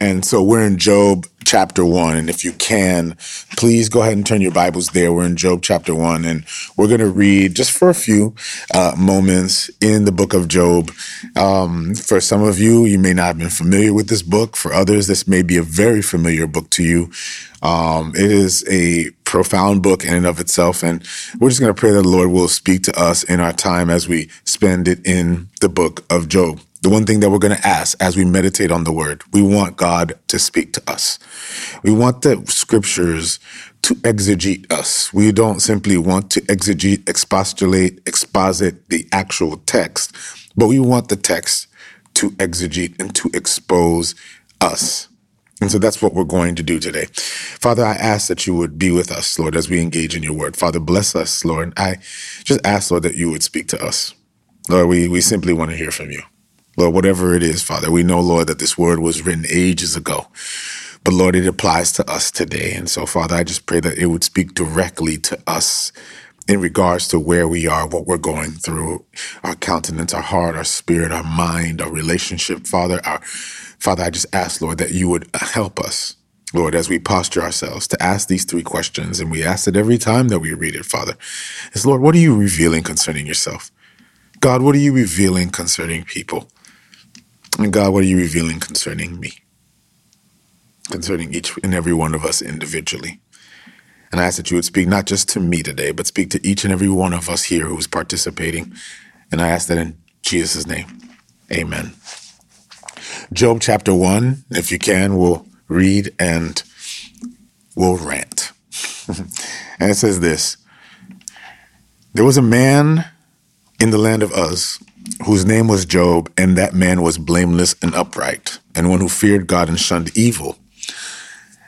and 0.00 0.24
so 0.24 0.42
we're 0.42 0.66
in 0.66 0.78
Job 0.78 1.26
chapter 1.44 1.84
one. 1.84 2.16
And 2.16 2.30
if 2.30 2.44
you 2.44 2.52
can, 2.52 3.16
please 3.56 3.88
go 3.88 4.02
ahead 4.02 4.14
and 4.14 4.24
turn 4.24 4.40
your 4.40 4.52
Bibles 4.52 4.88
there. 4.90 5.12
We're 5.12 5.26
in 5.26 5.36
Job 5.36 5.62
chapter 5.62 5.94
one, 5.94 6.24
and 6.24 6.44
we're 6.76 6.86
going 6.86 7.00
to 7.00 7.10
read 7.10 7.54
just 7.54 7.72
for 7.72 7.90
a 7.90 7.94
few 7.94 8.34
uh, 8.72 8.94
moments 8.96 9.68
in 9.80 10.04
the 10.04 10.12
book 10.12 10.32
of 10.32 10.48
Job. 10.48 10.90
Um, 11.36 11.94
for 11.94 12.20
some 12.20 12.42
of 12.42 12.58
you, 12.58 12.86
you 12.86 12.98
may 12.98 13.12
not 13.12 13.26
have 13.26 13.38
been 13.38 13.50
familiar 13.50 13.92
with 13.92 14.08
this 14.08 14.22
book. 14.22 14.56
For 14.56 14.72
others, 14.72 15.06
this 15.06 15.28
may 15.28 15.42
be 15.42 15.56
a 15.56 15.62
very 15.62 16.02
familiar 16.02 16.46
book 16.46 16.70
to 16.70 16.82
you. 16.82 17.10
Um, 17.62 18.12
it 18.14 18.30
is 18.30 18.64
a 18.70 19.10
profound 19.24 19.82
book 19.82 20.04
in 20.04 20.14
and 20.14 20.26
of 20.26 20.40
itself. 20.40 20.82
And 20.82 21.04
we're 21.38 21.50
just 21.50 21.60
going 21.60 21.74
to 21.74 21.78
pray 21.78 21.90
that 21.90 22.02
the 22.02 22.08
Lord 22.08 22.30
will 22.30 22.48
speak 22.48 22.84
to 22.84 22.98
us 22.98 23.22
in 23.22 23.38
our 23.38 23.52
time 23.52 23.90
as 23.90 24.08
we 24.08 24.30
spend 24.44 24.88
it 24.88 25.04
in 25.06 25.48
the 25.60 25.68
book 25.68 26.04
of 26.10 26.28
Job 26.28 26.60
the 26.82 26.90
one 26.90 27.06
thing 27.06 27.20
that 27.20 27.30
we're 27.30 27.38
going 27.38 27.56
to 27.56 27.66
ask 27.66 27.96
as 28.02 28.16
we 28.16 28.24
meditate 28.24 28.70
on 28.70 28.84
the 28.84 28.92
word, 28.92 29.22
we 29.32 29.42
want 29.42 29.76
God 29.76 30.18
to 30.28 30.38
speak 30.38 30.72
to 30.74 30.82
us. 30.90 31.18
We 31.82 31.92
want 31.92 32.22
the 32.22 32.42
scriptures 32.46 33.38
to 33.82 33.94
exegete 33.96 34.70
us. 34.72 35.12
We 35.12 35.32
don't 35.32 35.60
simply 35.60 35.98
want 35.98 36.30
to 36.32 36.40
exegete, 36.42 37.08
expostulate, 37.08 38.00
exposit 38.06 38.88
the 38.88 39.06
actual 39.12 39.58
text, 39.66 40.16
but 40.56 40.68
we 40.68 40.80
want 40.80 41.08
the 41.08 41.16
text 41.16 41.66
to 42.14 42.30
exegete 42.32 42.98
and 43.00 43.14
to 43.16 43.30
expose 43.34 44.14
us. 44.60 45.08
And 45.60 45.70
so 45.70 45.78
that's 45.78 46.00
what 46.00 46.14
we're 46.14 46.24
going 46.24 46.54
to 46.56 46.62
do 46.62 46.78
today. 46.78 47.06
Father, 47.12 47.84
I 47.84 47.92
ask 47.94 48.28
that 48.28 48.46
you 48.46 48.54
would 48.54 48.78
be 48.78 48.90
with 48.90 49.12
us, 49.12 49.38
Lord, 49.38 49.56
as 49.56 49.68
we 49.68 49.80
engage 49.80 50.16
in 50.16 50.22
your 50.22 50.32
word. 50.32 50.56
Father, 50.56 50.80
bless 50.80 51.14
us, 51.14 51.44
Lord. 51.44 51.74
I 51.76 51.96
just 52.44 52.64
ask, 52.64 52.90
Lord, 52.90 53.02
that 53.02 53.16
you 53.16 53.30
would 53.30 53.42
speak 53.42 53.68
to 53.68 53.84
us. 53.84 54.14
Lord, 54.70 54.88
we, 54.88 55.08
we 55.08 55.20
simply 55.20 55.52
want 55.52 55.70
to 55.70 55.76
hear 55.76 55.90
from 55.90 56.10
you. 56.10 56.22
Lord, 56.80 56.94
whatever 56.94 57.34
it 57.34 57.42
is, 57.42 57.62
Father, 57.62 57.90
we 57.90 58.02
know, 58.02 58.20
Lord, 58.20 58.46
that 58.46 58.58
this 58.58 58.78
word 58.78 59.00
was 59.00 59.26
written 59.26 59.44
ages 59.50 59.96
ago. 59.96 60.28
But 61.04 61.12
Lord, 61.12 61.36
it 61.36 61.46
applies 61.46 61.92
to 61.92 62.10
us 62.10 62.30
today. 62.30 62.72
And 62.72 62.88
so, 62.88 63.04
Father, 63.04 63.36
I 63.36 63.44
just 63.44 63.66
pray 63.66 63.80
that 63.80 63.98
it 63.98 64.06
would 64.06 64.24
speak 64.24 64.54
directly 64.54 65.18
to 65.18 65.38
us 65.46 65.92
in 66.48 66.58
regards 66.60 67.06
to 67.08 67.20
where 67.20 67.46
we 67.46 67.66
are, 67.66 67.86
what 67.86 68.06
we're 68.06 68.16
going 68.16 68.52
through, 68.52 69.04
our 69.44 69.56
countenance, 69.56 70.14
our 70.14 70.22
heart, 70.22 70.56
our 70.56 70.64
spirit, 70.64 71.12
our 71.12 71.22
mind, 71.22 71.82
our 71.82 71.92
relationship, 71.92 72.66
Father. 72.66 72.98
Our 73.04 73.20
Father, 73.20 74.04
I 74.04 74.10
just 74.10 74.34
ask, 74.34 74.62
Lord, 74.62 74.78
that 74.78 74.92
you 74.92 75.10
would 75.10 75.28
help 75.34 75.80
us, 75.80 76.16
Lord, 76.54 76.74
as 76.74 76.88
we 76.88 76.98
posture 76.98 77.42
ourselves 77.42 77.86
to 77.88 78.02
ask 78.02 78.28
these 78.28 78.46
three 78.46 78.62
questions. 78.62 79.20
And 79.20 79.30
we 79.30 79.44
ask 79.44 79.68
it 79.68 79.76
every 79.76 79.98
time 79.98 80.28
that 80.28 80.40
we 80.40 80.54
read 80.54 80.74
it, 80.76 80.86
Father. 80.86 81.16
Is 81.74 81.84
Lord, 81.84 82.00
what 82.00 82.14
are 82.14 82.18
you 82.18 82.34
revealing 82.34 82.84
concerning 82.84 83.26
yourself? 83.26 83.70
God, 84.40 84.62
what 84.62 84.74
are 84.74 84.78
you 84.78 84.94
revealing 84.94 85.50
concerning 85.50 86.04
people? 86.04 86.48
And 87.58 87.72
God, 87.72 87.92
what 87.92 88.04
are 88.04 88.06
you 88.06 88.16
revealing 88.16 88.60
concerning 88.60 89.20
me? 89.20 89.32
Concerning 90.90 91.32
each 91.34 91.56
and 91.62 91.74
every 91.74 91.92
one 91.92 92.14
of 92.14 92.24
us 92.24 92.42
individually. 92.42 93.20
And 94.10 94.20
I 94.20 94.24
ask 94.24 94.36
that 94.38 94.50
you 94.50 94.56
would 94.56 94.64
speak 94.64 94.88
not 94.88 95.06
just 95.06 95.28
to 95.30 95.40
me 95.40 95.62
today, 95.62 95.92
but 95.92 96.06
speak 96.06 96.30
to 96.30 96.46
each 96.46 96.64
and 96.64 96.72
every 96.72 96.88
one 96.88 97.12
of 97.12 97.28
us 97.28 97.44
here 97.44 97.66
who's 97.66 97.86
participating. 97.86 98.72
And 99.30 99.40
I 99.40 99.48
ask 99.48 99.68
that 99.68 99.78
in 99.78 99.98
Jesus' 100.22 100.66
name. 100.66 100.86
Amen. 101.52 101.92
Job 103.32 103.60
chapter 103.60 103.94
1, 103.94 104.44
if 104.50 104.72
you 104.72 104.78
can, 104.78 105.16
we'll 105.16 105.46
read 105.68 106.14
and 106.18 106.62
we'll 107.76 107.96
rant. 107.96 108.52
and 109.08 109.90
it 109.90 109.96
says 109.96 110.20
this 110.20 110.56
There 112.14 112.24
was 112.24 112.36
a 112.36 112.42
man 112.42 113.06
in 113.80 113.90
the 113.90 113.98
land 113.98 114.22
of 114.22 114.32
Uz 114.32 114.80
whose 115.24 115.44
name 115.44 115.68
was 115.68 115.84
Job, 115.84 116.30
and 116.36 116.56
that 116.56 116.74
man 116.74 117.02
was 117.02 117.18
blameless 117.18 117.74
and 117.82 117.94
upright, 117.94 118.58
and 118.74 118.88
one 118.88 119.00
who 119.00 119.08
feared 119.08 119.46
God 119.46 119.68
and 119.68 119.78
shunned 119.78 120.16
evil. 120.16 120.56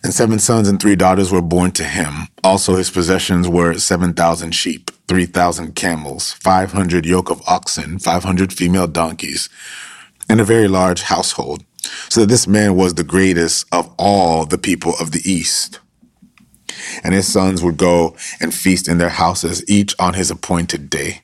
And 0.02 0.12
seven 0.12 0.38
sons 0.38 0.68
and 0.68 0.80
three 0.80 0.96
daughters 0.96 1.30
were 1.30 1.42
born 1.42 1.70
to 1.72 1.84
him. 1.84 2.28
Also, 2.42 2.74
his 2.74 2.90
possessions 2.90 3.48
were 3.48 3.78
7,000 3.78 4.52
sheep, 4.52 4.90
3,000 5.06 5.76
camels, 5.76 6.32
500 6.32 7.06
yoke 7.06 7.30
of 7.30 7.40
oxen, 7.46 7.98
500 7.98 8.52
female 8.52 8.88
donkeys, 8.88 9.48
and 10.28 10.40
a 10.40 10.44
very 10.44 10.66
large 10.66 11.02
household. 11.02 11.64
So 12.08 12.22
that 12.22 12.28
this 12.28 12.46
man 12.46 12.74
was 12.74 12.94
the 12.94 13.04
greatest 13.04 13.66
of 13.72 13.92
all 13.96 14.44
the 14.44 14.58
people 14.58 14.94
of 15.00 15.12
the 15.12 15.22
East. 15.24 15.78
And 17.04 17.14
his 17.14 17.32
sons 17.32 17.62
would 17.62 17.76
go 17.76 18.16
and 18.40 18.52
feast 18.52 18.88
in 18.88 18.98
their 18.98 19.08
houses, 19.08 19.64
each 19.68 19.94
on 19.98 20.14
his 20.14 20.30
appointed 20.30 20.90
day 20.90 21.22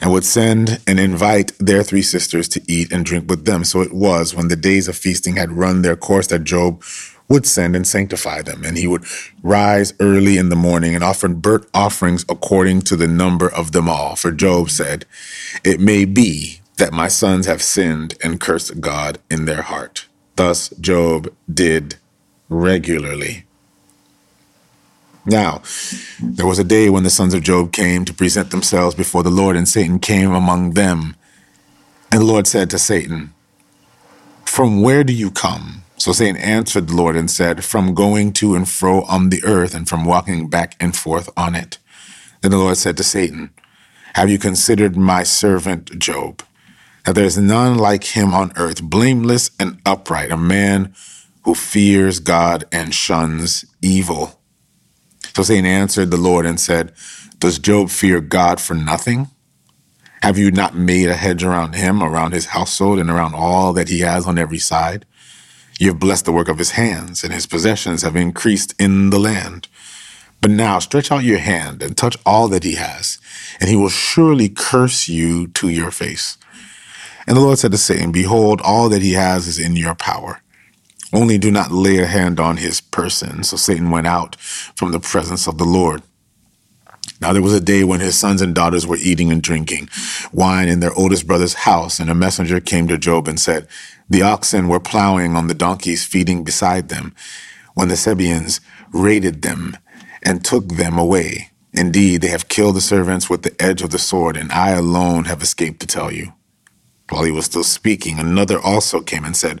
and 0.00 0.12
would 0.12 0.24
send 0.24 0.80
and 0.86 1.00
invite 1.00 1.52
their 1.58 1.82
three 1.82 2.02
sisters 2.02 2.48
to 2.48 2.62
eat 2.66 2.92
and 2.92 3.04
drink 3.04 3.28
with 3.28 3.44
them. 3.44 3.64
So 3.64 3.80
it 3.80 3.92
was 3.92 4.34
when 4.34 4.48
the 4.48 4.56
days 4.56 4.88
of 4.88 4.96
feasting 4.96 5.36
had 5.36 5.52
run 5.52 5.82
their 5.82 5.96
course 5.96 6.26
that 6.28 6.44
Job 6.44 6.82
would 7.28 7.46
send 7.46 7.74
and 7.74 7.86
sanctify 7.86 8.42
them. 8.42 8.64
And 8.64 8.76
he 8.76 8.86
would 8.86 9.04
rise 9.42 9.94
early 10.00 10.36
in 10.36 10.48
the 10.48 10.56
morning 10.56 10.94
and 10.94 11.02
offer 11.02 11.28
burnt 11.28 11.66
offerings 11.72 12.24
according 12.28 12.82
to 12.82 12.96
the 12.96 13.08
number 13.08 13.52
of 13.52 13.72
them 13.72 13.88
all. 13.88 14.16
For 14.16 14.30
Job 14.30 14.70
said, 14.70 15.06
It 15.64 15.80
may 15.80 16.04
be 16.04 16.60
that 16.76 16.92
my 16.92 17.08
sons 17.08 17.46
have 17.46 17.62
sinned 17.62 18.14
and 18.22 18.40
cursed 18.40 18.80
God 18.80 19.18
in 19.30 19.44
their 19.44 19.62
heart. 19.62 20.06
Thus 20.36 20.68
Job 20.80 21.32
did 21.52 21.96
regularly. 22.48 23.46
Now, 25.26 25.62
there 26.20 26.46
was 26.46 26.58
a 26.58 26.64
day 26.64 26.90
when 26.90 27.02
the 27.02 27.10
sons 27.10 27.32
of 27.32 27.42
Job 27.42 27.72
came 27.72 28.04
to 28.04 28.12
present 28.12 28.50
themselves 28.50 28.94
before 28.94 29.22
the 29.22 29.30
Lord, 29.30 29.56
and 29.56 29.66
Satan 29.66 29.98
came 29.98 30.32
among 30.32 30.72
them. 30.72 31.16
And 32.12 32.20
the 32.20 32.26
Lord 32.26 32.46
said 32.46 32.68
to 32.70 32.78
Satan, 32.78 33.32
From 34.44 34.82
where 34.82 35.02
do 35.02 35.12
you 35.12 35.30
come? 35.30 35.82
So 35.96 36.12
Satan 36.12 36.36
answered 36.36 36.88
the 36.88 36.96
Lord 36.96 37.16
and 37.16 37.30
said, 37.30 37.64
From 37.64 37.94
going 37.94 38.32
to 38.34 38.54
and 38.54 38.68
fro 38.68 39.02
on 39.02 39.30
the 39.30 39.42
earth, 39.44 39.74
and 39.74 39.88
from 39.88 40.04
walking 40.04 40.48
back 40.48 40.76
and 40.78 40.94
forth 40.94 41.30
on 41.36 41.54
it. 41.54 41.78
Then 42.42 42.50
the 42.50 42.58
Lord 42.58 42.76
said 42.76 42.98
to 42.98 43.04
Satan, 43.04 43.50
Have 44.14 44.28
you 44.28 44.38
considered 44.38 44.96
my 44.96 45.22
servant 45.22 45.98
Job? 45.98 46.42
That 47.06 47.14
there 47.14 47.24
is 47.24 47.38
none 47.38 47.78
like 47.78 48.04
him 48.04 48.34
on 48.34 48.52
earth, 48.56 48.82
blameless 48.82 49.50
and 49.58 49.80
upright, 49.86 50.30
a 50.30 50.36
man 50.36 50.94
who 51.44 51.54
fears 51.54 52.20
God 52.20 52.64
and 52.70 52.94
shuns 52.94 53.64
evil. 53.80 54.38
So 55.36 55.42
Satan 55.42 55.66
answered 55.66 56.10
the 56.10 56.16
Lord 56.16 56.46
and 56.46 56.60
said, 56.60 56.92
Does 57.40 57.58
Job 57.58 57.90
fear 57.90 58.20
God 58.20 58.60
for 58.60 58.74
nothing? 58.74 59.28
Have 60.22 60.38
you 60.38 60.50
not 60.50 60.74
made 60.74 61.08
a 61.08 61.16
hedge 61.16 61.44
around 61.44 61.74
him, 61.74 62.02
around 62.02 62.32
his 62.32 62.46
household, 62.46 62.98
and 62.98 63.10
around 63.10 63.34
all 63.34 63.72
that 63.74 63.88
he 63.88 64.00
has 64.00 64.26
on 64.26 64.38
every 64.38 64.58
side? 64.58 65.04
You 65.78 65.88
have 65.88 65.98
blessed 65.98 66.24
the 66.24 66.32
work 66.32 66.48
of 66.48 66.58
his 66.58 66.72
hands, 66.72 67.24
and 67.24 67.32
his 67.32 67.46
possessions 67.46 68.02
have 68.02 68.16
increased 68.16 68.74
in 68.78 69.10
the 69.10 69.18
land. 69.18 69.68
But 70.40 70.52
now 70.52 70.78
stretch 70.78 71.10
out 71.10 71.24
your 71.24 71.38
hand 71.38 71.82
and 71.82 71.96
touch 71.96 72.16
all 72.24 72.48
that 72.48 72.64
he 72.64 72.76
has, 72.76 73.18
and 73.60 73.68
he 73.68 73.76
will 73.76 73.88
surely 73.88 74.48
curse 74.48 75.08
you 75.08 75.48
to 75.48 75.68
your 75.68 75.90
face. 75.90 76.38
And 77.26 77.36
the 77.36 77.40
Lord 77.40 77.58
said 77.58 77.72
to 77.72 77.78
Satan, 77.78 78.12
Behold, 78.12 78.60
all 78.62 78.88
that 78.88 79.02
he 79.02 79.14
has 79.14 79.48
is 79.48 79.58
in 79.58 79.74
your 79.74 79.94
power. 79.94 80.40
Only 81.14 81.38
do 81.38 81.50
not 81.52 81.70
lay 81.70 81.98
a 81.98 82.06
hand 82.06 82.40
on 82.40 82.56
his 82.56 82.80
person. 82.80 83.44
So 83.44 83.56
Satan 83.56 83.90
went 83.90 84.08
out 84.08 84.36
from 84.36 84.92
the 84.92 85.00
presence 85.00 85.46
of 85.46 85.58
the 85.58 85.64
Lord. 85.64 86.02
Now 87.20 87.32
there 87.32 87.42
was 87.42 87.54
a 87.54 87.60
day 87.60 87.84
when 87.84 88.00
his 88.00 88.18
sons 88.18 88.42
and 88.42 88.54
daughters 88.54 88.86
were 88.86 88.96
eating 88.96 89.30
and 89.30 89.40
drinking 89.40 89.88
wine 90.32 90.68
in 90.68 90.80
their 90.80 90.92
oldest 90.94 91.26
brother's 91.26 91.54
house, 91.54 92.00
and 92.00 92.10
a 92.10 92.14
messenger 92.14 92.60
came 92.60 92.88
to 92.88 92.98
Job 92.98 93.28
and 93.28 93.38
said, 93.38 93.68
The 94.10 94.22
oxen 94.22 94.68
were 94.68 94.80
plowing 94.80 95.36
on 95.36 95.46
the 95.46 95.54
donkeys 95.54 96.04
feeding 96.04 96.44
beside 96.44 96.88
them, 96.88 97.14
when 97.74 97.88
the 97.88 97.96
Sabeans 97.96 98.60
raided 98.92 99.42
them 99.42 99.76
and 100.22 100.44
took 100.44 100.68
them 100.68 100.98
away. 100.98 101.50
Indeed, 101.72 102.22
they 102.22 102.28
have 102.28 102.48
killed 102.48 102.76
the 102.76 102.80
servants 102.80 103.30
with 103.30 103.42
the 103.42 103.54
edge 103.62 103.82
of 103.82 103.90
the 103.90 103.98
sword, 103.98 104.36
and 104.36 104.50
I 104.52 104.70
alone 104.70 105.24
have 105.24 105.42
escaped 105.42 105.80
to 105.80 105.86
tell 105.86 106.12
you. 106.12 106.32
While 107.10 107.24
he 107.24 107.30
was 107.30 107.46
still 107.46 107.64
speaking, 107.64 108.18
another 108.18 108.58
also 108.60 109.00
came 109.00 109.24
and 109.24 109.36
said, 109.36 109.60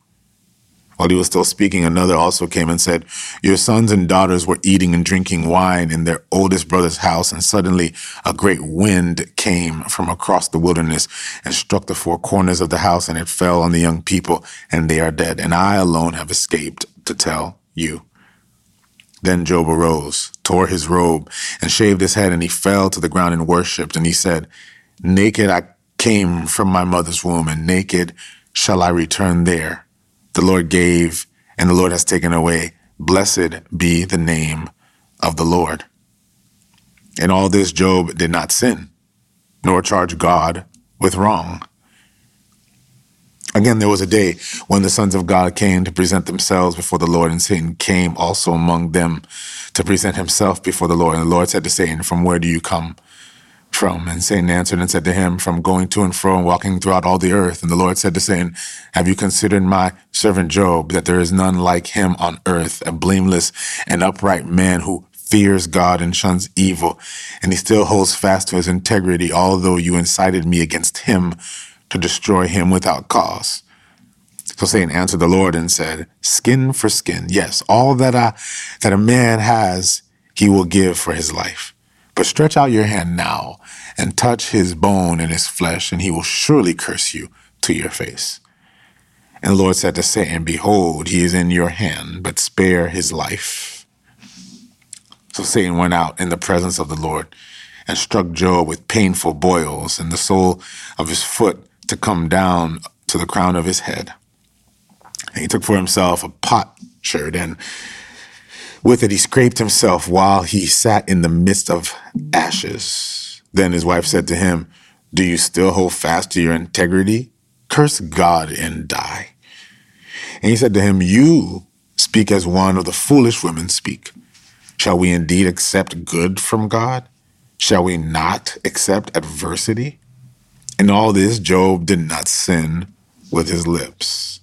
While 1.01 1.09
he 1.09 1.15
was 1.15 1.25
still 1.25 1.43
speaking, 1.43 1.83
another 1.83 2.13
also 2.13 2.45
came 2.45 2.69
and 2.69 2.79
said, 2.79 3.05
Your 3.41 3.57
sons 3.57 3.91
and 3.91 4.07
daughters 4.07 4.45
were 4.45 4.59
eating 4.61 4.93
and 4.93 5.03
drinking 5.03 5.49
wine 5.49 5.91
in 5.91 6.03
their 6.03 6.23
oldest 6.31 6.67
brother's 6.67 6.97
house, 6.97 7.31
and 7.31 7.43
suddenly 7.43 7.95
a 8.23 8.35
great 8.35 8.61
wind 8.61 9.35
came 9.35 9.81
from 9.85 10.09
across 10.09 10.47
the 10.47 10.59
wilderness 10.59 11.07
and 11.43 11.55
struck 11.55 11.87
the 11.87 11.95
four 11.95 12.19
corners 12.19 12.61
of 12.61 12.69
the 12.69 12.77
house, 12.77 13.09
and 13.09 13.17
it 13.17 13.27
fell 13.27 13.63
on 13.63 13.71
the 13.71 13.79
young 13.79 14.03
people, 14.03 14.45
and 14.71 14.87
they 14.91 14.99
are 14.99 15.09
dead. 15.09 15.39
And 15.39 15.55
I 15.55 15.77
alone 15.77 16.13
have 16.13 16.29
escaped 16.29 16.85
to 17.05 17.15
tell 17.15 17.57
you. 17.73 18.03
Then 19.23 19.43
Job 19.43 19.69
arose, 19.69 20.31
tore 20.43 20.67
his 20.67 20.87
robe, 20.87 21.31
and 21.63 21.71
shaved 21.71 22.01
his 22.01 22.13
head, 22.13 22.31
and 22.31 22.43
he 22.43 22.47
fell 22.47 22.91
to 22.91 22.99
the 22.99 23.09
ground 23.09 23.33
and 23.33 23.47
worshipped. 23.47 23.95
And 23.95 24.05
he 24.05 24.13
said, 24.13 24.47
Naked 25.01 25.49
I 25.49 25.63
came 25.97 26.45
from 26.45 26.67
my 26.67 26.83
mother's 26.83 27.25
womb, 27.25 27.47
and 27.47 27.65
naked 27.65 28.13
shall 28.53 28.83
I 28.83 28.89
return 28.89 29.45
there. 29.45 29.87
The 30.33 30.45
Lord 30.45 30.69
gave, 30.69 31.25
and 31.57 31.69
the 31.69 31.73
Lord 31.73 31.91
has 31.91 32.05
taken 32.05 32.33
away. 32.33 32.73
Blessed 32.99 33.75
be 33.75 34.05
the 34.05 34.17
name 34.17 34.69
of 35.21 35.35
the 35.35 35.43
Lord. 35.43 35.85
In 37.19 37.29
all 37.29 37.49
this, 37.49 37.71
Job 37.71 38.15
did 38.15 38.31
not 38.31 38.51
sin, 38.51 38.89
nor 39.65 39.81
charge 39.81 40.17
God 40.17 40.65
with 40.99 41.15
wrong. 41.15 41.61
Again, 43.53 43.79
there 43.79 43.89
was 43.89 43.99
a 43.99 44.07
day 44.07 44.37
when 44.67 44.81
the 44.81 44.89
sons 44.89 45.13
of 45.13 45.25
God 45.25 45.55
came 45.57 45.83
to 45.83 45.91
present 45.91 46.25
themselves 46.25 46.75
before 46.77 46.99
the 46.99 47.07
Lord, 47.07 47.31
and 47.31 47.41
Satan 47.41 47.75
came 47.75 48.15
also 48.15 48.53
among 48.53 48.93
them 48.93 49.23
to 49.73 49.83
present 49.83 50.15
himself 50.15 50.63
before 50.63 50.87
the 50.87 50.95
Lord. 50.95 51.17
And 51.17 51.25
the 51.25 51.29
Lord 51.29 51.49
said 51.49 51.65
to 51.65 51.69
Satan, 51.69 52.03
From 52.03 52.23
where 52.23 52.39
do 52.39 52.47
you 52.47 52.61
come 52.61 52.95
from? 53.81 54.07
And 54.07 54.23
Satan 54.23 54.51
answered 54.51 54.77
and 54.77 54.91
said 54.91 55.05
to 55.05 55.11
him, 55.11 55.39
From 55.39 55.63
going 55.63 55.87
to 55.87 56.03
and 56.03 56.15
fro 56.15 56.37
and 56.37 56.45
walking 56.45 56.79
throughout 56.79 57.03
all 57.03 57.17
the 57.17 57.33
earth. 57.33 57.63
And 57.63 57.71
the 57.71 57.75
Lord 57.75 57.97
said 57.97 58.13
to 58.13 58.19
Satan, 58.19 58.55
Have 58.91 59.07
you 59.07 59.15
considered 59.15 59.63
my 59.63 59.93
servant 60.11 60.51
Job, 60.51 60.91
that 60.91 61.05
there 61.05 61.19
is 61.19 61.31
none 61.31 61.57
like 61.57 61.87
him 61.87 62.15
on 62.19 62.39
earth, 62.45 62.83
a 62.85 62.91
blameless 62.91 63.51
and 63.87 64.03
upright 64.03 64.45
man 64.45 64.81
who 64.81 65.07
fears 65.13 65.65
God 65.65 65.99
and 65.99 66.15
shuns 66.15 66.47
evil, 66.55 66.99
and 67.41 67.51
he 67.51 67.57
still 67.57 67.85
holds 67.85 68.13
fast 68.13 68.49
to 68.49 68.57
his 68.57 68.67
integrity, 68.67 69.33
although 69.33 69.77
you 69.77 69.95
incited 69.95 70.45
me 70.45 70.61
against 70.61 70.99
him 70.99 71.33
to 71.89 71.97
destroy 71.97 72.45
him 72.47 72.69
without 72.69 73.07
cause. 73.07 73.63
So 74.57 74.67
Satan 74.67 74.91
answered 74.91 75.21
the 75.21 75.27
Lord 75.27 75.55
and 75.55 75.71
said, 75.71 76.05
Skin 76.21 76.71
for 76.71 76.87
skin, 76.87 77.29
yes, 77.29 77.63
all 77.67 77.95
that 77.95 78.13
I 78.13 78.37
that 78.81 78.93
a 78.93 78.97
man 78.97 79.39
has, 79.39 80.03
he 80.35 80.49
will 80.49 80.65
give 80.65 80.99
for 80.99 81.15
his 81.15 81.33
life. 81.33 81.73
But 82.21 82.27
stretch 82.27 82.55
out 82.55 82.69
your 82.69 82.83
hand 82.83 83.17
now 83.17 83.57
and 83.97 84.15
touch 84.15 84.51
his 84.51 84.75
bone 84.75 85.19
and 85.19 85.31
his 85.31 85.47
flesh, 85.47 85.91
and 85.91 86.03
he 86.03 86.11
will 86.11 86.21
surely 86.21 86.75
curse 86.75 87.15
you 87.15 87.29
to 87.61 87.73
your 87.73 87.89
face. 87.89 88.39
And 89.41 89.53
the 89.53 89.63
Lord 89.63 89.75
said 89.75 89.95
to 89.95 90.03
Satan, 90.03 90.43
Behold, 90.43 91.07
he 91.07 91.23
is 91.23 91.33
in 91.33 91.49
your 91.49 91.69
hand, 91.69 92.21
but 92.21 92.37
spare 92.37 92.89
his 92.89 93.11
life. 93.11 93.87
So 95.33 95.41
Satan 95.41 95.77
went 95.77 95.95
out 95.95 96.19
in 96.19 96.29
the 96.29 96.37
presence 96.37 96.77
of 96.77 96.89
the 96.89 96.95
Lord 96.95 97.25
and 97.87 97.97
struck 97.97 98.31
Job 98.33 98.67
with 98.67 98.87
painful 98.87 99.33
boils 99.33 99.97
and 99.97 100.11
the 100.11 100.15
sole 100.15 100.61
of 100.99 101.09
his 101.09 101.23
foot 101.23 101.65
to 101.87 101.97
come 101.97 102.29
down 102.29 102.81
to 103.07 103.17
the 103.17 103.25
crown 103.25 103.55
of 103.55 103.65
his 103.65 103.79
head. 103.79 104.13
And 105.33 105.41
he 105.41 105.47
took 105.47 105.63
for 105.63 105.75
himself 105.75 106.23
a 106.23 106.29
potsherd 106.29 107.35
and 107.35 107.57
with 108.83 109.03
it 109.03 109.11
he 109.11 109.17
scraped 109.17 109.57
himself 109.57 110.07
while 110.07 110.43
he 110.43 110.65
sat 110.65 111.07
in 111.07 111.21
the 111.21 111.29
midst 111.29 111.69
of 111.69 111.93
ashes. 112.33 113.41
Then 113.53 113.71
his 113.71 113.85
wife 113.85 114.05
said 114.05 114.27
to 114.29 114.35
him, 114.35 114.69
Do 115.13 115.23
you 115.23 115.37
still 115.37 115.71
hold 115.71 115.93
fast 115.93 116.31
to 116.31 116.41
your 116.41 116.53
integrity? 116.53 117.31
Curse 117.69 117.99
God 117.99 118.51
and 118.51 118.87
die. 118.87 119.29
And 120.41 120.49
he 120.49 120.55
said 120.55 120.73
to 120.73 120.81
him, 120.81 121.01
You 121.01 121.67
speak 121.95 122.31
as 122.31 122.47
one 122.47 122.77
of 122.77 122.85
the 122.85 122.91
foolish 122.91 123.43
women 123.43 123.69
speak. 123.69 124.11
Shall 124.77 124.97
we 124.97 125.11
indeed 125.11 125.47
accept 125.47 126.05
good 126.05 126.39
from 126.39 126.67
God? 126.67 127.07
Shall 127.57 127.83
we 127.83 127.97
not 127.97 128.57
accept 128.65 129.15
adversity? 129.15 129.99
In 130.79 130.89
all 130.89 131.13
this, 131.13 131.37
Job 131.37 131.85
did 131.85 131.99
not 131.99 132.27
sin 132.27 132.87
with 133.31 133.49
his 133.49 133.67
lips. 133.67 134.40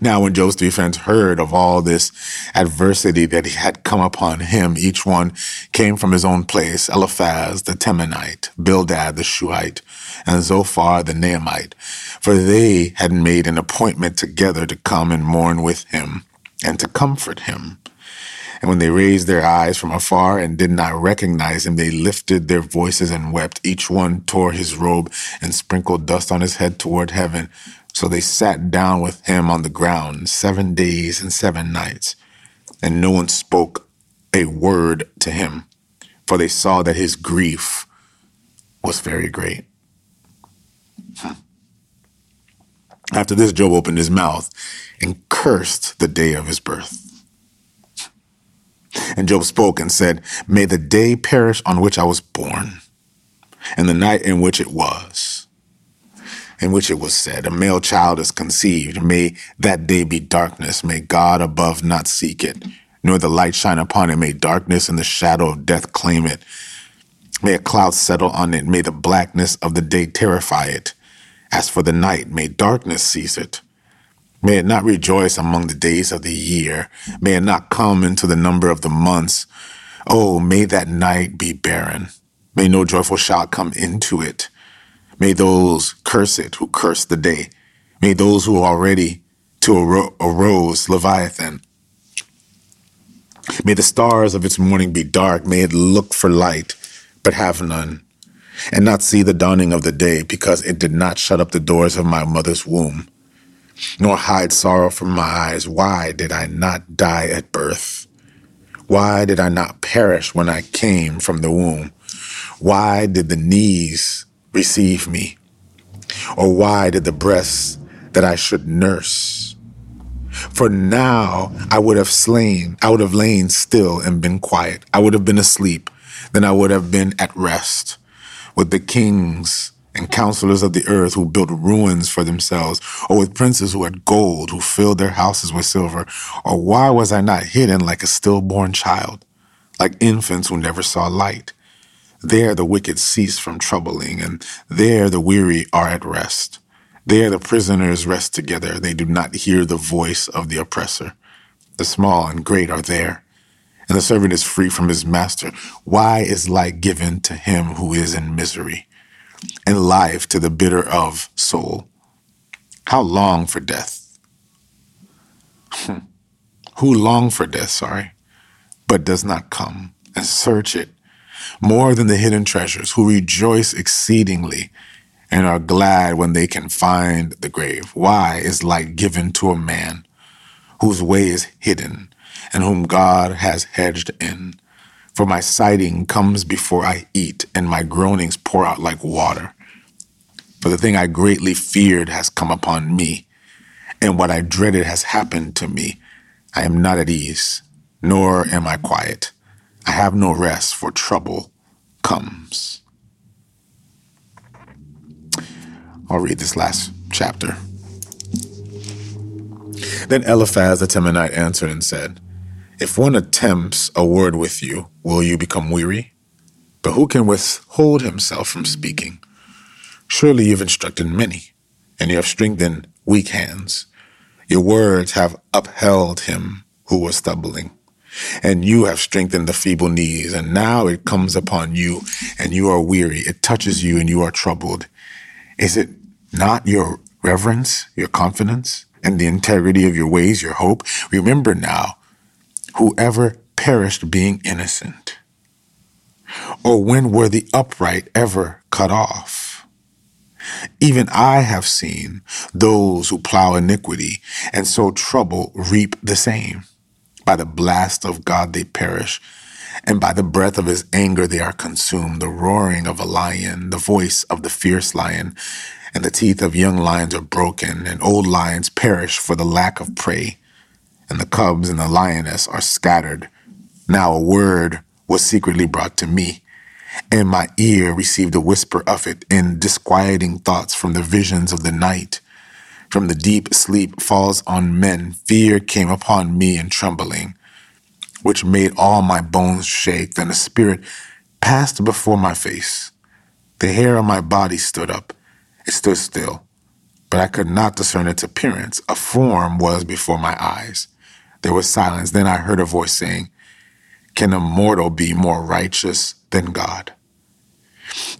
Now, 0.00 0.22
when 0.22 0.34
Job's 0.34 0.54
three 0.54 0.70
friends 0.70 0.98
heard 0.98 1.40
of 1.40 1.52
all 1.52 1.82
this 1.82 2.12
adversity 2.54 3.26
that 3.26 3.46
had 3.46 3.84
come 3.84 4.00
upon 4.00 4.40
him, 4.40 4.76
each 4.78 5.04
one 5.04 5.32
came 5.72 5.96
from 5.96 6.12
his 6.12 6.24
own 6.24 6.44
place 6.44 6.88
Eliphaz 6.88 7.62
the 7.62 7.72
Temanite, 7.72 8.50
Bildad 8.62 9.16
the 9.16 9.24
Shuhite, 9.24 9.82
and 10.26 10.42
Zophar 10.42 11.02
the 11.02 11.12
Naamite, 11.12 11.74
for 12.20 12.34
they 12.34 12.92
had 12.96 13.12
made 13.12 13.46
an 13.46 13.58
appointment 13.58 14.16
together 14.16 14.66
to 14.66 14.76
come 14.76 15.12
and 15.12 15.24
mourn 15.24 15.62
with 15.62 15.84
him 15.84 16.24
and 16.64 16.78
to 16.78 16.88
comfort 16.88 17.40
him. 17.40 17.78
And 18.60 18.68
when 18.68 18.78
they 18.78 18.90
raised 18.90 19.26
their 19.26 19.44
eyes 19.44 19.78
from 19.78 19.92
afar 19.92 20.38
and 20.38 20.58
did 20.58 20.70
not 20.70 21.00
recognize 21.00 21.64
him, 21.64 21.76
they 21.76 21.90
lifted 21.90 22.48
their 22.48 22.60
voices 22.60 23.10
and 23.10 23.32
wept. 23.32 23.60
Each 23.62 23.88
one 23.88 24.22
tore 24.22 24.52
his 24.52 24.76
robe 24.76 25.12
and 25.40 25.54
sprinkled 25.54 26.06
dust 26.06 26.32
on 26.32 26.40
his 26.40 26.56
head 26.56 26.78
toward 26.78 27.12
heaven. 27.12 27.50
So 27.98 28.06
they 28.06 28.20
sat 28.20 28.70
down 28.70 29.00
with 29.00 29.26
him 29.26 29.50
on 29.50 29.62
the 29.62 29.68
ground 29.68 30.28
seven 30.28 30.72
days 30.72 31.20
and 31.20 31.32
seven 31.32 31.72
nights. 31.72 32.14
And 32.80 33.00
no 33.00 33.10
one 33.10 33.26
spoke 33.26 33.88
a 34.32 34.44
word 34.44 35.10
to 35.18 35.32
him, 35.32 35.64
for 36.24 36.38
they 36.38 36.46
saw 36.46 36.84
that 36.84 36.94
his 36.94 37.16
grief 37.16 37.88
was 38.84 39.00
very 39.00 39.28
great. 39.28 39.64
After 43.12 43.34
this, 43.34 43.52
Job 43.52 43.72
opened 43.72 43.98
his 43.98 44.12
mouth 44.12 44.48
and 45.02 45.28
cursed 45.28 45.98
the 45.98 46.06
day 46.06 46.34
of 46.34 46.46
his 46.46 46.60
birth. 46.60 47.24
And 49.16 49.26
Job 49.26 49.42
spoke 49.42 49.80
and 49.80 49.90
said, 49.90 50.22
May 50.46 50.66
the 50.66 50.78
day 50.78 51.16
perish 51.16 51.60
on 51.66 51.80
which 51.80 51.98
I 51.98 52.04
was 52.04 52.20
born, 52.20 52.80
and 53.76 53.88
the 53.88 53.94
night 53.94 54.22
in 54.22 54.40
which 54.40 54.60
it 54.60 54.68
was, 54.68 55.37
in 56.60 56.72
which 56.72 56.90
it 56.90 56.98
was 56.98 57.14
said, 57.14 57.46
A 57.46 57.50
male 57.50 57.80
child 57.80 58.18
is 58.18 58.30
conceived. 58.30 59.02
May 59.02 59.36
that 59.58 59.86
day 59.86 60.04
be 60.04 60.20
darkness. 60.20 60.84
May 60.84 61.00
God 61.00 61.40
above 61.40 61.84
not 61.84 62.06
seek 62.06 62.42
it, 62.44 62.64
nor 63.02 63.18
the 63.18 63.28
light 63.28 63.54
shine 63.54 63.78
upon 63.78 64.10
it. 64.10 64.16
May 64.16 64.32
darkness 64.32 64.88
and 64.88 64.98
the 64.98 65.04
shadow 65.04 65.50
of 65.50 65.66
death 65.66 65.92
claim 65.92 66.26
it. 66.26 66.42
May 67.42 67.54
a 67.54 67.58
cloud 67.58 67.94
settle 67.94 68.30
on 68.30 68.54
it. 68.54 68.66
May 68.66 68.82
the 68.82 68.92
blackness 68.92 69.56
of 69.56 69.74
the 69.74 69.82
day 69.82 70.06
terrify 70.06 70.66
it. 70.66 70.94
As 71.52 71.68
for 71.68 71.82
the 71.82 71.92
night, 71.92 72.28
may 72.28 72.48
darkness 72.48 73.02
seize 73.02 73.38
it. 73.38 73.60
May 74.42 74.58
it 74.58 74.66
not 74.66 74.84
rejoice 74.84 75.38
among 75.38 75.66
the 75.66 75.74
days 75.74 76.12
of 76.12 76.22
the 76.22 76.32
year. 76.32 76.90
May 77.20 77.34
it 77.34 77.42
not 77.42 77.70
come 77.70 78.04
into 78.04 78.26
the 78.26 78.36
number 78.36 78.70
of 78.70 78.82
the 78.82 78.88
months. 78.88 79.46
Oh, 80.06 80.38
may 80.40 80.64
that 80.66 80.88
night 80.88 81.38
be 81.38 81.52
barren. 81.52 82.08
May 82.54 82.68
no 82.68 82.84
joyful 82.84 83.16
shout 83.16 83.50
come 83.50 83.72
into 83.76 84.20
it. 84.20 84.48
May 85.20 85.32
those 85.34 85.94
curse 86.04 86.38
it 86.38 86.56
who 86.56 86.68
curse 86.68 87.04
the 87.06 87.16
day. 87.16 87.50
May 88.02 88.14
those 88.14 88.46
who 88.46 88.62
are 88.62 88.72
already 88.74 89.22
to 89.62 89.72
aro- 89.72 90.14
arose 90.20 90.88
Leviathan. 90.88 91.62
May 93.64 93.74
the 93.74 93.82
stars 93.82 94.34
of 94.34 94.44
its 94.44 94.58
morning 94.58 94.92
be 94.92 95.04
dark. 95.04 95.46
May 95.46 95.62
it 95.62 95.72
look 95.74 96.14
for 96.14 96.30
light, 96.30 96.76
but 97.24 97.34
have 97.34 97.62
none, 97.62 98.04
and 98.72 98.84
not 98.84 99.02
see 99.02 99.22
the 99.22 99.34
dawning 99.34 99.72
of 99.72 99.82
the 99.82 99.92
day, 99.92 100.22
because 100.22 100.64
it 100.64 100.78
did 100.78 100.92
not 100.92 101.18
shut 101.18 101.40
up 101.40 101.52
the 101.52 101.60
doors 101.60 101.96
of 101.96 102.06
my 102.06 102.24
mother's 102.24 102.66
womb 102.66 103.02
nor 104.00 104.16
hide 104.16 104.52
sorrow 104.52 104.90
from 104.90 105.10
my 105.10 105.22
eyes. 105.22 105.68
Why 105.68 106.12
did 106.12 106.32
I 106.32 106.46
not 106.46 106.96
die 106.96 107.28
at 107.28 107.52
birth? 107.52 108.06
Why 108.86 109.26
did 109.26 109.40
I 109.40 109.50
not 109.50 109.82
perish 109.82 110.34
when 110.34 110.48
I 110.48 110.62
came 110.62 111.20
from 111.20 111.38
the 111.38 111.50
womb? 111.50 111.92
Why 112.60 113.06
did 113.06 113.30
the 113.30 113.36
knees 113.36 114.26
receive 114.58 115.06
me? 115.06 115.36
Or 116.36 116.52
why 116.52 116.90
did 116.90 117.04
the 117.04 117.12
breasts 117.12 117.78
that 118.12 118.24
I 118.24 118.34
should 118.34 118.66
nurse? 118.66 119.54
For 120.30 120.68
now 120.68 121.52
I 121.70 121.78
would 121.78 121.96
have 121.96 122.08
slain, 122.08 122.76
I 122.82 122.90
would 122.90 123.00
have 123.00 123.14
lain 123.14 123.48
still 123.48 124.00
and 124.00 124.20
been 124.20 124.38
quiet. 124.40 124.84
I 124.92 124.98
would 124.98 125.14
have 125.14 125.24
been 125.24 125.38
asleep, 125.38 125.90
then 126.32 126.44
I 126.44 126.52
would 126.52 126.70
have 126.70 126.90
been 126.90 127.14
at 127.18 127.36
rest 127.36 127.98
with 128.56 128.70
the 128.70 128.80
kings 128.80 129.72
and 129.94 130.10
counselors 130.10 130.62
of 130.62 130.72
the 130.72 130.86
earth 130.86 131.14
who 131.14 131.24
built 131.24 131.50
ruins 131.50 132.08
for 132.08 132.24
themselves, 132.24 132.80
or 133.08 133.18
with 133.18 133.34
princes 133.34 133.72
who 133.72 133.84
had 133.84 134.04
gold, 134.04 134.50
who 134.50 134.60
filled 134.60 134.98
their 134.98 135.10
houses 135.10 135.52
with 135.52 135.64
silver? 135.64 136.06
Or 136.44 136.60
why 136.60 136.90
was 136.90 137.10
I 137.12 137.20
not 137.20 137.42
hidden 137.42 137.80
like 137.80 138.02
a 138.02 138.06
stillborn 138.06 138.72
child, 138.72 139.24
like 139.80 139.94
infants 140.00 140.48
who 140.48 140.56
never 140.56 140.82
saw 140.82 141.06
light? 141.06 141.52
There 142.22 142.54
the 142.54 142.64
wicked 142.64 142.98
cease 142.98 143.38
from 143.38 143.58
troubling, 143.58 144.20
and 144.20 144.44
there 144.68 145.08
the 145.08 145.20
weary 145.20 145.66
are 145.72 145.88
at 145.88 146.04
rest. 146.04 146.58
There 147.06 147.30
the 147.30 147.38
prisoners 147.38 148.06
rest 148.06 148.34
together. 148.34 148.78
They 148.78 148.94
do 148.94 149.06
not 149.06 149.34
hear 149.34 149.64
the 149.64 149.76
voice 149.76 150.28
of 150.28 150.48
the 150.48 150.58
oppressor. 150.58 151.14
The 151.76 151.84
small 151.84 152.26
and 152.26 152.44
great 152.44 152.70
are 152.70 152.82
there, 152.82 153.24
and 153.88 153.96
the 153.96 154.02
servant 154.02 154.32
is 154.32 154.42
free 154.42 154.68
from 154.68 154.88
his 154.88 155.06
master. 155.06 155.52
Why 155.84 156.20
is 156.20 156.48
light 156.48 156.80
given 156.80 157.20
to 157.20 157.34
him 157.34 157.74
who 157.74 157.94
is 157.94 158.14
in 158.14 158.34
misery? 158.34 158.88
and 159.66 159.86
life 159.86 160.28
to 160.28 160.40
the 160.40 160.50
bitter 160.50 160.86
of 160.86 161.30
soul. 161.34 161.88
How 162.86 163.00
long 163.00 163.46
for 163.46 163.60
death? 163.60 164.18
Hmm. 165.70 165.98
Who 166.78 166.94
long 166.94 167.30
for 167.30 167.46
death, 167.46 167.70
sorry, 167.70 168.12
but 168.86 169.04
does 169.04 169.24
not 169.24 169.50
come 169.50 169.94
and 170.16 170.24
search 170.24 170.74
it 170.74 170.90
more 171.60 171.94
than 171.94 172.06
the 172.06 172.16
hidden 172.16 172.44
treasures, 172.44 172.92
who 172.92 173.08
rejoice 173.08 173.72
exceedingly 173.74 174.70
and 175.30 175.46
are 175.46 175.58
glad 175.58 176.14
when 176.14 176.32
they 176.32 176.46
can 176.46 176.68
find 176.68 177.32
the 177.32 177.48
grave. 177.48 177.90
Why 177.94 178.36
is 178.38 178.64
light 178.64 178.96
given 178.96 179.32
to 179.32 179.50
a 179.50 179.56
man 179.56 180.06
whose 180.80 181.02
way 181.02 181.28
is 181.28 181.48
hidden 181.58 182.12
and 182.52 182.62
whom 182.62 182.84
God 182.84 183.32
has 183.32 183.64
hedged 183.64 184.10
in? 184.20 184.54
For 185.14 185.26
my 185.26 185.40
sighing 185.40 186.06
comes 186.06 186.44
before 186.44 186.84
I 186.84 187.08
eat, 187.12 187.44
and 187.52 187.68
my 187.68 187.82
groanings 187.82 188.36
pour 188.36 188.64
out 188.64 188.78
like 188.78 189.02
water. 189.02 189.52
For 190.60 190.68
the 190.68 190.78
thing 190.78 190.94
I 190.94 191.08
greatly 191.08 191.54
feared 191.54 192.08
has 192.08 192.30
come 192.30 192.52
upon 192.52 192.94
me, 192.94 193.26
and 194.00 194.16
what 194.16 194.30
I 194.30 194.42
dreaded 194.42 194.86
has 194.86 195.02
happened 195.02 195.56
to 195.56 195.66
me. 195.66 196.00
I 196.54 196.62
am 196.62 196.80
not 196.80 196.98
at 196.98 197.10
ease, 197.10 197.62
nor 198.00 198.46
am 198.46 198.68
I 198.68 198.76
quiet. 198.76 199.32
I 199.88 199.92
have 199.92 200.14
no 200.14 200.34
rest, 200.34 200.74
for 200.74 200.90
trouble 200.90 201.50
comes. 202.02 202.82
I'll 206.10 206.18
read 206.18 206.38
this 206.38 206.56
last 206.56 206.92
chapter. 207.10 207.56
Then 210.08 210.24
Eliphaz 210.24 210.80
the 210.80 210.86
Temanite 210.86 211.34
answered 211.34 211.70
and 211.70 211.82
said, 211.82 212.20
if 212.78 212.98
one 212.98 213.14
attempts 213.14 213.90
a 213.96 214.04
word 214.04 214.36
with 214.36 214.62
you, 214.62 214.90
will 215.02 215.22
you 215.22 215.38
become 215.38 215.70
weary? 215.70 216.12
But 216.82 216.92
who 216.92 217.08
can 217.08 217.26
withhold 217.26 218.02
himself 218.02 218.46
from 218.46 218.66
speaking? 218.66 219.20
Surely 220.06 220.48
you've 220.48 220.60
instructed 220.60 221.06
many, 221.06 221.52
and 221.98 222.10
you 222.10 222.16
have 222.16 222.26
strengthened 222.26 222.88
weak 223.06 223.28
hands. 223.28 223.86
Your 224.48 224.60
words 224.60 225.12
have 225.12 225.40
upheld 225.54 226.20
him 226.20 226.64
who 226.88 226.98
was 226.98 227.16
stumbling, 227.16 227.70
and 228.42 228.64
you 228.64 228.84
have 228.84 228.98
strengthened 228.98 229.46
the 229.46 229.52
feeble 229.52 229.88
knees. 229.88 230.32
And 230.32 230.52
now 230.52 230.86
it 230.86 231.04
comes 231.04 231.36
upon 231.36 231.74
you, 231.74 232.02
and 232.38 232.52
you 232.52 232.68
are 232.68 232.80
weary. 232.80 233.20
It 233.20 233.42
touches 233.42 233.84
you, 233.84 233.98
and 233.98 234.08
you 234.08 234.22
are 234.22 234.30
troubled. 234.30 234.86
Is 235.58 235.76
it 235.76 235.90
not 236.32 236.66
your 236.66 237.00
reverence, 237.22 237.88
your 237.96 238.08
confidence, 238.08 238.86
and 239.02 239.18
the 239.18 239.26
integrity 239.26 239.86
of 239.86 239.96
your 239.96 240.08
ways, 240.08 240.42
your 240.42 240.54
hope? 240.54 240.82
Remember 241.10 241.54
now 241.54 241.96
whoever 242.76 243.36
perished 243.56 244.10
being 244.10 244.40
innocent? 244.44 245.18
Or 246.64 246.82
when 246.84 247.10
were 247.10 247.28
the 247.28 247.48
upright 247.54 248.08
ever 248.14 248.62
cut 248.70 248.90
off? 248.90 249.66
Even 250.80 251.08
I 251.10 251.40
have 251.40 251.66
seen 251.66 252.22
those 252.54 253.08
who 253.08 253.18
plow 253.18 253.54
iniquity 253.54 254.20
and 254.52 254.66
sow 254.66 254.90
trouble 254.90 255.52
reap 255.54 255.96
the 256.02 256.16
same. 256.16 256.64
By 257.28 257.36
the 257.36 257.44
blast 257.44 258.06
of 258.06 258.24
God 258.24 258.54
they 258.54 258.64
perish, 258.64 259.20
and 259.84 260.00
by 260.00 260.14
the 260.14 260.22
breath 260.22 260.56
of 260.56 260.64
his 260.64 260.86
anger 260.94 261.26
they 261.26 261.40
are 261.40 261.52
consumed. 261.52 262.22
The 262.22 262.28
roaring 262.28 262.86
of 262.86 262.98
a 262.98 263.04
lion, 263.04 263.68
the 263.68 263.76
voice 263.76 264.24
of 264.24 264.42
the 264.42 264.48
fierce 264.48 264.94
lion, 264.94 265.36
and 265.94 266.02
the 266.02 266.10
teeth 266.10 266.40
of 266.40 266.56
young 266.56 266.78
lions 266.78 267.14
are 267.14 267.20
broken, 267.20 267.86
and 267.86 268.02
old 268.02 268.26
lions 268.26 268.70
perish 268.70 269.18
for 269.18 269.36
the 269.36 269.44
lack 269.44 269.80
of 269.80 269.94
prey 269.94 270.38
and 271.10 271.20
the 271.20 271.26
cubs 271.26 271.68
and 271.68 271.78
the 271.78 271.88
lioness 271.88 272.48
are 272.48 272.60
scattered. 272.62 273.28
Now 273.88 274.14
a 274.14 274.20
word 274.22 274.80
was 275.06 275.24
secretly 275.24 275.66
brought 275.66 275.96
to 275.98 276.06
me, 276.06 276.42
and 277.12 277.28
my 277.28 277.48
ear 277.58 277.94
received 277.94 278.34
a 278.34 278.40
whisper 278.40 278.82
of 278.86 279.06
it 279.06 279.24
in 279.30 279.58
disquieting 279.58 280.38
thoughts 280.38 280.74
from 280.74 280.94
the 280.94 281.02
visions 281.02 281.52
of 281.52 281.62
the 281.62 281.72
night. 281.72 282.20
From 282.90 283.08
the 283.08 283.14
deep 283.14 283.52
sleep 283.52 284.00
falls 284.00 284.42
on 284.46 284.80
men, 284.80 285.12
fear 285.12 285.60
came 285.60 285.90
upon 285.90 286.38
me 286.38 286.56
in 286.56 286.70
trembling, 286.70 287.34
which 288.22 288.44
made 288.44 288.72
all 288.76 289.02
my 289.02 289.20
bones 289.20 289.66
shake. 289.66 290.14
Then 290.14 290.30
a 290.30 290.34
spirit 290.34 290.80
passed 291.40 291.84
before 291.84 292.16
my 292.16 292.34
face. 292.34 292.92
The 293.58 293.72
hair 293.72 293.98
on 293.98 294.06
my 294.06 294.20
body 294.20 294.56
stood 294.56 294.90
up. 294.90 295.12
It 295.66 295.72
stood 295.72 295.98
still, 295.98 296.44
but 297.10 297.20
I 297.20 297.26
could 297.26 297.48
not 297.48 297.76
discern 297.76 298.06
its 298.06 298.22
appearance. 298.22 298.80
A 298.88 298.94
form 298.94 299.58
was 299.58 299.84
before 299.84 300.18
my 300.18 300.36
eyes. 300.40 300.88
There 301.42 301.52
was 301.52 301.68
silence. 301.68 302.12
Then 302.12 302.26
I 302.26 302.38
heard 302.38 302.60
a 302.60 302.64
voice 302.64 302.92
saying, 302.92 303.28
Can 304.14 304.32
a 304.32 304.40
mortal 304.40 304.88
be 304.88 305.12
more 305.12 305.42
righteous 305.42 306.14
than 306.30 306.46
God? 306.46 306.94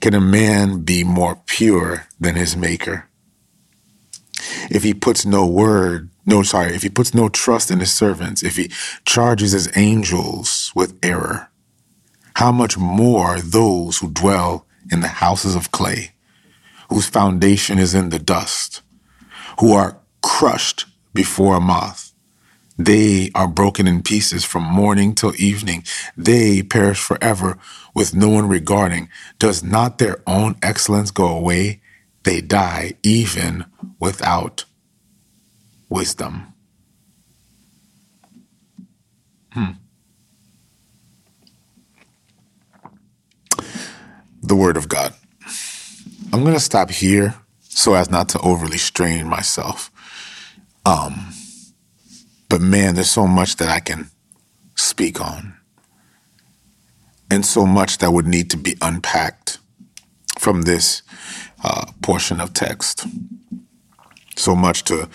Can 0.01 0.15
a 0.15 0.21
man 0.21 0.83
be 0.83 1.05
more 1.05 1.41
pure 1.47 2.07
than 2.21 2.37
his 2.37 2.57
maker? 2.57 3.09
If 4.71 4.83
he 4.83 4.95
puts 4.95 5.27
no 5.27 5.47
word, 5.47 6.11
no, 6.27 6.43
sorry, 6.43 6.75
if 6.75 6.83
he 6.83 6.89
puts 6.89 7.15
no 7.15 7.29
trust 7.29 7.71
in 7.71 7.81
his 7.81 7.93
servants, 7.93 8.43
if 8.43 8.57
he 8.57 8.71
charges 9.05 9.53
his 9.53 9.71
angels 9.77 10.73
with 10.75 10.99
error, 11.03 11.51
how 12.35 12.53
much 12.53 12.79
more 12.79 13.41
those 13.41 13.99
who 13.99 14.11
dwell 14.11 14.67
in 14.91 15.01
the 15.01 15.09
houses 15.09 15.55
of 15.55 15.73
clay, 15.73 16.13
whose 16.89 17.09
foundation 17.09 17.79
is 17.79 17.95
in 17.95 18.11
the 18.11 18.19
dust, 18.19 18.83
who 19.61 19.73
are 19.73 19.99
crushed 20.23 20.87
before 21.15 21.57
a 21.57 21.61
moth, 21.61 22.09
they 22.79 23.33
are 23.35 23.49
broken 23.49 23.89
in 23.89 24.03
pieces 24.03 24.45
from 24.45 24.63
morning 24.63 25.13
till 25.13 25.35
evening. 25.37 25.83
They 26.17 26.63
perish 26.63 27.03
forever 27.03 27.59
with 27.93 28.15
no 28.15 28.29
one 28.29 28.49
regarding. 28.49 29.09
Does 29.41 29.65
not 29.65 29.99
their 29.99 30.23
own 30.29 30.55
excellence 30.63 31.11
go 31.11 31.27
away? 31.27 31.81
They 32.25 32.41
die 32.41 32.95
even 33.03 33.65
without 33.99 34.65
wisdom. 35.89 36.53
Hmm. 39.53 39.73
The 44.43 44.57
Word 44.57 44.77
of 44.77 44.89
God. 44.89 45.15
I'm 46.33 46.43
going 46.43 46.55
to 46.55 46.61
stop 46.61 46.91
here 46.91 47.35
so 47.61 47.95
as 47.95 48.11
not 48.11 48.29
to 48.31 48.41
overly 48.41 48.79
strain 48.79 49.27
myself. 49.27 49.91
Um, 50.85 51.33
but 52.49 52.61
man, 52.61 52.95
there's 52.95 53.11
so 53.11 53.27
much 53.27 53.57
that 53.57 53.69
I 53.69 53.81
can 53.81 54.11
speak 54.75 55.21
on, 55.21 55.55
and 57.31 57.45
so 57.45 57.67
much 57.67 57.99
that 57.99 58.13
would 58.13 58.27
need 58.27 58.51
to 58.51 58.57
be 58.57 58.77
unpacked 58.81 59.59
from 60.39 60.63
this 60.63 61.03
uh, 61.63 61.87
portion 62.03 62.41
of 62.41 62.55
text. 62.55 63.07
So 64.37 64.55
much 64.55 64.85
to 64.85 65.09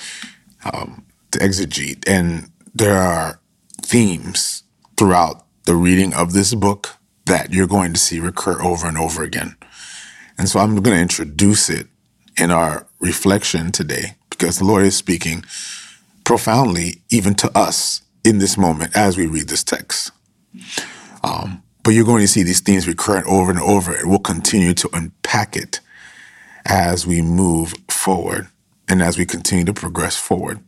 um, 0.72 1.06
to 1.32 1.40
exegete, 1.40 2.08
and 2.08 2.50
there 2.74 2.98
are 2.98 3.40
themes 3.82 4.64
throughout 4.98 5.46
the 5.66 5.76
reading 5.76 6.14
of 6.14 6.34
this 6.34 6.54
book 6.54 6.98
that 7.26 7.52
you're 7.52 7.68
going 7.68 7.94
to 7.94 8.00
see 8.00 8.20
recur 8.20 8.62
over 8.62 8.88
and 8.88 8.98
over 8.98 9.24
again. 9.24 9.56
And 10.38 10.50
so 10.50 10.60
I'm 10.60 10.76
going 10.76 10.96
to 10.96 11.02
introduce 11.02 11.70
it 11.70 11.88
in 12.38 12.52
our 12.52 12.88
reflection 13.00 13.72
today 13.72 14.16
because 14.30 14.60
the 14.60 14.66
Lord 14.66 14.84
is 14.84 14.96
speaking 14.96 15.46
profoundly, 16.24 17.02
even 17.10 17.36
to 17.36 17.58
us 17.58 18.02
in 18.24 18.40
this 18.40 18.58
moment 18.58 18.96
as 18.96 19.18
we 19.18 19.28
read 19.28 19.48
this 19.48 19.64
text. 19.64 20.12
Um, 21.24 21.64
but 21.84 21.92
you're 21.92 22.06
going 22.06 22.22
to 22.22 22.28
see 22.28 22.44
these 22.44 22.62
themes 22.62 22.88
recurrent 22.88 23.28
over 23.28 23.52
and 23.52 23.60
over, 23.60 23.94
and 23.94 24.10
we'll 24.10 24.20
continue 24.20 24.74
to 24.74 24.90
unpack 24.94 25.56
it 25.56 25.80
as 26.66 27.06
we 27.06 27.22
move 27.22 27.74
forward 27.90 28.48
and 28.88 29.02
as 29.02 29.18
we 29.18 29.26
continue 29.26 29.66
to 29.66 29.74
progress 29.74 30.18
forward. 30.18 30.60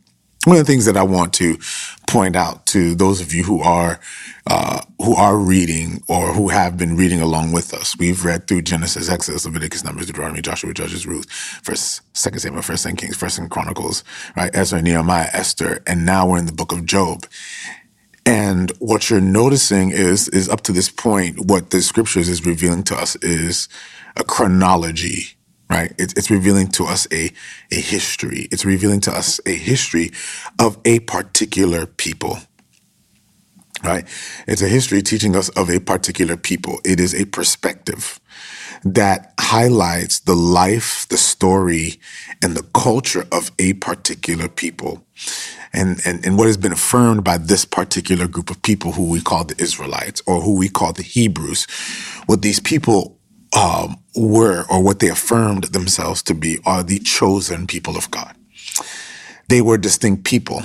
One 0.46 0.56
of 0.56 0.64
the 0.64 0.72
things 0.72 0.84
that 0.84 0.96
I 0.96 1.02
want 1.02 1.32
to 1.34 1.58
point 2.06 2.36
out 2.36 2.66
to 2.66 2.94
those 2.94 3.20
of 3.20 3.34
you 3.34 3.42
who 3.42 3.62
are 3.62 3.98
uh, 4.46 4.80
who 4.98 5.16
are 5.16 5.36
reading 5.36 6.04
or 6.08 6.32
who 6.32 6.48
have 6.50 6.78
been 6.78 6.96
reading 6.96 7.20
along 7.20 7.50
with 7.50 7.74
us, 7.74 7.98
we've 7.98 8.24
read 8.24 8.46
through 8.46 8.62
Genesis, 8.62 9.10
Exodus, 9.10 9.44
Leviticus, 9.44 9.82
Numbers, 9.82 10.06
Deuteronomy, 10.06 10.40
Joshua, 10.40 10.72
Judges, 10.72 11.04
Ruth, 11.04 11.28
First, 11.28 12.02
Second 12.16 12.38
Samuel, 12.38 12.62
First 12.62 12.86
and 12.86 12.96
Kings, 12.96 13.16
First 13.16 13.38
and 13.38 13.50
Chronicles, 13.50 14.04
right? 14.36 14.54
Ezra, 14.54 14.80
Nehemiah, 14.80 15.30
Esther, 15.32 15.82
and 15.84 16.06
now 16.06 16.28
we're 16.28 16.38
in 16.38 16.46
the 16.46 16.52
book 16.52 16.70
of 16.70 16.86
Job. 16.86 17.26
And 18.24 18.70
what 18.78 19.10
you're 19.10 19.20
noticing 19.20 19.90
is 19.90 20.28
is 20.28 20.48
up 20.48 20.60
to 20.62 20.72
this 20.72 20.88
point, 20.88 21.46
what 21.46 21.70
the 21.70 21.82
scriptures 21.82 22.28
is 22.28 22.46
revealing 22.46 22.84
to 22.84 22.96
us 22.96 23.16
is 23.16 23.68
a 24.16 24.22
chronology 24.22 25.35
right? 25.70 25.92
It's, 25.98 26.12
it's 26.14 26.30
revealing 26.30 26.68
to 26.68 26.84
us 26.84 27.06
a, 27.12 27.32
a 27.72 27.80
history. 27.80 28.48
It's 28.52 28.64
revealing 28.64 29.00
to 29.02 29.12
us 29.12 29.40
a 29.46 29.54
history 29.54 30.10
of 30.60 30.78
a 30.84 31.00
particular 31.00 31.86
people, 31.86 32.38
right? 33.84 34.06
It's 34.46 34.62
a 34.62 34.68
history 34.68 35.02
teaching 35.02 35.34
us 35.36 35.48
of 35.50 35.70
a 35.70 35.80
particular 35.80 36.36
people. 36.36 36.80
It 36.84 37.00
is 37.00 37.14
a 37.14 37.24
perspective 37.26 38.20
that 38.84 39.34
highlights 39.40 40.20
the 40.20 40.34
life, 40.34 41.06
the 41.08 41.16
story, 41.16 42.00
and 42.42 42.56
the 42.56 42.62
culture 42.74 43.26
of 43.32 43.50
a 43.58 43.72
particular 43.74 44.48
people. 44.48 45.04
And, 45.72 46.00
and, 46.06 46.24
and 46.24 46.38
what 46.38 46.46
has 46.46 46.56
been 46.56 46.72
affirmed 46.72 47.24
by 47.24 47.38
this 47.38 47.64
particular 47.64 48.28
group 48.28 48.50
of 48.50 48.62
people 48.62 48.92
who 48.92 49.08
we 49.08 49.20
call 49.20 49.44
the 49.44 49.60
Israelites 49.60 50.22
or 50.26 50.40
who 50.40 50.56
we 50.56 50.68
call 50.68 50.92
the 50.92 51.02
Hebrews, 51.02 51.66
what 52.26 52.42
these 52.42 52.60
people 52.60 53.15
um, 53.56 53.98
were 54.16 54.66
or 54.70 54.82
what 54.84 55.00
they 55.00 55.08
affirmed 55.10 55.66
themselves 55.66 56.22
to 56.24 56.34
be 56.34 56.60
are 56.66 56.84
the 56.84 57.00
chosen 57.00 57.66
people 57.68 57.96
of 57.98 58.10
God. 58.12 58.36
They 59.48 59.62
were 59.62 59.78
distinct 59.78 60.24
people 60.24 60.62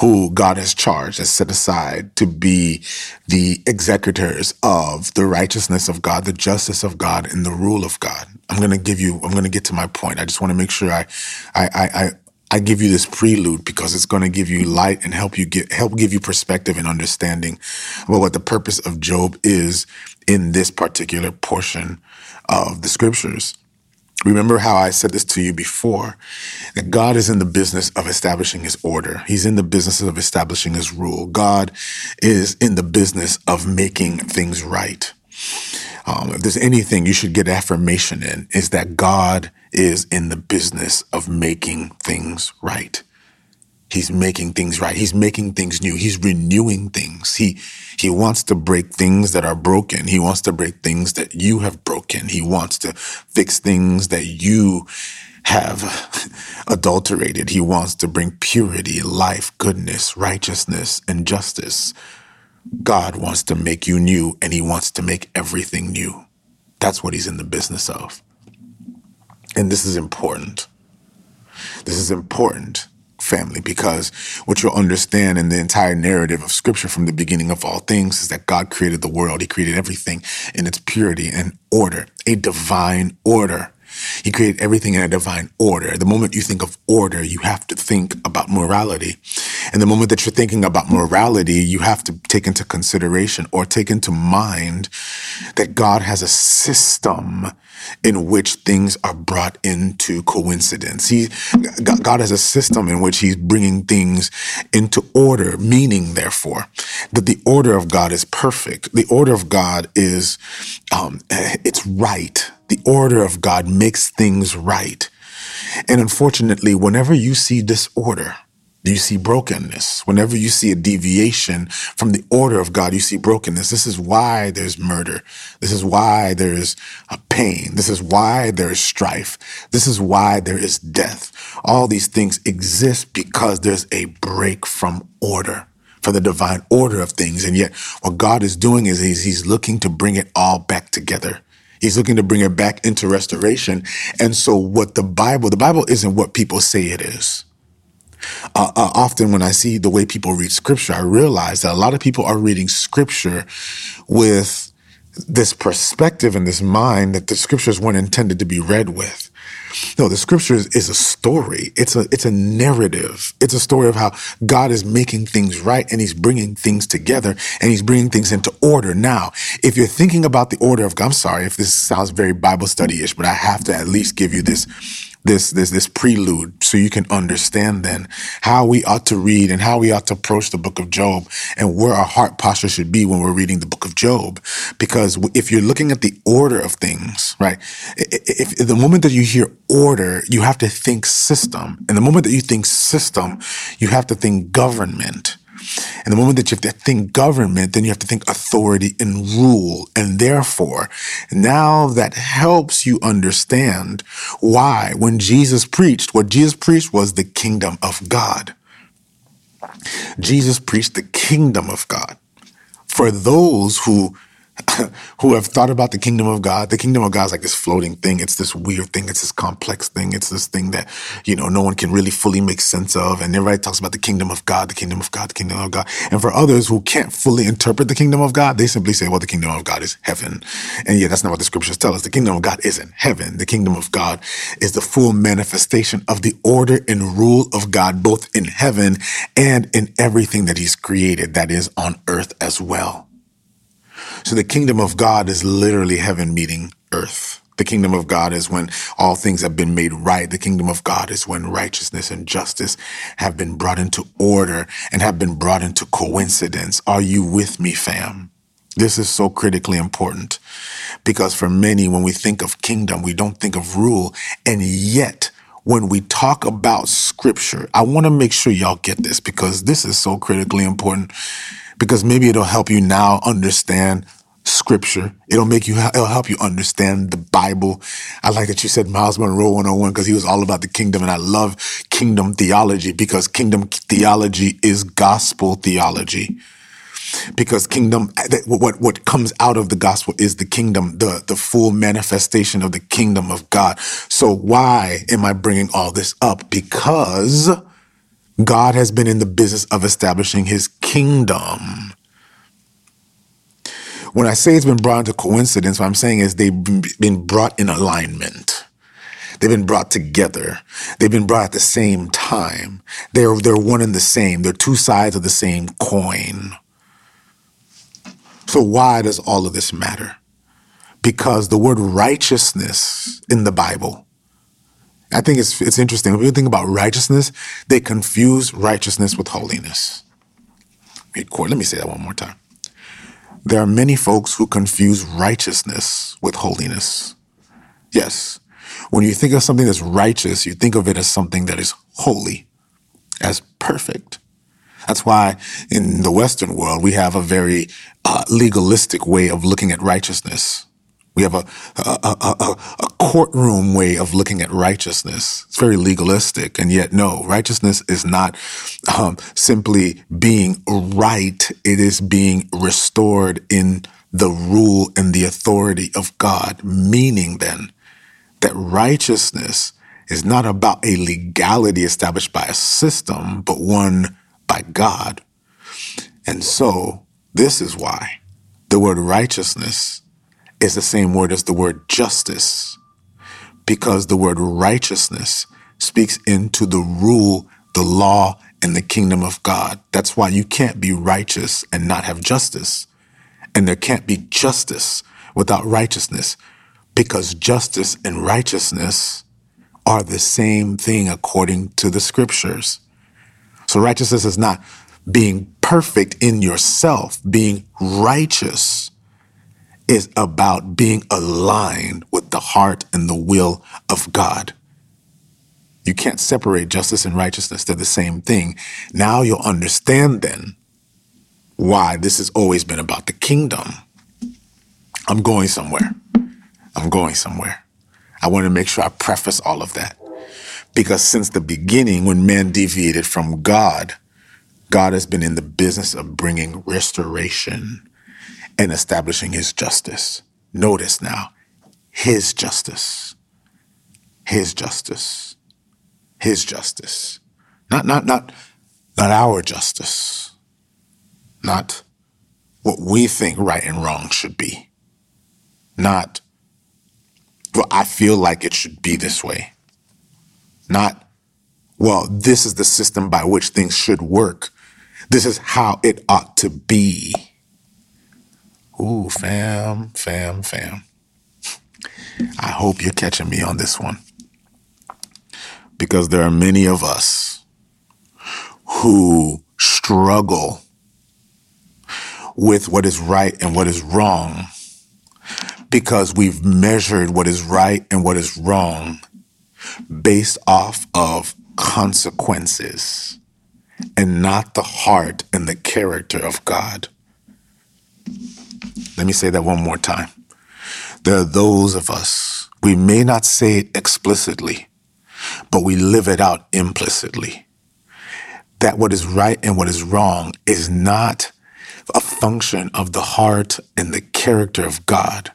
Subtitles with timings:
[0.00, 2.82] who God has charged, has set aside to be
[3.28, 8.00] the executors of the righteousness of God, the justice of God, and the rule of
[8.00, 8.26] God.
[8.50, 10.20] I'm going to give you, I'm going to get to my point.
[10.20, 11.06] I just want to make sure I,
[11.54, 12.10] I, I,
[12.50, 15.46] I give you this prelude because it's going to give you light and help you
[15.46, 17.58] get help give you perspective and understanding
[18.08, 19.86] about what the purpose of Job is
[20.28, 22.00] in this particular portion
[22.48, 23.54] of the scriptures.
[24.24, 26.16] Remember how I said this to you before
[26.74, 29.22] that God is in the business of establishing his order.
[29.26, 31.26] He's in the business of establishing his rule.
[31.26, 31.72] God
[32.22, 35.12] is in the business of making things right.
[36.06, 40.36] Um, if there's anything you should get affirmation in, is that God is in the
[40.36, 43.02] business of making things right.
[43.90, 44.96] He's making things right.
[44.96, 45.96] He's making things new.
[45.96, 47.36] He's renewing things.
[47.36, 47.58] He
[47.98, 50.06] he wants to break things that are broken.
[50.06, 52.28] He wants to break things that you have broken.
[52.28, 54.86] He wants to fix things that you
[55.44, 55.82] have
[56.68, 57.50] adulterated.
[57.50, 61.92] He wants to bring purity, life, goodness, righteousness, and justice.
[62.82, 66.26] God wants to make you new and he wants to make everything new.
[66.78, 68.22] That's what he's in the business of.
[69.56, 70.66] And this is important.
[71.84, 72.88] This is important,
[73.20, 74.10] family, because
[74.46, 78.22] what you'll understand in the entire narrative of scripture from the beginning of all things
[78.22, 79.40] is that God created the world.
[79.40, 80.22] He created everything
[80.54, 83.72] in its purity and order, a divine order.
[84.22, 85.96] He created everything in a divine order.
[85.96, 89.16] The moment you think of order, you have to think about morality.
[89.72, 93.64] And the moment that you're thinking about morality, you have to take into consideration or
[93.64, 94.88] take into mind
[95.56, 97.46] that God has a system
[98.04, 101.08] in which things are brought into coincidence.
[101.08, 101.28] He,
[101.82, 104.30] God has a system in which He's bringing things
[104.72, 106.66] into order, meaning, therefore,
[107.12, 108.92] that the order of God is perfect.
[108.94, 110.38] The order of God is,
[110.92, 112.50] um, it's right.
[112.70, 115.10] The order of God makes things right.
[115.88, 118.36] And unfortunately, whenever you see disorder,
[118.84, 120.06] you see brokenness.
[120.06, 123.70] Whenever you see a deviation from the order of God, you see brokenness.
[123.70, 125.22] This is why there's murder.
[125.58, 126.76] This is why there's
[127.08, 127.74] a pain.
[127.74, 129.66] This is why there is strife.
[129.72, 131.32] This is why there is death.
[131.64, 135.66] All these things exist because there's a break from order,
[136.02, 137.44] from the divine order of things.
[137.44, 140.90] And yet what God is doing is he's, he's looking to bring it all back
[140.90, 141.42] together.
[141.80, 143.84] He's looking to bring it back into restoration.
[144.20, 147.44] And so what the Bible, the Bible isn't what people say it is
[148.54, 151.78] uh, uh, often when I see the way people read scripture, I realize that a
[151.78, 153.46] lot of people are reading scripture
[154.08, 154.72] with
[155.28, 159.30] this perspective and this mind that the scriptures weren't intended to be read with.
[159.98, 161.72] No, the scriptures is a story.
[161.76, 163.34] It's a it's a narrative.
[163.40, 164.12] It's a story of how
[164.46, 168.52] God is making things right and he's bringing things together and he's bringing things into
[168.62, 168.94] order.
[168.94, 172.32] Now, if you're thinking about the order of God, I'm sorry if this sounds very
[172.32, 174.66] Bible study-ish, but I have to at least give you this
[175.24, 178.08] this this this prelude so you can understand then
[178.40, 181.28] how we ought to read and how we ought to approach the book of Job
[181.56, 184.40] and where our heart posture should be when we're reading the book of Job.
[184.78, 187.58] Because if you're looking at the order of things right
[187.96, 191.84] if, if the moment that you hear order you have to think system.
[191.88, 193.40] And the moment that you think system
[193.78, 195.36] you have to think government
[196.04, 198.94] and the moment that you have to think government, then you have to think authority
[198.98, 199.88] and rule.
[199.94, 200.88] And therefore,
[201.30, 204.02] now that helps you understand
[204.40, 208.54] why when Jesus preached, what Jesus preached was the kingdom of God.
[210.18, 212.16] Jesus preached the kingdom of God.
[212.86, 214.16] For those who
[215.20, 216.70] who have thought about the kingdom of God.
[216.70, 218.20] The kingdom of God is like this floating thing.
[218.20, 219.08] It's this weird thing.
[219.08, 220.12] It's this complex thing.
[220.12, 220.88] It's this thing that,
[221.24, 223.20] you know, no one can really fully make sense of.
[223.20, 225.70] And everybody talks about the kingdom of God, the kingdom of God, the kingdom of
[225.70, 225.88] God.
[226.10, 229.18] And for others who can't fully interpret the kingdom of God, they simply say, well,
[229.18, 230.42] the kingdom of God is heaven.
[230.86, 232.02] And yeah, that's not what the scriptures tell us.
[232.02, 233.38] The kingdom of God isn't heaven.
[233.38, 234.20] The kingdom of God
[234.60, 238.96] is the full manifestation of the order and rule of God, both in heaven
[239.36, 243.09] and in everything that he's created that is on earth as well.
[244.24, 247.42] So the kingdom of God is literally heaven meeting earth.
[247.58, 250.30] The kingdom of God is when all things have been made right.
[250.30, 252.76] The kingdom of God is when righteousness and justice
[253.18, 256.82] have been brought into order and have been brought into coincidence.
[256.86, 258.30] Are you with me, fam?
[258.76, 260.38] This is so critically important
[261.04, 264.14] because for many, when we think of kingdom, we don't think of rule.
[264.46, 265.30] And yet,
[265.64, 269.84] when we talk about scripture, I want to make sure y'all get this because this
[269.84, 271.12] is so critically important
[271.80, 274.06] because maybe it'll help you now understand
[274.44, 275.14] scripture.
[275.30, 277.82] It'll make you, it'll help you understand the Bible.
[278.24, 281.02] I like that you said Myles Munroe 101 because he was all about the kingdom.
[281.02, 281.56] And I love
[281.90, 286.38] kingdom theology because kingdom theology is gospel theology.
[287.36, 288.12] Because kingdom,
[288.46, 292.72] what, what comes out of the gospel is the kingdom, the, the full manifestation of
[292.72, 293.78] the kingdom of God.
[293.80, 296.50] So why am I bringing all this up?
[296.50, 297.50] Because
[298.44, 301.94] God has been in the business of establishing his kingdom.
[304.12, 306.64] When I say it's been brought into coincidence, what I'm saying is they've
[306.98, 308.64] been brought in alignment.
[309.38, 310.60] They've been brought together.
[310.98, 312.82] They've been brought at the same time.
[313.14, 314.42] They're, they're one and the same.
[314.42, 316.52] They're two sides of the same coin.
[318.46, 320.16] So, why does all of this matter?
[321.02, 324.06] Because the word righteousness in the Bible,
[325.12, 326.12] I think it's, it's interesting.
[326.12, 327.32] When people think about righteousness,
[327.68, 330.04] they confuse righteousness with holiness.
[331.16, 332.36] Let me say that one more time.
[333.44, 337.14] There are many folks who confuse righteousness with holiness.
[337.92, 338.38] Yes,
[338.90, 341.74] when you think of something that's righteous, you think of it as something that is
[341.94, 342.46] holy,
[343.20, 344.18] as perfect.
[344.86, 345.36] That's why
[345.70, 347.68] in the Western world, we have a very
[348.04, 350.66] uh, legalistic way of looking at righteousness.
[351.14, 351.44] We have a,
[351.76, 355.44] a, a, a, courtroom way of looking at righteousness.
[355.48, 356.58] It's very legalistic.
[356.58, 358.36] And yet, no, righteousness is not
[358.96, 366.16] um, simply being right, it is being restored in the rule and the authority of
[366.18, 366.62] God.
[366.62, 367.72] Meaning, then,
[368.40, 369.72] that righteousness
[370.08, 375.22] is not about a legality established by a system, but one by God.
[376.26, 378.20] And so, this is why
[378.68, 380.02] the word righteousness
[380.60, 382.78] is the same word as the word justice,
[383.66, 385.46] because the word righteousness
[385.78, 389.80] speaks into the rule, the law, and the kingdom of God.
[389.92, 392.86] That's why you can't be righteous and not have justice.
[393.54, 395.02] And there can't be justice
[395.34, 396.36] without righteousness,
[396.94, 399.24] because justice and righteousness
[399.86, 402.80] are the same thing according to the scriptures.
[403.66, 404.62] So righteousness is not
[405.10, 408.89] being perfect in yourself, being righteous
[409.90, 414.52] is about being aligned with the heart and the will of God.
[415.84, 417.64] You can't separate justice and righteousness.
[417.64, 418.56] They're the same thing.
[418.94, 420.54] Now you'll understand then
[421.56, 423.68] why this has always been about the kingdom.
[425.08, 425.90] I'm going somewhere.
[426.76, 427.64] I'm going somewhere.
[428.22, 429.98] I want to make sure I preface all of that.
[430.72, 433.94] Because since the beginning, when man deviated from God,
[434.70, 437.89] God has been in the business of bringing restoration
[438.60, 440.20] and establishing his justice.
[440.52, 441.30] Notice now,
[441.90, 443.14] his justice.
[444.26, 445.36] His justice.
[446.20, 447.20] His justice.
[447.70, 448.32] Not not not
[448.98, 450.32] not our justice.
[451.42, 451.82] Not
[452.62, 454.68] what we think right and wrong should be.
[455.78, 456.20] Not
[457.54, 459.54] well, I feel like it should be this way.
[460.68, 461.10] Not,
[461.78, 464.50] well, this is the system by which things should work.
[465.08, 467.29] This is how it ought to be.
[468.80, 470.84] Ooh, fam, fam, fam.
[472.38, 473.98] I hope you're catching me on this one.
[475.76, 477.44] Because there are many of us
[478.66, 480.60] who struggle
[482.36, 484.46] with what is right and what is wrong
[485.70, 489.00] because we've measured what is right and what is wrong
[490.02, 493.18] based off of consequences
[493.96, 496.88] and not the heart and the character of God.
[498.96, 500.08] Let me say that one more time.
[501.04, 504.68] There are those of us, we may not say it explicitly,
[505.50, 507.46] but we live it out implicitly.
[508.58, 511.32] That what is right and what is wrong is not
[511.94, 515.32] a function of the heart and the character of God,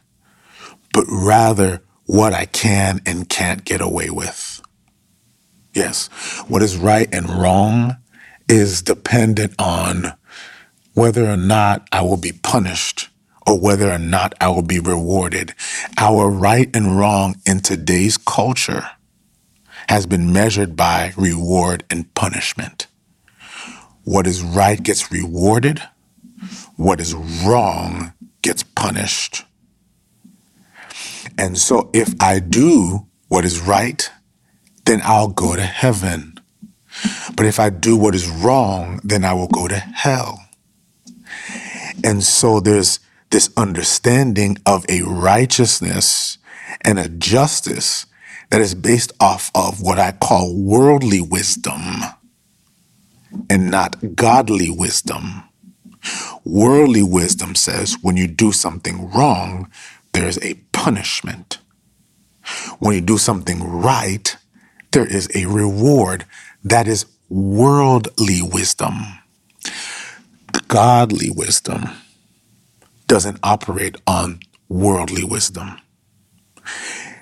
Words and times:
but 0.93 1.05
rather 1.07 1.81
what 2.05 2.33
I 2.33 2.45
can 2.45 3.01
and 3.05 3.27
can't 3.27 3.65
get 3.65 3.81
away 3.81 4.09
with. 4.11 4.61
Yes, 5.73 6.07
what 6.47 6.61
is 6.61 6.77
right 6.77 7.09
and 7.13 7.29
wrong 7.29 7.97
is 8.47 8.83
dependent 8.83 9.55
on 9.57 10.13
whether 10.93 11.25
or 11.25 11.37
not 11.37 11.87
I 11.91 12.03
will 12.03 12.17
be 12.17 12.31
punished 12.31 13.09
or 13.47 13.59
whether 13.59 13.91
or 13.91 13.97
not 13.99 14.33
I 14.41 14.49
will 14.49 14.63
be 14.63 14.79
rewarded. 14.79 15.53
Our 15.97 16.29
right 16.29 16.73
and 16.75 16.97
wrong 16.97 17.35
in 17.45 17.59
today's 17.59 18.17
culture 18.17 18.89
has 19.87 20.05
been 20.05 20.33
measured 20.33 20.75
by 20.75 21.13
reward 21.15 21.83
and 21.89 22.11
punishment. 22.15 22.87
What 24.03 24.27
is 24.27 24.41
right 24.41 24.81
gets 24.81 25.11
rewarded, 25.11 25.81
what 26.75 26.99
is 26.99 27.13
wrong 27.13 28.13
gets 28.41 28.63
punished. 28.63 29.43
And 31.37 31.57
so 31.57 31.89
if 31.93 32.13
I 32.21 32.39
do 32.39 33.07
what 33.27 33.45
is 33.45 33.59
right, 33.59 34.09
then 34.85 35.01
I'll 35.03 35.29
go 35.29 35.55
to 35.55 35.61
heaven. 35.61 36.39
But 37.35 37.45
if 37.45 37.59
I 37.59 37.69
do 37.69 37.97
what 37.97 38.15
is 38.15 38.27
wrong, 38.27 39.01
then 39.03 39.25
I 39.25 39.33
will 39.33 39.47
go 39.47 39.67
to 39.67 39.75
hell. 39.77 40.39
And 42.03 42.23
so 42.23 42.59
there's 42.59 42.99
this 43.35 43.49
understanding 43.57 44.57
of 44.65 44.85
a 44.87 45.01
righteousness 45.01 46.37
and 46.79 46.97
a 46.97 47.09
justice 47.09 48.05
that 48.49 48.61
is 48.61 48.73
based 48.73 49.11
off 49.19 49.51
of 49.53 49.81
what 49.81 49.99
I 49.99 50.13
call 50.13 50.55
worldly 50.55 51.19
wisdom 51.19 51.81
and 53.49 53.69
not 53.69 54.15
godly 54.15 54.69
wisdom. 54.69 55.43
Worldly 56.45 57.03
wisdom 57.03 57.55
says 57.55 57.97
when 58.01 58.15
you 58.15 58.25
do 58.25 58.53
something 58.53 59.11
wrong, 59.11 59.69
there's 60.13 60.41
a 60.41 60.53
punishment. 60.71 61.57
When 62.79 62.95
you 62.95 63.01
do 63.01 63.17
something 63.17 63.61
right, 63.61 64.33
there 64.93 65.05
is 65.05 65.29
a 65.35 65.45
reward. 65.47 66.23
That 66.63 66.87
is 66.87 67.05
worldly 67.27 68.41
wisdom. 68.41 68.93
Godly 70.69 71.29
wisdom 71.29 71.89
doesn't 73.07 73.39
operate 73.43 73.95
on 74.07 74.39
worldly 74.69 75.23
wisdom. 75.23 75.77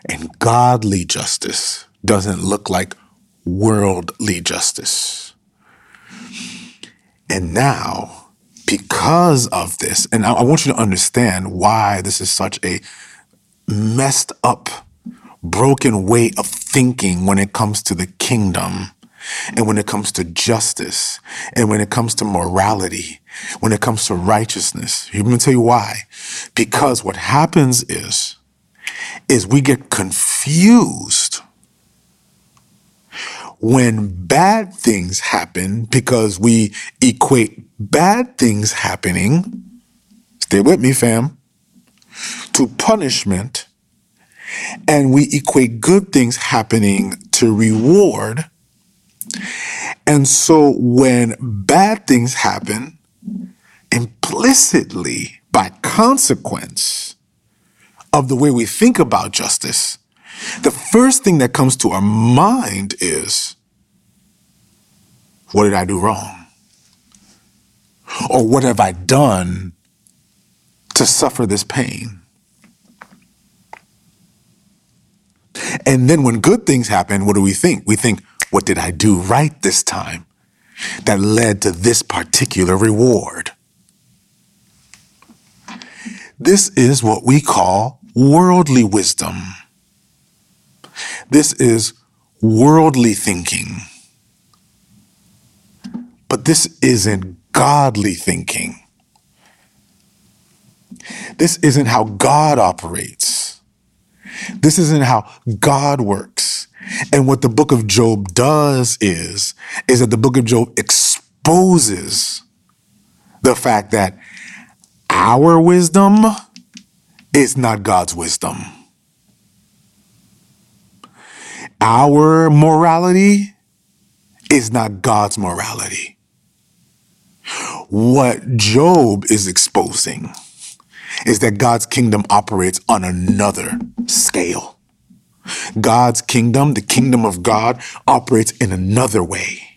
And 0.09 0.37
godly 0.39 1.05
justice 1.05 1.85
doesn't 2.03 2.41
look 2.43 2.69
like 2.69 2.95
worldly 3.45 4.41
justice. 4.41 5.33
And 7.29 7.53
now, 7.53 8.27
because 8.67 9.47
of 9.47 9.77
this, 9.79 10.07
and 10.11 10.25
I, 10.25 10.43
want 10.43 10.65
you 10.65 10.73
to 10.73 10.79
understand 10.79 11.51
why 11.53 12.01
this 12.01 12.21
is 12.21 12.29
such 12.29 12.59
a 12.63 12.81
messed 13.67 14.31
up, 14.43 14.69
broken 15.41 16.05
way 16.05 16.31
of 16.37 16.45
thinking 16.45 17.25
when 17.25 17.37
it 17.37 17.53
comes 17.53 17.81
to 17.83 17.95
the 17.95 18.07
kingdom 18.07 18.91
and 19.55 19.67
when 19.67 19.77
it 19.77 19.87
comes 19.87 20.11
to 20.13 20.23
justice 20.23 21.19
and 21.53 21.69
when 21.69 21.81
it 21.81 21.89
comes 21.89 22.15
to 22.15 22.25
morality, 22.25 23.19
when 23.59 23.71
it 23.71 23.81
comes 23.81 24.05
to 24.07 24.15
righteousness. 24.15 25.13
Let 25.13 25.25
me 25.25 25.37
tell 25.37 25.53
you 25.53 25.61
why. 25.61 26.01
Because 26.55 27.03
what 27.03 27.15
happens 27.15 27.83
is, 27.83 28.37
is 29.29 29.47
we 29.47 29.61
get 29.61 29.89
confused 29.89 31.39
when 33.63 34.25
bad 34.25 34.73
things 34.73 35.21
happen 35.21 35.85
because 35.85 36.37
we 36.37 36.73
equate 37.01 37.63
bad 37.79 38.37
things 38.37 38.73
happening, 38.73 39.63
stay 40.41 40.59
with 40.59 40.81
me, 40.81 40.91
fam, 40.91 41.37
to 42.51 42.67
punishment, 42.67 43.67
and 44.85 45.13
we 45.13 45.29
equate 45.31 45.79
good 45.79 46.11
things 46.11 46.35
happening 46.35 47.13
to 47.31 47.55
reward. 47.55 48.45
And 50.05 50.27
so 50.27 50.73
when 50.77 51.35
bad 51.39 52.05
things 52.05 52.33
happen, 52.33 52.97
implicitly, 53.93 55.39
by 55.51 55.69
consequence 55.81 57.15
of 58.11 58.27
the 58.27 58.35
way 58.35 58.49
we 58.49 58.65
think 58.65 58.97
about 58.97 59.31
justice, 59.31 59.99
the 60.63 60.71
first 60.71 61.23
thing 61.23 61.37
that 61.37 61.53
comes 61.53 61.75
to 61.77 61.89
our 61.91 62.01
mind 62.01 62.95
is 62.99 63.55
what 65.51 65.65
did 65.65 65.73
I 65.73 65.85
do 65.85 65.99
wrong? 65.99 66.47
Or 68.29 68.47
what 68.47 68.63
have 68.63 68.79
I 68.79 68.91
done 68.91 69.73
to 70.95 71.05
suffer 71.05 71.45
this 71.45 71.63
pain? 71.63 72.21
And 75.85 76.09
then 76.09 76.23
when 76.23 76.39
good 76.39 76.65
things 76.65 76.87
happen, 76.87 77.25
what 77.25 77.35
do 77.35 77.41
we 77.41 77.53
think? 77.53 77.83
We 77.85 77.95
think, 77.95 78.23
what 78.49 78.65
did 78.65 78.77
I 78.77 78.91
do 78.91 79.17
right 79.17 79.59
this 79.61 79.83
time 79.83 80.25
that 81.05 81.19
led 81.19 81.61
to 81.63 81.71
this 81.71 82.01
particular 82.01 82.75
reward? 82.75 83.51
This 86.39 86.69
is 86.69 87.03
what 87.03 87.23
we 87.23 87.41
call 87.41 87.99
worldly 88.15 88.83
wisdom. 88.83 89.35
This 91.29 91.53
is 91.53 91.93
worldly 92.41 93.13
thinking. 93.13 93.77
But 96.29 96.45
this 96.45 96.77
isn't 96.81 97.37
godly 97.53 98.13
thinking. 98.13 98.79
This 101.37 101.57
isn't 101.57 101.87
how 101.87 102.05
God 102.05 102.59
operates. 102.59 103.61
This 104.55 104.79
isn't 104.79 105.03
how 105.03 105.29
God 105.59 106.01
works. 106.01 106.67
And 107.13 107.27
what 107.27 107.41
the 107.41 107.49
book 107.49 107.71
of 107.71 107.87
Job 107.87 108.29
does 108.33 108.97
is, 108.99 109.53
is 109.87 109.99
that 110.01 110.09
the 110.09 110.17
book 110.17 110.37
of 110.37 110.45
Job 110.45 110.77
exposes 110.77 112.41
the 113.41 113.55
fact 113.55 113.91
that 113.91 114.17
our 115.13 115.59
wisdom 115.59 116.25
is 117.33 117.55
not 117.55 117.83
God's 117.83 118.13
wisdom. 118.13 118.57
Our 121.79 122.49
morality 122.49 123.53
is 124.51 124.71
not 124.71 125.01
God's 125.01 125.37
morality 125.37 126.13
what 127.93 128.57
Job 128.57 129.25
is 129.25 129.47
exposing 129.47 130.33
is 131.27 131.39
that 131.39 131.59
God's 131.59 131.85
kingdom 131.85 132.23
operates 132.29 132.79
on 132.89 133.03
another 133.03 133.79
scale. 134.07 134.79
God's 135.79 136.21
kingdom, 136.21 136.73
the 136.73 136.81
kingdom 136.81 137.23
of 137.23 137.43
God, 137.43 137.81
operates 138.07 138.51
in 138.53 138.71
another 138.71 139.23
way. 139.23 139.72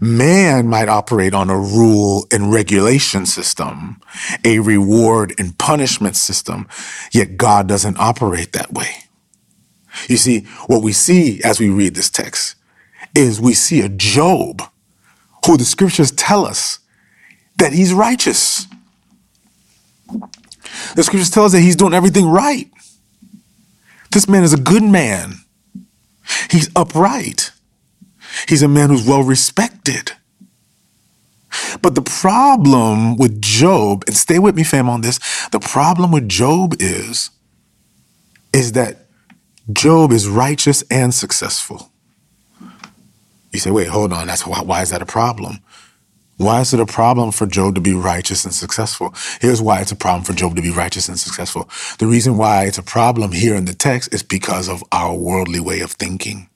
Man 0.00 0.66
might 0.66 0.88
operate 0.88 1.34
on 1.34 1.50
a 1.50 1.58
rule 1.58 2.26
and 2.32 2.52
regulation 2.52 3.26
system, 3.26 4.00
a 4.44 4.58
reward 4.60 5.34
and 5.38 5.58
punishment 5.58 6.16
system, 6.16 6.66
yet 7.12 7.36
God 7.36 7.68
doesn't 7.68 7.98
operate 7.98 8.52
that 8.52 8.72
way. 8.72 8.88
You 10.08 10.16
see, 10.16 10.40
what 10.66 10.82
we 10.82 10.92
see 10.92 11.42
as 11.44 11.60
we 11.60 11.68
read 11.68 11.94
this 11.94 12.10
text 12.10 12.56
is 13.14 13.40
we 13.40 13.54
see 13.54 13.82
a 13.82 13.88
Job 13.90 14.62
who 15.46 15.56
the 15.56 15.64
scriptures 15.64 16.10
tell 16.12 16.46
us 16.46 16.78
that 17.58 17.72
he's 17.72 17.92
righteous. 17.92 18.66
The 20.94 21.02
scriptures 21.02 21.30
tell 21.30 21.44
us 21.44 21.52
that 21.52 21.60
he's 21.60 21.76
doing 21.76 21.94
everything 21.94 22.28
right. 22.28 22.70
This 24.12 24.28
man 24.28 24.44
is 24.44 24.54
a 24.54 24.60
good 24.60 24.82
man. 24.82 25.34
He's 26.50 26.70
upright. 26.74 27.52
He's 28.48 28.62
a 28.62 28.68
man 28.68 28.90
who's 28.90 29.06
well 29.06 29.22
respected. 29.22 30.12
But 31.82 31.94
the 31.96 32.02
problem 32.02 33.16
with 33.16 33.42
Job, 33.42 34.04
and 34.06 34.16
stay 34.16 34.38
with 34.38 34.56
me, 34.56 34.64
fam, 34.64 34.88
on 34.88 35.02
this, 35.02 35.18
the 35.48 35.60
problem 35.60 36.12
with 36.12 36.28
Job 36.28 36.74
is, 36.80 37.30
is 38.52 38.72
that 38.72 39.06
Job 39.72 40.12
is 40.12 40.28
righteous 40.28 40.82
and 40.90 41.14
successful. 41.14 41.90
You 43.52 43.60
say, 43.60 43.72
wait, 43.72 43.88
hold 43.88 44.12
on. 44.12 44.28
That's 44.28 44.46
why, 44.46 44.62
why 44.62 44.82
is 44.82 44.90
that 44.90 45.02
a 45.02 45.06
problem? 45.06 45.60
Why 46.38 46.60
is 46.60 46.74
it 46.74 46.80
a 46.80 46.86
problem 46.86 47.32
for 47.32 47.46
Job 47.46 47.76
to 47.76 47.82
be 47.82 47.94
righteous 47.94 48.44
and 48.44 48.54
successful? 48.54 49.14
Here's 49.40 49.62
why 49.62 49.80
it's 49.80 49.92
a 49.92 49.96
problem 49.96 50.24
for 50.24 50.34
Job 50.34 50.56
to 50.56 50.62
be 50.62 50.70
righteous 50.70 51.08
and 51.08 51.18
successful. 51.18 51.70
The 51.98 52.08
reason 52.08 52.38
why 52.38 52.66
it's 52.66 52.78
a 52.78 52.84
problem 52.84 53.32
here 53.32 53.56
in 53.56 53.66
the 53.66 53.74
text 53.74 54.14
is 54.14 54.22
because 54.22 54.68
of 54.68 54.84
our 54.92 55.16
worldly 55.16 55.60
way 55.60 55.80
of 55.80 55.92
thinking. 55.92 56.49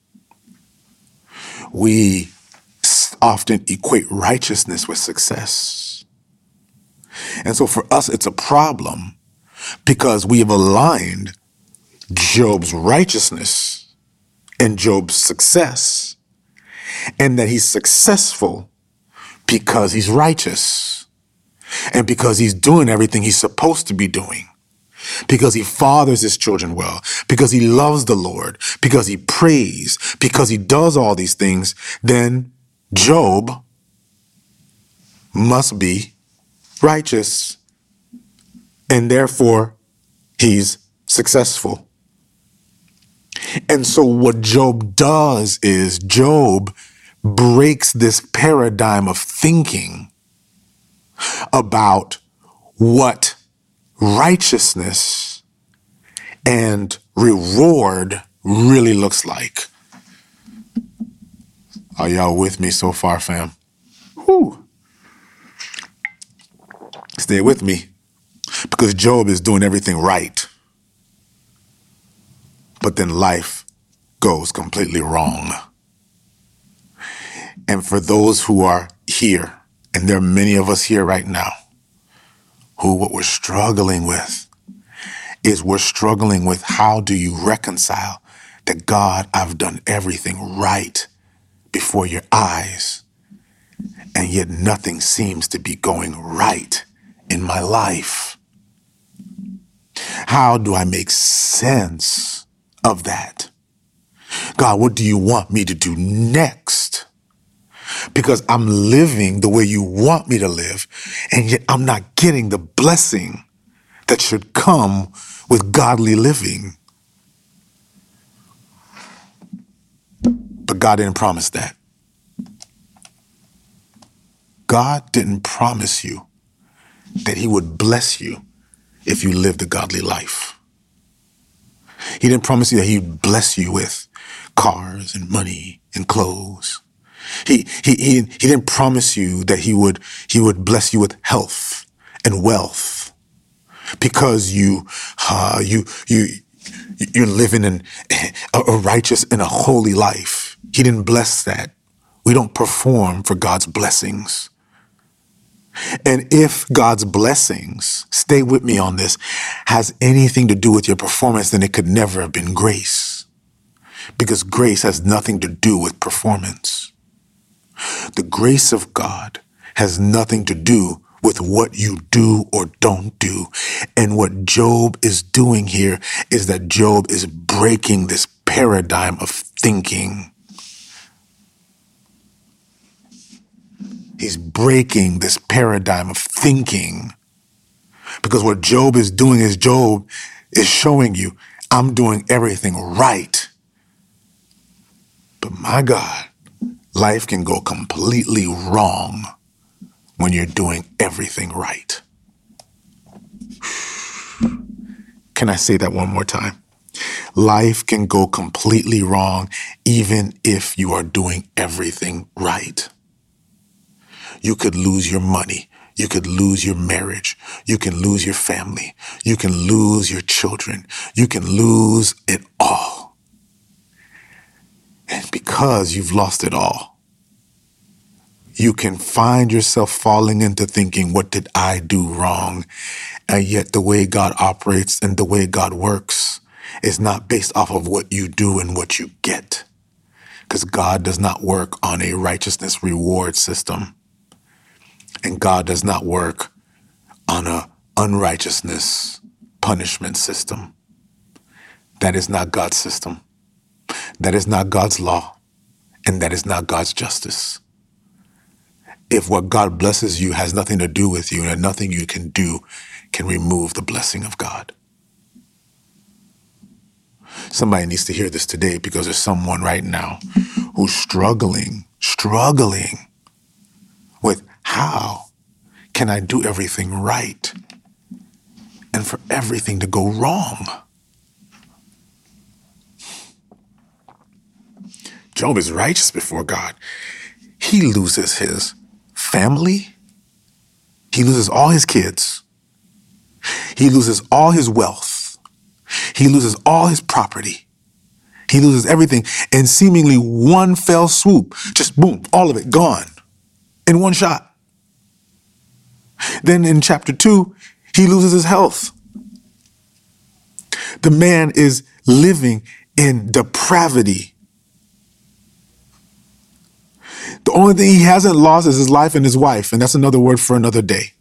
We 1.75 2.31
often 3.21 3.65
equate 3.69 4.07
righteousness 4.11 4.89
with 4.89 4.99
success. 4.99 6.05
And 7.45 7.57
so 7.57 7.67
for 7.67 7.87
us, 7.93 8.09
it's 8.09 8.27
a 8.27 8.33
problem 8.33 9.17
because 9.85 10.27
we 10.27 10.41
have 10.41 10.51
aligned 10.51 11.33
Job's 12.13 12.73
righteousness 12.75 13.95
and 14.61 14.79
Job's 14.79 15.17
success 15.17 16.17
and 17.19 17.39
that 17.39 17.49
he's 17.49 17.65
successful 17.65 18.71
because 19.47 19.93
he's 19.93 20.11
righteous 20.11 21.07
and 21.95 22.07
because 22.07 22.39
he's 22.39 22.55
doing 22.55 22.89
everything 22.89 23.23
he's 23.23 23.39
supposed 23.39 23.89
to 23.89 23.95
be 23.95 24.09
doing. 24.09 24.49
Because 25.29 25.55
he 25.55 25.63
fathers 25.63 26.21
his 26.23 26.37
children 26.37 26.75
well, 26.75 27.03
because 27.29 27.51
he 27.51 27.67
loves 27.67 28.05
the 28.05 28.15
Lord, 28.15 28.59
because 28.81 29.07
he 29.07 29.17
prays, 29.17 29.99
because 30.21 30.49
he 30.49 30.59
does 30.59 30.97
all 30.97 31.15
these 31.15 31.35
things, 31.35 31.75
then 32.03 32.53
Job 32.93 33.51
must 35.35 35.79
be 35.79 36.15
righteous. 36.83 37.57
And 38.91 39.11
therefore, 39.11 39.75
he's 40.39 40.79
successful. 41.07 41.89
And 43.69 43.87
so, 43.87 44.05
what 44.05 44.41
Job 44.41 44.95
does 44.95 45.59
is 45.63 45.99
Job 45.99 46.75
breaks 47.23 47.93
this 47.93 48.21
paradigm 48.33 49.09
of 49.09 49.19
thinking 49.19 50.11
about 51.53 52.19
what 52.77 53.37
righteousness 54.01 55.43
and 56.47 56.99
reward 57.17 58.23
really 58.43 58.95
looks 58.95 59.25
like. 59.25 59.67
Are 61.99 62.09
y'all 62.09 62.37
with 62.37 62.59
me 62.59 62.71
so 62.71 62.93
far, 62.93 63.21
fam? 63.21 63.53
Whew. 64.25 64.67
Stay 67.19 67.41
with 67.41 67.63
me 67.63 67.87
because 68.71 68.95
Job 68.95 69.29
is 69.29 69.41
doing 69.41 69.63
everything 69.63 69.97
right. 69.97 70.47
But 72.81 72.97
then 72.97 73.11
life 73.11 73.65
goes 74.21 74.53
completely 74.53 75.01
wrong. 75.01 75.53
And 77.69 77.87
for 77.87 78.01
those 78.01 78.45
who 78.45 78.63
are 78.63 78.89
here, 79.07 79.61
and 79.95 80.09
there 80.09 80.19
are 80.19 80.21
many 80.21 80.57
of 80.57 80.69
us 80.69 80.83
here 80.83 81.05
right 81.05 81.27
now, 81.27 81.51
who 82.79 82.95
what 82.95 83.13
we're 83.13 83.23
struggling 83.23 84.07
with 84.07 84.49
is 85.43 85.63
we're 85.63 85.79
struggling 85.79 86.45
with 86.45 86.63
how 86.63 87.01
do 87.01 87.15
you 87.15 87.37
reconcile 87.47 88.23
that 88.67 88.87
God, 88.87 89.29
I've 89.35 89.59
done 89.59 89.81
everything 89.87 90.59
right 90.59 91.07
before 91.73 92.07
your 92.07 92.23
eyes, 92.33 93.03
and 94.15 94.29
yet 94.29 94.49
nothing 94.49 95.01
seems 95.01 95.49
to 95.49 95.59
be 95.59 95.77
going 95.77 96.19
right 96.19 96.85
in 97.29 97.43
my 97.43 97.61
life. 97.61 98.39
How 100.27 100.57
do 100.59 100.75
I 100.75 100.85
make 100.85 101.11
sense 101.11 102.47
of 102.83 103.05
that? 103.05 103.51
God, 104.57 104.81
what 104.81 104.95
do 104.95 105.05
you 105.05 105.19
want 105.19 105.51
me 105.51 105.65
to 105.65 105.75
do 105.75 105.95
next? 105.95 107.07
Because 108.13 108.43
I'm 108.49 108.67
living 108.67 109.41
the 109.41 109.49
way 109.49 109.65
you 109.65 109.83
want 109.83 110.29
me 110.29 110.39
to 110.39 110.49
live, 110.49 110.87
and 111.33 111.51
yet 111.51 111.63
I'm 111.69 111.85
not 111.85 112.17
getting 112.17 112.49
the 112.49 112.59
blessing 112.59 113.45
that 114.09 114.21
should 114.21 114.53
come 114.53 115.13
with 115.49 115.73
godly 115.73 116.15
living. 116.15 116.77
But 120.23 120.79
God 120.79 120.97
didn't 120.97 121.15
promise 121.17 121.51
that. 121.51 121.77
God 124.67 125.13
didn't 125.13 125.43
promise 125.43 126.05
you 126.05 126.27
that 127.25 127.37
He 127.37 127.47
would 127.47 127.79
bless 127.79 128.21
you 128.21 128.45
if 129.05 129.23
you 129.23 129.33
lived 129.33 129.63
a 129.63 129.67
godly 129.67 130.01
life. 130.01 130.59
He 132.21 132.29
didn't 132.29 132.45
promise 132.45 132.73
you 132.73 132.79
that 132.79 132.87
He'd 132.87 133.21
bless 133.21 133.57
you 133.59 133.73
with 133.73 134.09
cars 134.57 135.15
and 135.15 135.31
money 135.31 135.81
and 135.95 136.09
clothes. 136.09 136.81
He, 137.47 137.67
he, 137.83 137.95
he, 137.95 138.15
he 138.23 138.49
didn't 138.49 138.67
promise 138.67 139.17
you 139.17 139.45
that 139.45 139.61
he 139.61 139.75
would, 139.75 140.01
he 140.29 140.41
would 140.41 140.65
bless 140.65 140.93
you 140.93 141.01
with 141.01 141.17
health 141.23 141.87
and 142.25 142.43
wealth 142.43 143.13
because 144.01 144.53
you, 144.53 144.87
uh, 145.31 145.61
you, 145.65 145.85
you, 146.09 146.27
you're 147.15 147.27
living 147.27 147.65
in 147.65 147.83
a, 148.55 148.63
righteous 148.79 149.25
and 149.31 149.41
a 149.41 149.47
holy 149.47 149.95
life. 149.95 150.57
He 150.73 150.83
didn't 150.83 151.05
bless 151.05 151.45
that. 151.45 151.73
We 152.25 152.35
don't 152.35 152.55
perform 152.55 153.23
for 153.23 153.35
God's 153.35 153.67
blessings. 153.67 154.51
And 156.07 156.29
if 156.33 156.69
God's 156.71 157.05
blessings, 157.05 158.07
stay 158.11 158.43
with 158.43 158.63
me 158.65 158.79
on 158.79 158.97
this, 158.97 159.19
has 159.67 159.93
anything 160.01 160.49
to 160.49 160.55
do 160.55 160.73
with 160.73 160.87
your 160.87 160.97
performance, 160.97 161.51
then 161.51 161.63
it 161.63 161.73
could 161.73 161.89
never 161.89 162.21
have 162.21 162.33
been 162.33 162.55
grace. 162.55 163.27
Because 164.19 164.43
grace 164.45 164.83
has 164.83 165.05
nothing 165.05 165.41
to 165.41 165.49
do 165.49 165.79
with 165.79 166.01
performance. 166.01 166.93
The 168.17 168.27
grace 168.29 168.73
of 168.73 168.95
God 168.95 169.41
has 169.75 169.99
nothing 169.99 170.45
to 170.47 170.55
do 170.55 171.03
with 171.23 171.41
what 171.41 171.77
you 171.77 171.99
do 172.11 172.45
or 172.53 172.67
don't 172.81 173.19
do. 173.19 173.47
And 173.97 174.17
what 174.17 174.45
Job 174.45 174.99
is 175.03 175.23
doing 175.23 175.67
here 175.67 175.99
is 176.31 176.47
that 176.49 176.69
Job 176.69 177.11
is 177.11 177.27
breaking 177.27 178.07
this 178.07 178.27
paradigm 178.45 179.19
of 179.21 179.31
thinking. 179.31 180.33
He's 184.19 184.37
breaking 184.37 185.19
this 185.19 185.39
paradigm 185.39 186.11
of 186.11 186.19
thinking. 186.19 187.15
Because 188.23 188.45
what 188.45 188.61
Job 188.61 188.97
is 188.97 189.11
doing 189.11 189.41
is 189.41 189.57
Job 189.57 190.09
is 190.53 190.69
showing 190.69 191.15
you, 191.15 191.37
I'm 191.71 191.95
doing 191.95 192.25
everything 192.29 192.77
right. 192.77 193.49
But 195.41 195.59
my 195.59 195.83
God, 195.83 196.27
life 196.95 197.27
can 197.27 197.43
go 197.43 197.61
completely 197.61 198.47
wrong 198.47 199.25
when 200.17 200.33
you're 200.33 200.47
doing 200.47 200.85
everything 201.01 201.51
right. 201.51 202.01
Can 205.35 205.49
I 205.49 205.57
say 205.57 205.77
that 205.77 205.93
one 205.93 206.09
more 206.09 206.25
time? 206.25 206.63
Life 207.35 207.85
can 207.85 208.07
go 208.07 208.29
completely 208.29 209.03
wrong 209.03 209.51
even 209.85 210.35
if 210.45 210.79
you 210.79 210.93
are 210.93 211.03
doing 211.03 211.49
everything 211.57 212.29
right. 212.37 212.89
You 214.41 214.55
could 214.55 214.77
lose 214.77 215.11
your 215.11 215.21
money. 215.21 215.69
You 215.97 216.09
could 216.09 216.27
lose 216.27 216.65
your 216.65 216.77
marriage. 216.77 217.37
You 217.67 217.79
can 217.79 218.01
lose 218.01 218.25
your 218.25 218.35
family. 218.35 218.95
You 219.25 219.37
can 219.37 219.53
lose 219.53 220.11
your 220.11 220.21
children. 220.21 220.87
You 221.15 221.27
can 221.27 221.45
lose 221.47 222.15
it 222.29 222.43
all. 222.61 223.04
And 225.09 225.31
because 225.31 225.95
you've 225.95 226.13
lost 226.13 226.45
it 226.45 226.55
all, 226.55 226.99
you 228.55 228.73
can 228.73 228.97
find 228.97 229.53
yourself 229.53 229.91
falling 229.91 230.41
into 230.43 230.67
thinking, 230.67 231.13
What 231.13 231.31
did 231.31 231.49
I 231.55 231.81
do 231.81 232.07
wrong? 232.09 232.65
And 233.29 233.45
yet, 233.45 233.73
the 233.73 233.81
way 233.81 234.07
God 234.07 234.35
operates 234.39 235.01
and 235.01 235.17
the 235.17 235.25
way 235.25 235.47
God 235.47 235.73
works 235.73 236.41
is 236.83 237.01
not 237.01 237.29
based 237.29 237.53
off 237.57 237.71
of 237.71 237.89
what 237.89 238.13
you 238.13 238.29
do 238.29 238.59
and 238.61 238.77
what 238.77 238.99
you 238.99 239.11
get. 239.23 239.65
Because 240.43 240.65
God 240.65 241.03
does 241.03 241.19
not 241.19 241.43
work 241.43 241.75
on 241.85 242.03
a 242.03 242.15
righteousness 242.15 242.83
reward 242.83 243.35
system. 243.37 243.95
And 245.25 245.41
God 245.41 245.67
does 245.67 245.83
not 245.85 246.05
work 246.05 246.53
on 247.29 247.47
a 247.47 247.71
unrighteousness 247.97 249.21
punishment 249.61 250.17
system. 250.17 250.75
That 252.01 252.15
is 252.15 252.29
not 252.29 252.51
God's 252.53 252.77
system. 252.77 253.21
That 254.21 254.35
is 254.35 254.47
not 254.47 254.71
God's 254.71 255.01
law. 255.01 255.37
And 256.07 256.23
that 256.23 256.33
is 256.33 256.47
not 256.47 256.67
God's 256.67 256.93
justice 256.93 257.61
if 259.11 259.31
what 259.31 259.49
God 259.49 259.79
blesses 259.79 260.21
you 260.21 260.33
has 260.33 260.55
nothing 260.55 260.79
to 260.81 260.89
do 260.89 261.09
with 261.09 261.33
you 261.33 261.45
and 261.45 261.63
nothing 261.63 261.93
you 261.93 262.07
can 262.07 262.31
do 262.31 262.61
can 263.13 263.27
remove 263.27 263.75
the 263.75 263.83
blessing 263.83 264.25
of 264.25 264.39
God. 264.39 264.73
Somebody 267.51 267.87
needs 267.87 268.05
to 268.07 268.13
hear 268.13 268.31
this 268.31 268.47
today 268.47 268.79
because 268.79 269.07
there's 269.07 269.19
someone 269.19 269.63
right 269.63 269.85
now 269.85 270.19
who's 270.75 270.95
struggling, 270.95 271.87
struggling 272.01 273.09
with 274.23 274.43
how 274.63 275.27
can 275.93 276.11
I 276.11 276.21
do 276.21 276.45
everything 276.45 276.95
right 276.95 277.53
and 278.95 279.07
for 279.07 279.21
everything 279.31 279.81
to 279.81 279.87
go 279.87 280.09
wrong. 280.11 280.67
Job 285.35 285.59
is 285.59 285.73
righteous 285.73 286.11
before 286.11 286.45
God. 286.45 286.75
He 287.59 287.83
loses 287.83 288.39
his 288.39 288.75
family. 289.15 289.95
He 291.13 291.25
loses 291.25 291.49
all 291.49 291.71
his 291.71 291.85
kids. 291.85 292.43
He 293.77 293.91
loses 293.91 294.23
all 294.31 294.53
his 294.53 294.71
wealth. 294.71 295.37
He 296.15 296.29
loses 296.29 296.57
all 296.65 296.87
his 296.87 297.01
property. 297.01 297.67
He 298.51 298.61
loses 298.61 298.87
everything 298.87 299.25
in 299.53 299.67
seemingly 299.67 300.17
one 300.17 300.77
fell 300.77 301.09
swoop. 301.09 301.55
Just 301.75 301.97
boom, 301.97 302.23
all 302.33 302.51
of 302.51 302.57
it 302.57 302.71
gone 302.71 303.07
in 303.87 304.01
one 304.01 304.13
shot. 304.13 304.55
Then 306.43 306.65
in 306.65 306.81
chapter 306.81 307.13
two, 307.13 307.55
he 307.95 308.07
loses 308.07 308.33
his 308.33 308.45
health. 308.45 308.93
The 311.03 311.11
man 311.11 311.53
is 311.55 311.83
living 312.07 312.63
in 312.97 313.31
depravity 313.31 314.35
The 317.44 317.44
only 317.55 317.75
thing 317.75 317.91
he 317.91 318.03
hasn't 318.05 318.37
lost 318.37 318.67
is 318.69 318.77
his 318.77 318.91
life 318.91 319.15
and 319.15 319.25
his 319.25 319.37
wife, 319.37 319.73
and 319.73 319.83
that's 319.83 319.95
another 319.95 320.21
word 320.21 320.41
for 320.41 320.57
another 320.57 320.83
day. 320.83 321.13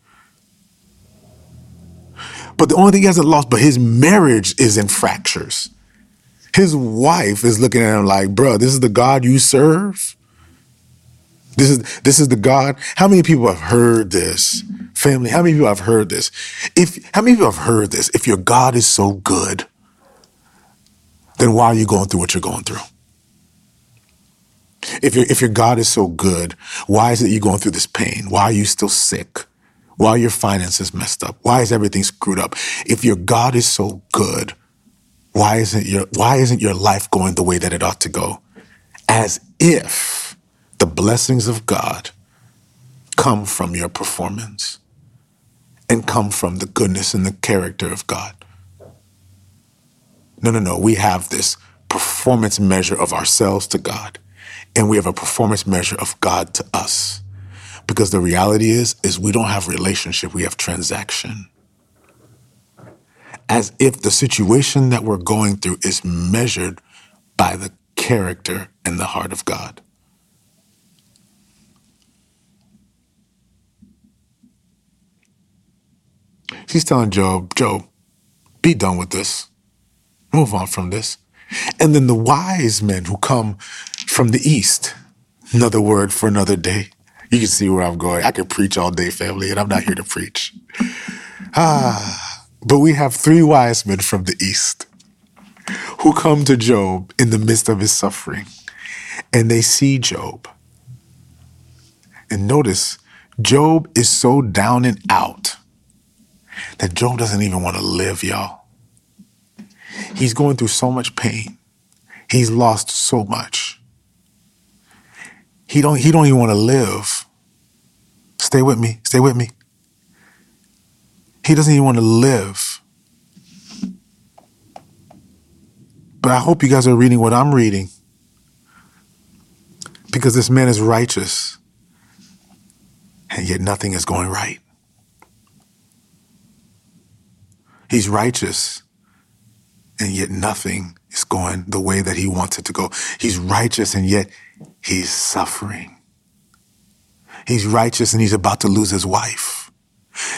But 2.57 2.69
the 2.69 2.75
only 2.75 2.91
thing 2.93 3.01
he 3.01 3.07
hasn't 3.07 3.27
lost, 3.27 3.49
but 3.49 3.61
his 3.61 3.79
marriage 3.79 4.59
is 4.59 4.77
in 4.77 4.87
fractures. 4.87 5.69
His 6.55 6.75
wife 6.75 7.43
is 7.43 7.59
looking 7.59 7.81
at 7.81 7.97
him 7.99 8.05
like, 8.05 8.35
bro, 8.35 8.57
this 8.57 8.73
is 8.73 8.81
the 8.81 8.89
God 8.89 9.25
you 9.25 9.39
serve? 9.39 10.15
This 11.57 11.69
is 11.69 12.01
this 12.01 12.19
is 12.19 12.29
the 12.29 12.35
God. 12.35 12.77
How 12.95 13.07
many 13.07 13.23
people 13.23 13.47
have 13.47 13.59
heard 13.59 14.11
this? 14.11 14.63
Family, 14.95 15.29
how 15.29 15.43
many 15.43 15.53
people 15.53 15.67
have 15.67 15.81
heard 15.81 16.09
this? 16.09 16.31
If 16.75 17.09
how 17.13 17.21
many 17.21 17.35
people 17.37 17.51
have 17.51 17.63
heard 17.65 17.91
this? 17.91 18.09
If 18.13 18.27
your 18.27 18.37
God 18.37 18.75
is 18.75 18.87
so 18.87 19.13
good, 19.13 19.65
then 21.39 21.53
why 21.53 21.67
are 21.67 21.75
you 21.75 21.85
going 21.87 22.07
through 22.07 22.21
what 22.21 22.33
you're 22.33 22.41
going 22.41 22.63
through? 22.63 22.81
If 25.01 25.15
your 25.15 25.25
if 25.29 25.41
your 25.41 25.49
God 25.49 25.79
is 25.79 25.87
so 25.87 26.07
good, 26.07 26.53
why 26.87 27.11
is 27.11 27.21
it 27.21 27.29
you 27.31 27.39
going 27.39 27.59
through 27.59 27.71
this 27.71 27.87
pain? 27.87 28.25
Why 28.29 28.43
are 28.43 28.51
you 28.51 28.65
still 28.65 28.89
sick? 28.89 29.45
Why 29.97 30.09
are 30.11 30.17
your 30.17 30.29
finances 30.31 30.93
messed 30.93 31.23
up? 31.23 31.37
Why 31.43 31.61
is 31.61 31.71
everything 31.71 32.03
screwed 32.03 32.39
up? 32.39 32.55
If 32.85 33.03
your 33.05 33.15
God 33.15 33.55
is 33.55 33.67
so 33.67 34.01
good, 34.11 34.53
why 35.33 35.57
isn't 35.57 35.85
your 35.85 36.05
why 36.15 36.37
isn't 36.37 36.61
your 36.61 36.73
life 36.73 37.09
going 37.11 37.35
the 37.35 37.43
way 37.43 37.57
that 37.57 37.73
it 37.73 37.83
ought 37.83 38.01
to 38.01 38.09
go? 38.09 38.41
As 39.09 39.39
if 39.59 40.37
the 40.79 40.85
blessings 40.85 41.47
of 41.47 41.65
God 41.65 42.11
come 43.15 43.45
from 43.45 43.75
your 43.75 43.89
performance 43.89 44.79
and 45.89 46.07
come 46.07 46.31
from 46.31 46.57
the 46.57 46.65
goodness 46.65 47.13
and 47.13 47.25
the 47.25 47.33
character 47.33 47.91
of 47.91 48.07
God. 48.07 48.35
No, 50.41 50.51
no, 50.51 50.59
no. 50.59 50.77
We 50.77 50.95
have 50.95 51.29
this 51.29 51.57
performance 51.89 52.59
measure 52.59 52.99
of 52.99 53.13
ourselves 53.13 53.67
to 53.67 53.77
God 53.77 54.19
and 54.75 54.89
we 54.89 54.95
have 54.97 55.05
a 55.05 55.13
performance 55.13 55.67
measure 55.67 55.97
of 55.99 56.19
God 56.19 56.53
to 56.55 56.65
us. 56.73 57.21
Because 57.87 58.11
the 58.11 58.19
reality 58.19 58.71
is, 58.71 58.95
is 59.03 59.19
we 59.19 59.31
don't 59.31 59.49
have 59.49 59.67
relationship, 59.67 60.33
we 60.33 60.43
have 60.43 60.57
transaction. 60.57 61.49
As 63.49 63.73
if 63.77 64.01
the 64.01 64.11
situation 64.11 64.89
that 64.89 65.03
we're 65.03 65.17
going 65.17 65.57
through 65.57 65.77
is 65.83 66.03
measured 66.03 66.79
by 67.35 67.55
the 67.55 67.71
character 67.95 68.69
and 68.85 68.99
the 68.99 69.05
heart 69.05 69.31
of 69.31 69.45
God. 69.45 69.81
He's 76.69 76.83
telling 76.83 77.11
Job, 77.11 77.53
Job, 77.55 77.87
be 78.61 78.73
done 78.73 78.97
with 78.97 79.09
this. 79.09 79.49
Move 80.33 80.53
on 80.53 80.67
from 80.67 80.89
this. 80.89 81.17
And 81.79 81.93
then 81.93 82.07
the 82.07 82.15
wise 82.15 82.81
men 82.81 83.05
who 83.05 83.17
come 83.17 83.57
from 84.13 84.29
the 84.29 84.47
east, 84.47 84.93
another 85.53 85.81
word 85.81 86.13
for 86.13 86.27
another 86.27 86.55
day. 86.55 86.89
You 87.31 87.39
can 87.39 87.47
see 87.47 87.67
where 87.67 87.81
I'm 87.83 87.97
going. 87.97 88.23
I 88.23 88.31
could 88.31 88.47
preach 88.49 88.77
all 88.77 88.91
day, 88.91 89.09
family, 89.09 89.49
and 89.49 89.59
I'm 89.59 89.67
not 89.67 89.83
here 89.83 89.95
to 89.95 90.03
preach. 90.03 90.53
Ah, 91.55 92.47
but 92.65 92.79
we 92.79 92.93
have 92.93 93.13
three 93.13 93.43
wise 93.43 93.85
men 93.85 93.99
from 93.99 94.23
the 94.23 94.35
east 94.41 94.87
who 96.01 96.11
come 96.13 96.45
to 96.45 96.57
Job 96.57 97.13
in 97.19 97.29
the 97.29 97.37
midst 97.37 97.69
of 97.69 97.79
his 97.79 97.91
suffering. 97.91 98.45
and 99.31 99.49
they 99.51 99.61
see 99.61 99.99
Job. 99.99 100.47
And 102.29 102.47
notice, 102.47 102.97
Job 103.41 103.89
is 103.95 104.09
so 104.09 104.41
down 104.41 104.85
and 104.85 104.99
out 105.09 105.57
that 106.79 106.93
Job 106.95 107.19
doesn't 107.19 107.41
even 107.41 107.61
want 107.63 107.77
to 107.77 107.83
live, 107.83 108.23
y'all. 108.23 108.61
He's 110.15 110.33
going 110.33 110.55
through 110.57 110.69
so 110.69 110.91
much 110.91 111.15
pain. 111.15 111.57
He's 112.29 112.51
lost 112.51 112.89
so 112.89 113.23
much. 113.25 113.81
He 115.67 115.81
don't 115.81 115.97
he 115.97 116.11
don't 116.11 116.25
even 116.25 116.39
want 116.39 116.51
to 116.51 116.55
live. 116.57 117.25
Stay 118.39 118.61
with 118.61 118.79
me. 118.79 118.99
Stay 119.03 119.19
with 119.19 119.35
me. 119.35 119.49
He 121.45 121.55
doesn't 121.55 121.73
even 121.73 121.85
want 121.85 121.97
to 121.97 122.03
live. 122.03 122.81
But 126.21 126.31
I 126.31 126.39
hope 126.39 126.63
you 126.63 126.69
guys 126.69 126.87
are 126.87 126.95
reading 126.95 127.19
what 127.19 127.33
I'm 127.33 127.53
reading. 127.53 127.89
Because 130.11 130.35
this 130.35 130.49
man 130.49 130.67
is 130.69 130.79
righteous. 130.79 131.57
And 133.29 133.47
yet 133.47 133.59
nothing 133.59 133.93
is 133.93 134.05
going 134.05 134.29
right. 134.29 134.59
He's 137.89 138.07
righteous. 138.07 138.83
And 139.99 140.11
yet 140.11 140.29
nothing 140.29 140.97
is 141.11 141.23
going 141.23 141.65
the 141.67 141.79
way 141.79 142.01
that 142.01 142.15
he 142.15 142.27
wants 142.27 142.57
it 142.57 142.65
to 142.65 142.73
go. 142.73 142.89
He's 143.19 143.37
righteous 143.37 143.95
and 143.95 144.05
yet 144.05 144.29
he's 144.83 145.09
suffering. 145.11 145.97
He's 147.47 147.65
righteous 147.65 148.13
and 148.13 148.21
he's 148.21 148.33
about 148.33 148.61
to 148.61 148.67
lose 148.67 148.89
his 148.89 149.05
wife. 149.05 149.71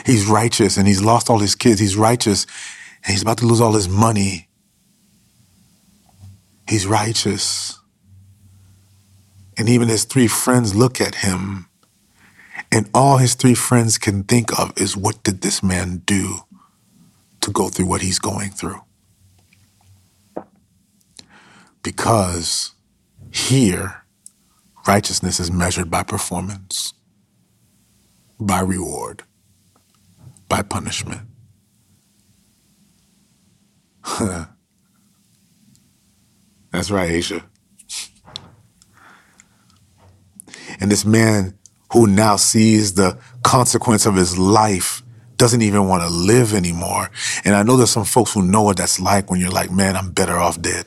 He's 0.05 0.26
righteous 0.26 0.78
and 0.78 0.88
he's 0.88 1.03
lost 1.03 1.30
all 1.30 1.39
his 1.39 1.55
kids. 1.55 1.80
He's 1.80 1.95
righteous 1.95 2.45
and 3.03 3.11
he's 3.11 3.22
about 3.22 3.38
to 3.39 3.45
lose 3.45 3.61
all 3.61 3.74
his 3.74 3.89
money. 3.89 4.47
He's 6.68 6.88
righteous. 6.88 7.80
And 9.57 9.70
even 9.70 9.88
his 9.88 10.03
three 10.03 10.28
friends 10.28 10.76
look 10.76 10.99
at 10.99 11.16
him, 11.16 11.68
and 12.72 12.89
all 12.93 13.18
his 13.18 13.36
three 13.36 13.53
friends 13.53 13.97
can 13.97 14.24
think 14.24 14.57
of 14.59 14.74
is 14.78 14.97
what 14.97 15.24
did 15.24 15.41
this 15.41 15.63
man 15.63 16.01
do 16.05 16.39
to 17.41 17.51
go 17.51 17.70
through 17.70 17.86
what 17.86 18.01
he's 18.01 18.20
going 18.20 18.49
through? 18.49 18.82
Because 21.84 22.74
here, 23.32 24.05
righteousness 24.88 25.40
is 25.40 25.52
measured 25.52 25.90
by 25.90 26.04
performance, 26.04 26.94
by 28.40 28.60
reward, 28.60 29.24
by 30.48 30.62
punishment. 30.62 31.22
That's 36.72 36.92
right, 36.92 37.10
Asia. 37.10 37.44
And 40.80 40.92
this 40.92 41.06
man 41.06 41.58
who 41.94 42.08
now 42.08 42.36
sees 42.36 42.94
the 42.94 43.18
consequence 43.44 44.06
of 44.06 44.16
his 44.16 44.38
life 44.38 45.02
doesn't 45.38 45.62
even 45.62 45.88
want 45.88 46.04
to 46.04 46.10
live 46.10 46.54
anymore. 46.54 47.10
And 47.44 47.56
I 47.56 47.64
know 47.64 47.78
there's 47.78 47.92
some 47.92 48.06
folks 48.06 48.34
who 48.34 48.42
know 48.42 48.64
what 48.64 48.78
that's 48.78 49.00
like 49.00 49.30
when 49.30 49.40
you're 49.40 49.52
like, 49.52 49.72
man, 49.72 49.96
I'm 49.96 50.12
better 50.12 50.38
off 50.38 50.62
dead. 50.62 50.86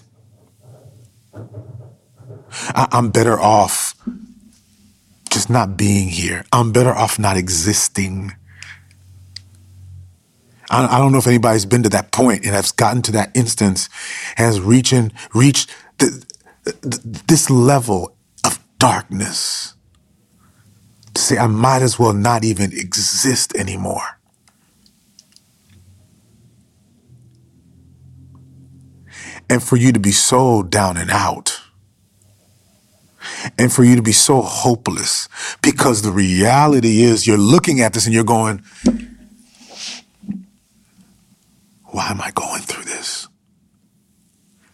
I- 2.53 2.88
I'm 2.92 3.11
better 3.11 3.38
off 3.38 3.94
just 5.30 5.51
not 5.51 5.76
being 5.76 6.09
here. 6.09 6.44
I'm 6.53 6.72
better 6.72 6.92
off 6.92 7.18
not 7.18 7.36
existing. 7.36 8.34
I, 10.70 10.96
I 10.96 10.99
don't 10.99 11.12
know 11.12 11.18
if 11.18 11.26
anybody's 11.26 11.66
been 11.66 11.82
to 11.84 11.88
that 11.90 12.12
point 12.12 12.44
and 12.44 12.55
has 12.55 12.72
gotten 12.72 13.03
to 13.03 13.12
that 13.12 13.30
instance, 13.36 13.88
has 14.36 14.61
reaching 14.61 15.12
reached 15.34 15.70
the, 15.99 16.24
the, 16.64 17.20
this 17.28 17.51
level 17.51 18.16
of 18.44 18.59
darkness 18.78 19.74
to 21.14 21.20
say 21.20 21.38
I 21.38 21.46
might 21.46 21.82
as 21.82 21.99
well 21.99 22.12
not 22.12 22.44
even 22.44 22.72
exist 22.72 23.55
anymore. 23.57 24.20
And 29.51 29.62
for 29.62 29.76
you 29.76 29.92
to 29.92 30.01
be 30.01 30.12
so 30.12 30.62
down 30.62 30.96
and 30.96 31.11
out. 31.11 31.61
And 33.58 33.72
for 33.72 33.84
you 33.84 33.96
to 33.96 34.02
be 34.02 34.12
so 34.12 34.42
hopeless 34.42 35.28
because 35.62 36.02
the 36.02 36.10
reality 36.10 37.02
is 37.02 37.26
you're 37.26 37.36
looking 37.38 37.80
at 37.80 37.92
this 37.92 38.06
and 38.06 38.14
you're 38.14 38.24
going, 38.24 38.62
why 41.84 42.08
am 42.08 42.20
I 42.20 42.30
going 42.32 42.62
through 42.62 42.84
this? 42.84 43.28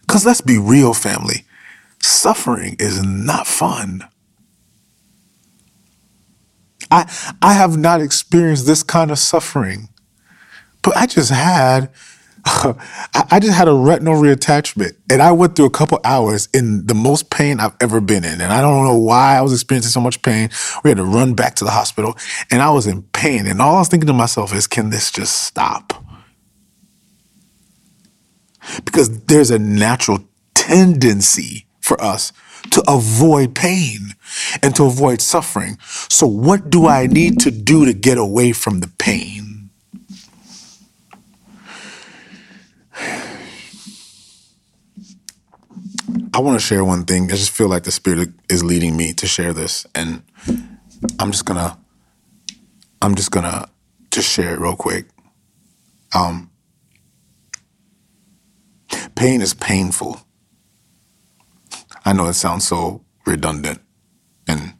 Because 0.01 0.25
let's 0.25 0.41
be 0.41 0.57
real, 0.57 0.93
family. 0.93 1.45
Suffering 2.01 2.75
is 2.79 3.03
not 3.03 3.47
fun. 3.47 4.07
I, 6.91 7.11
I 7.41 7.53
have 7.53 7.77
not 7.77 8.01
experienced 8.01 8.67
this 8.67 8.83
kind 8.83 9.11
of 9.11 9.17
suffering, 9.17 9.89
but 10.81 10.95
I 10.95 11.07
just 11.07 11.31
had 11.31 11.91
I 13.31 13.39
just 13.41 13.57
had 13.57 13.67
a 13.67 13.73
retinal 13.73 14.13
reattachment 14.13 14.95
and 15.09 15.19
I 15.19 15.31
went 15.31 15.55
through 15.55 15.65
a 15.65 15.71
couple 15.71 15.99
hours 16.03 16.47
in 16.53 16.85
the 16.85 16.93
most 16.93 17.31
pain 17.31 17.59
I've 17.59 17.75
ever 17.81 17.99
been 17.99 18.23
in. 18.23 18.39
And 18.39 18.53
I 18.53 18.61
don't 18.61 18.83
know 18.83 18.97
why 18.97 19.35
I 19.35 19.41
was 19.41 19.51
experiencing 19.51 19.89
so 19.89 19.99
much 19.99 20.21
pain. 20.21 20.49
We 20.83 20.91
had 20.91 20.97
to 20.97 21.03
run 21.05 21.33
back 21.33 21.55
to 21.55 21.63
the 21.65 21.71
hospital 21.71 22.15
and 22.51 22.61
I 22.61 22.69
was 22.69 22.85
in 22.85 23.01
pain. 23.01 23.47
And 23.47 23.61
all 23.61 23.77
I 23.77 23.79
was 23.79 23.87
thinking 23.87 24.05
to 24.07 24.13
myself 24.13 24.53
is, 24.53 24.67
can 24.67 24.91
this 24.91 25.11
just 25.11 25.41
stop? 25.41 26.05
Because 28.83 29.25
there's 29.25 29.49
a 29.49 29.57
natural 29.57 30.19
tendency 30.53 31.65
for 31.81 31.99
us 31.99 32.31
to 32.71 32.83
avoid 32.87 33.55
pain 33.55 34.15
and 34.61 34.75
to 34.75 34.85
avoid 34.85 35.21
suffering. 35.21 35.77
So, 35.81 36.27
what 36.27 36.69
do 36.69 36.87
I 36.87 37.07
need 37.07 37.39
to 37.41 37.51
do 37.51 37.85
to 37.85 37.93
get 37.93 38.17
away 38.17 38.51
from 38.53 38.79
the 38.79 38.87
pain? 38.87 39.44
I 46.35 46.39
want 46.39 46.59
to 46.59 46.65
share 46.65 46.83
one 46.83 47.05
thing. 47.05 47.31
I 47.31 47.35
just 47.37 47.51
feel 47.51 47.69
like 47.69 47.83
the 47.83 47.91
Spirit 47.91 48.27
is 48.49 48.61
leading 48.61 48.97
me 48.97 49.13
to 49.13 49.25
share 49.25 49.53
this. 49.53 49.87
And 49.95 50.21
I'm 51.17 51.31
just 51.31 51.45
to, 51.45 51.77
I'm 53.01 53.15
just 53.15 53.31
to 53.45 53.69
just 54.11 54.29
share 54.29 54.53
it 54.53 54.59
real 54.59 54.75
quick. 54.75 55.05
Um, 56.13 56.51
pain 59.15 59.39
is 59.39 59.53
painful. 59.53 60.19
I 62.03 62.11
know 62.11 62.25
it 62.25 62.33
sounds 62.33 62.67
so 62.67 63.05
redundant. 63.25 63.79
And 64.45 64.73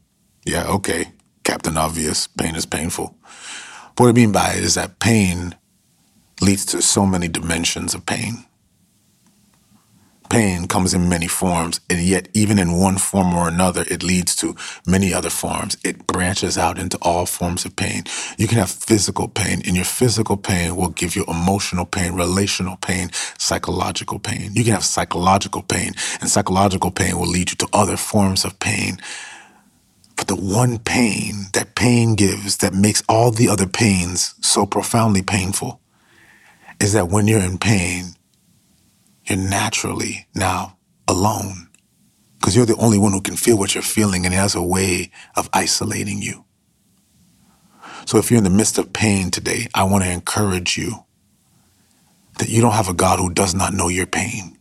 yeah, 0.45 0.67
okay, 0.67 1.13
Captain 1.45 1.77
Obvious, 1.77 2.27
pain 2.27 2.55
is 2.55 2.65
painful. 2.65 3.15
What 3.95 4.09
I 4.09 4.11
mean 4.11 4.33
by 4.33 4.55
it 4.55 4.63
is 4.65 4.75
that 4.75 4.99
pain 4.99 5.55
leads 6.41 6.65
to 6.65 6.81
so 6.81 7.05
many 7.05 7.29
dimensions 7.29 7.93
of 7.93 8.05
pain. 8.05 8.45
Pain 10.29 10.67
comes 10.67 10.93
in 10.93 11.07
many 11.07 11.27
forms, 11.27 11.79
and 11.89 11.99
yet, 12.01 12.29
even 12.33 12.57
in 12.59 12.79
one 12.79 12.97
form 12.97 13.33
or 13.33 13.47
another, 13.47 13.85
it 13.89 14.03
leads 14.03 14.35
to 14.37 14.55
many 14.87 15.13
other 15.13 15.29
forms. 15.29 15.77
It 15.83 16.07
branches 16.07 16.57
out 16.57 16.79
into 16.79 16.97
all 17.01 17.25
forms 17.25 17.65
of 17.65 17.75
pain. 17.75 18.03
You 18.37 18.47
can 18.47 18.57
have 18.57 18.71
physical 18.71 19.27
pain, 19.27 19.61
and 19.65 19.75
your 19.75 19.85
physical 19.85 20.37
pain 20.37 20.75
will 20.75 20.89
give 20.89 21.15
you 21.15 21.25
emotional 21.27 21.85
pain, 21.85 22.13
relational 22.13 22.77
pain, 22.77 23.11
psychological 23.37 24.19
pain. 24.19 24.51
You 24.53 24.63
can 24.63 24.73
have 24.73 24.85
psychological 24.85 25.61
pain, 25.61 25.93
and 26.21 26.29
psychological 26.29 26.91
pain 26.91 27.17
will 27.19 27.29
lead 27.29 27.51
you 27.51 27.57
to 27.57 27.67
other 27.71 27.97
forms 27.97 28.45
of 28.45 28.59
pain. 28.59 28.99
But 30.17 30.27
the 30.27 30.35
one 30.35 30.79
pain 30.79 31.47
that 31.53 31.75
pain 31.75 32.15
gives 32.15 32.57
that 32.57 32.73
makes 32.73 33.03
all 33.07 33.31
the 33.31 33.49
other 33.49 33.67
pains 33.67 34.35
so 34.41 34.65
profoundly 34.65 35.21
painful 35.21 35.81
is 36.79 36.93
that 36.93 37.09
when 37.09 37.27
you're 37.27 37.39
in 37.41 37.57
pain, 37.57 38.15
you're 39.25 39.37
naturally 39.37 40.27
now 40.35 40.77
alone 41.07 41.69
because 42.35 42.55
you're 42.55 42.65
the 42.65 42.75
only 42.77 42.97
one 42.97 43.11
who 43.11 43.21
can 43.21 43.35
feel 43.35 43.57
what 43.57 43.73
you're 43.73 43.81
feeling 43.81 44.25
and 44.25 44.33
it 44.33 44.37
has 44.37 44.55
a 44.55 44.61
way 44.61 45.11
of 45.35 45.49
isolating 45.51 46.21
you. 46.21 46.45
So 48.05 48.19
if 48.19 48.29
you're 48.29 48.37
in 48.37 48.43
the 48.43 48.51
midst 48.51 48.77
of 48.77 48.93
pain 48.93 49.31
today, 49.31 49.67
I 49.73 49.83
want 49.83 50.03
to 50.03 50.11
encourage 50.11 50.77
you 50.77 51.05
that 52.37 52.49
you 52.49 52.61
don't 52.61 52.73
have 52.73 52.89
a 52.89 52.93
God 52.93 53.17
who 53.17 53.33
does 53.33 53.55
not 53.55 53.73
know 53.73 53.87
your 53.87 54.05
pain. 54.05 54.59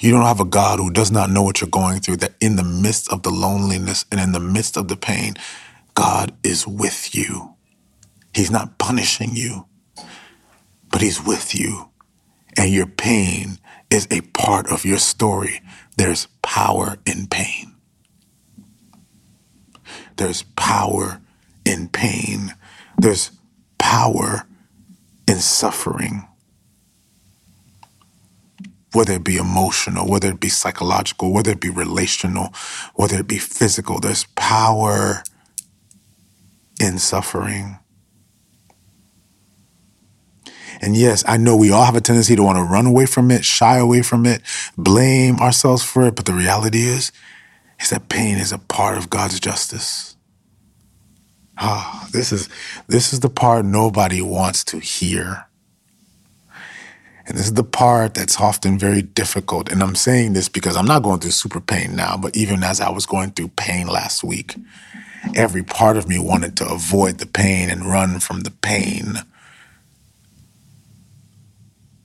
You 0.00 0.10
don't 0.10 0.24
have 0.24 0.40
a 0.40 0.44
God 0.44 0.78
who 0.78 0.90
does 0.90 1.12
not 1.12 1.30
know 1.30 1.42
what 1.42 1.60
you're 1.60 1.70
going 1.70 2.00
through, 2.00 2.16
that 2.16 2.34
in 2.40 2.56
the 2.56 2.64
midst 2.64 3.12
of 3.12 3.22
the 3.22 3.30
loneliness 3.30 4.04
and 4.10 4.20
in 4.20 4.32
the 4.32 4.40
midst 4.40 4.76
of 4.76 4.88
the 4.88 4.96
pain, 4.96 5.34
God 5.94 6.34
is 6.42 6.66
with 6.66 7.14
you. 7.14 7.54
He's 8.34 8.50
not 8.50 8.78
punishing 8.78 9.36
you, 9.36 9.66
but 10.90 11.00
He's 11.00 11.22
with 11.22 11.54
you 11.54 11.90
and 12.58 12.72
your 12.72 12.86
pain 12.86 13.58
is 13.90 14.08
a 14.10 14.22
part 14.22 14.68
of 14.68 14.84
your 14.84 14.98
story. 14.98 15.62
There's 15.98 16.28
power 16.42 16.98
in 17.06 17.28
pain. 17.28 17.74
There's 20.16 20.44
power 20.56 21.20
in 21.66 21.88
pain. 21.88 22.54
There's 22.98 23.32
power 23.78 24.46
in 25.28 25.38
suffering. 25.38 26.24
whether 28.92 29.14
it 29.14 29.24
be 29.24 29.36
emotional, 29.36 30.08
whether 30.08 30.30
it 30.30 30.40
be 30.40 30.50
psychological, 30.50 31.32
whether 31.32 31.52
it 31.52 31.60
be 31.60 31.70
relational, 31.70 32.52
whether 32.94 33.18
it 33.18 33.28
be 33.28 33.38
physical. 33.38 34.00
There's 34.00 34.26
power 34.36 35.22
in 36.80 36.98
suffering. 36.98 37.78
And 40.80 40.96
yes, 40.96 41.24
I 41.26 41.36
know 41.36 41.56
we 41.56 41.70
all 41.70 41.84
have 41.84 41.96
a 41.96 42.00
tendency 42.00 42.36
to 42.36 42.42
want 42.42 42.58
to 42.58 42.64
run 42.64 42.86
away 42.86 43.06
from 43.06 43.30
it, 43.30 43.44
shy 43.44 43.78
away 43.78 44.02
from 44.02 44.26
it, 44.26 44.42
blame 44.76 45.38
ourselves 45.38 45.82
for 45.82 46.06
it. 46.06 46.16
But 46.16 46.26
the 46.26 46.34
reality 46.34 46.82
is, 46.82 47.12
is 47.80 47.90
that 47.90 48.08
pain 48.08 48.38
is 48.38 48.52
a 48.52 48.58
part 48.58 48.96
of 48.98 49.10
God's 49.10 49.40
justice. 49.40 50.16
Ah, 51.56 52.08
this 52.12 52.32
is 52.32 52.48
this 52.88 53.12
is 53.12 53.20
the 53.20 53.30
part 53.30 53.64
nobody 53.64 54.20
wants 54.20 54.64
to 54.64 54.78
hear. 54.78 55.46
And 57.26 57.38
this 57.38 57.46
is 57.46 57.54
the 57.54 57.64
part 57.64 58.14
that's 58.14 58.38
often 58.38 58.78
very 58.78 59.00
difficult. 59.00 59.70
And 59.70 59.82
I'm 59.82 59.94
saying 59.94 60.34
this 60.34 60.48
because 60.48 60.76
I'm 60.76 60.86
not 60.86 61.02
going 61.02 61.20
through 61.20 61.30
super 61.30 61.60
pain 61.60 61.96
now, 61.96 62.18
but 62.18 62.36
even 62.36 62.62
as 62.62 62.80
I 62.80 62.90
was 62.90 63.06
going 63.06 63.30
through 63.30 63.48
pain 63.48 63.86
last 63.86 64.22
week, 64.22 64.56
every 65.34 65.62
part 65.62 65.96
of 65.96 66.06
me 66.06 66.18
wanted 66.18 66.54
to 66.58 66.68
avoid 66.68 67.18
the 67.18 67.26
pain 67.26 67.70
and 67.70 67.86
run 67.86 68.20
from 68.20 68.40
the 68.40 68.50
pain. 68.50 69.14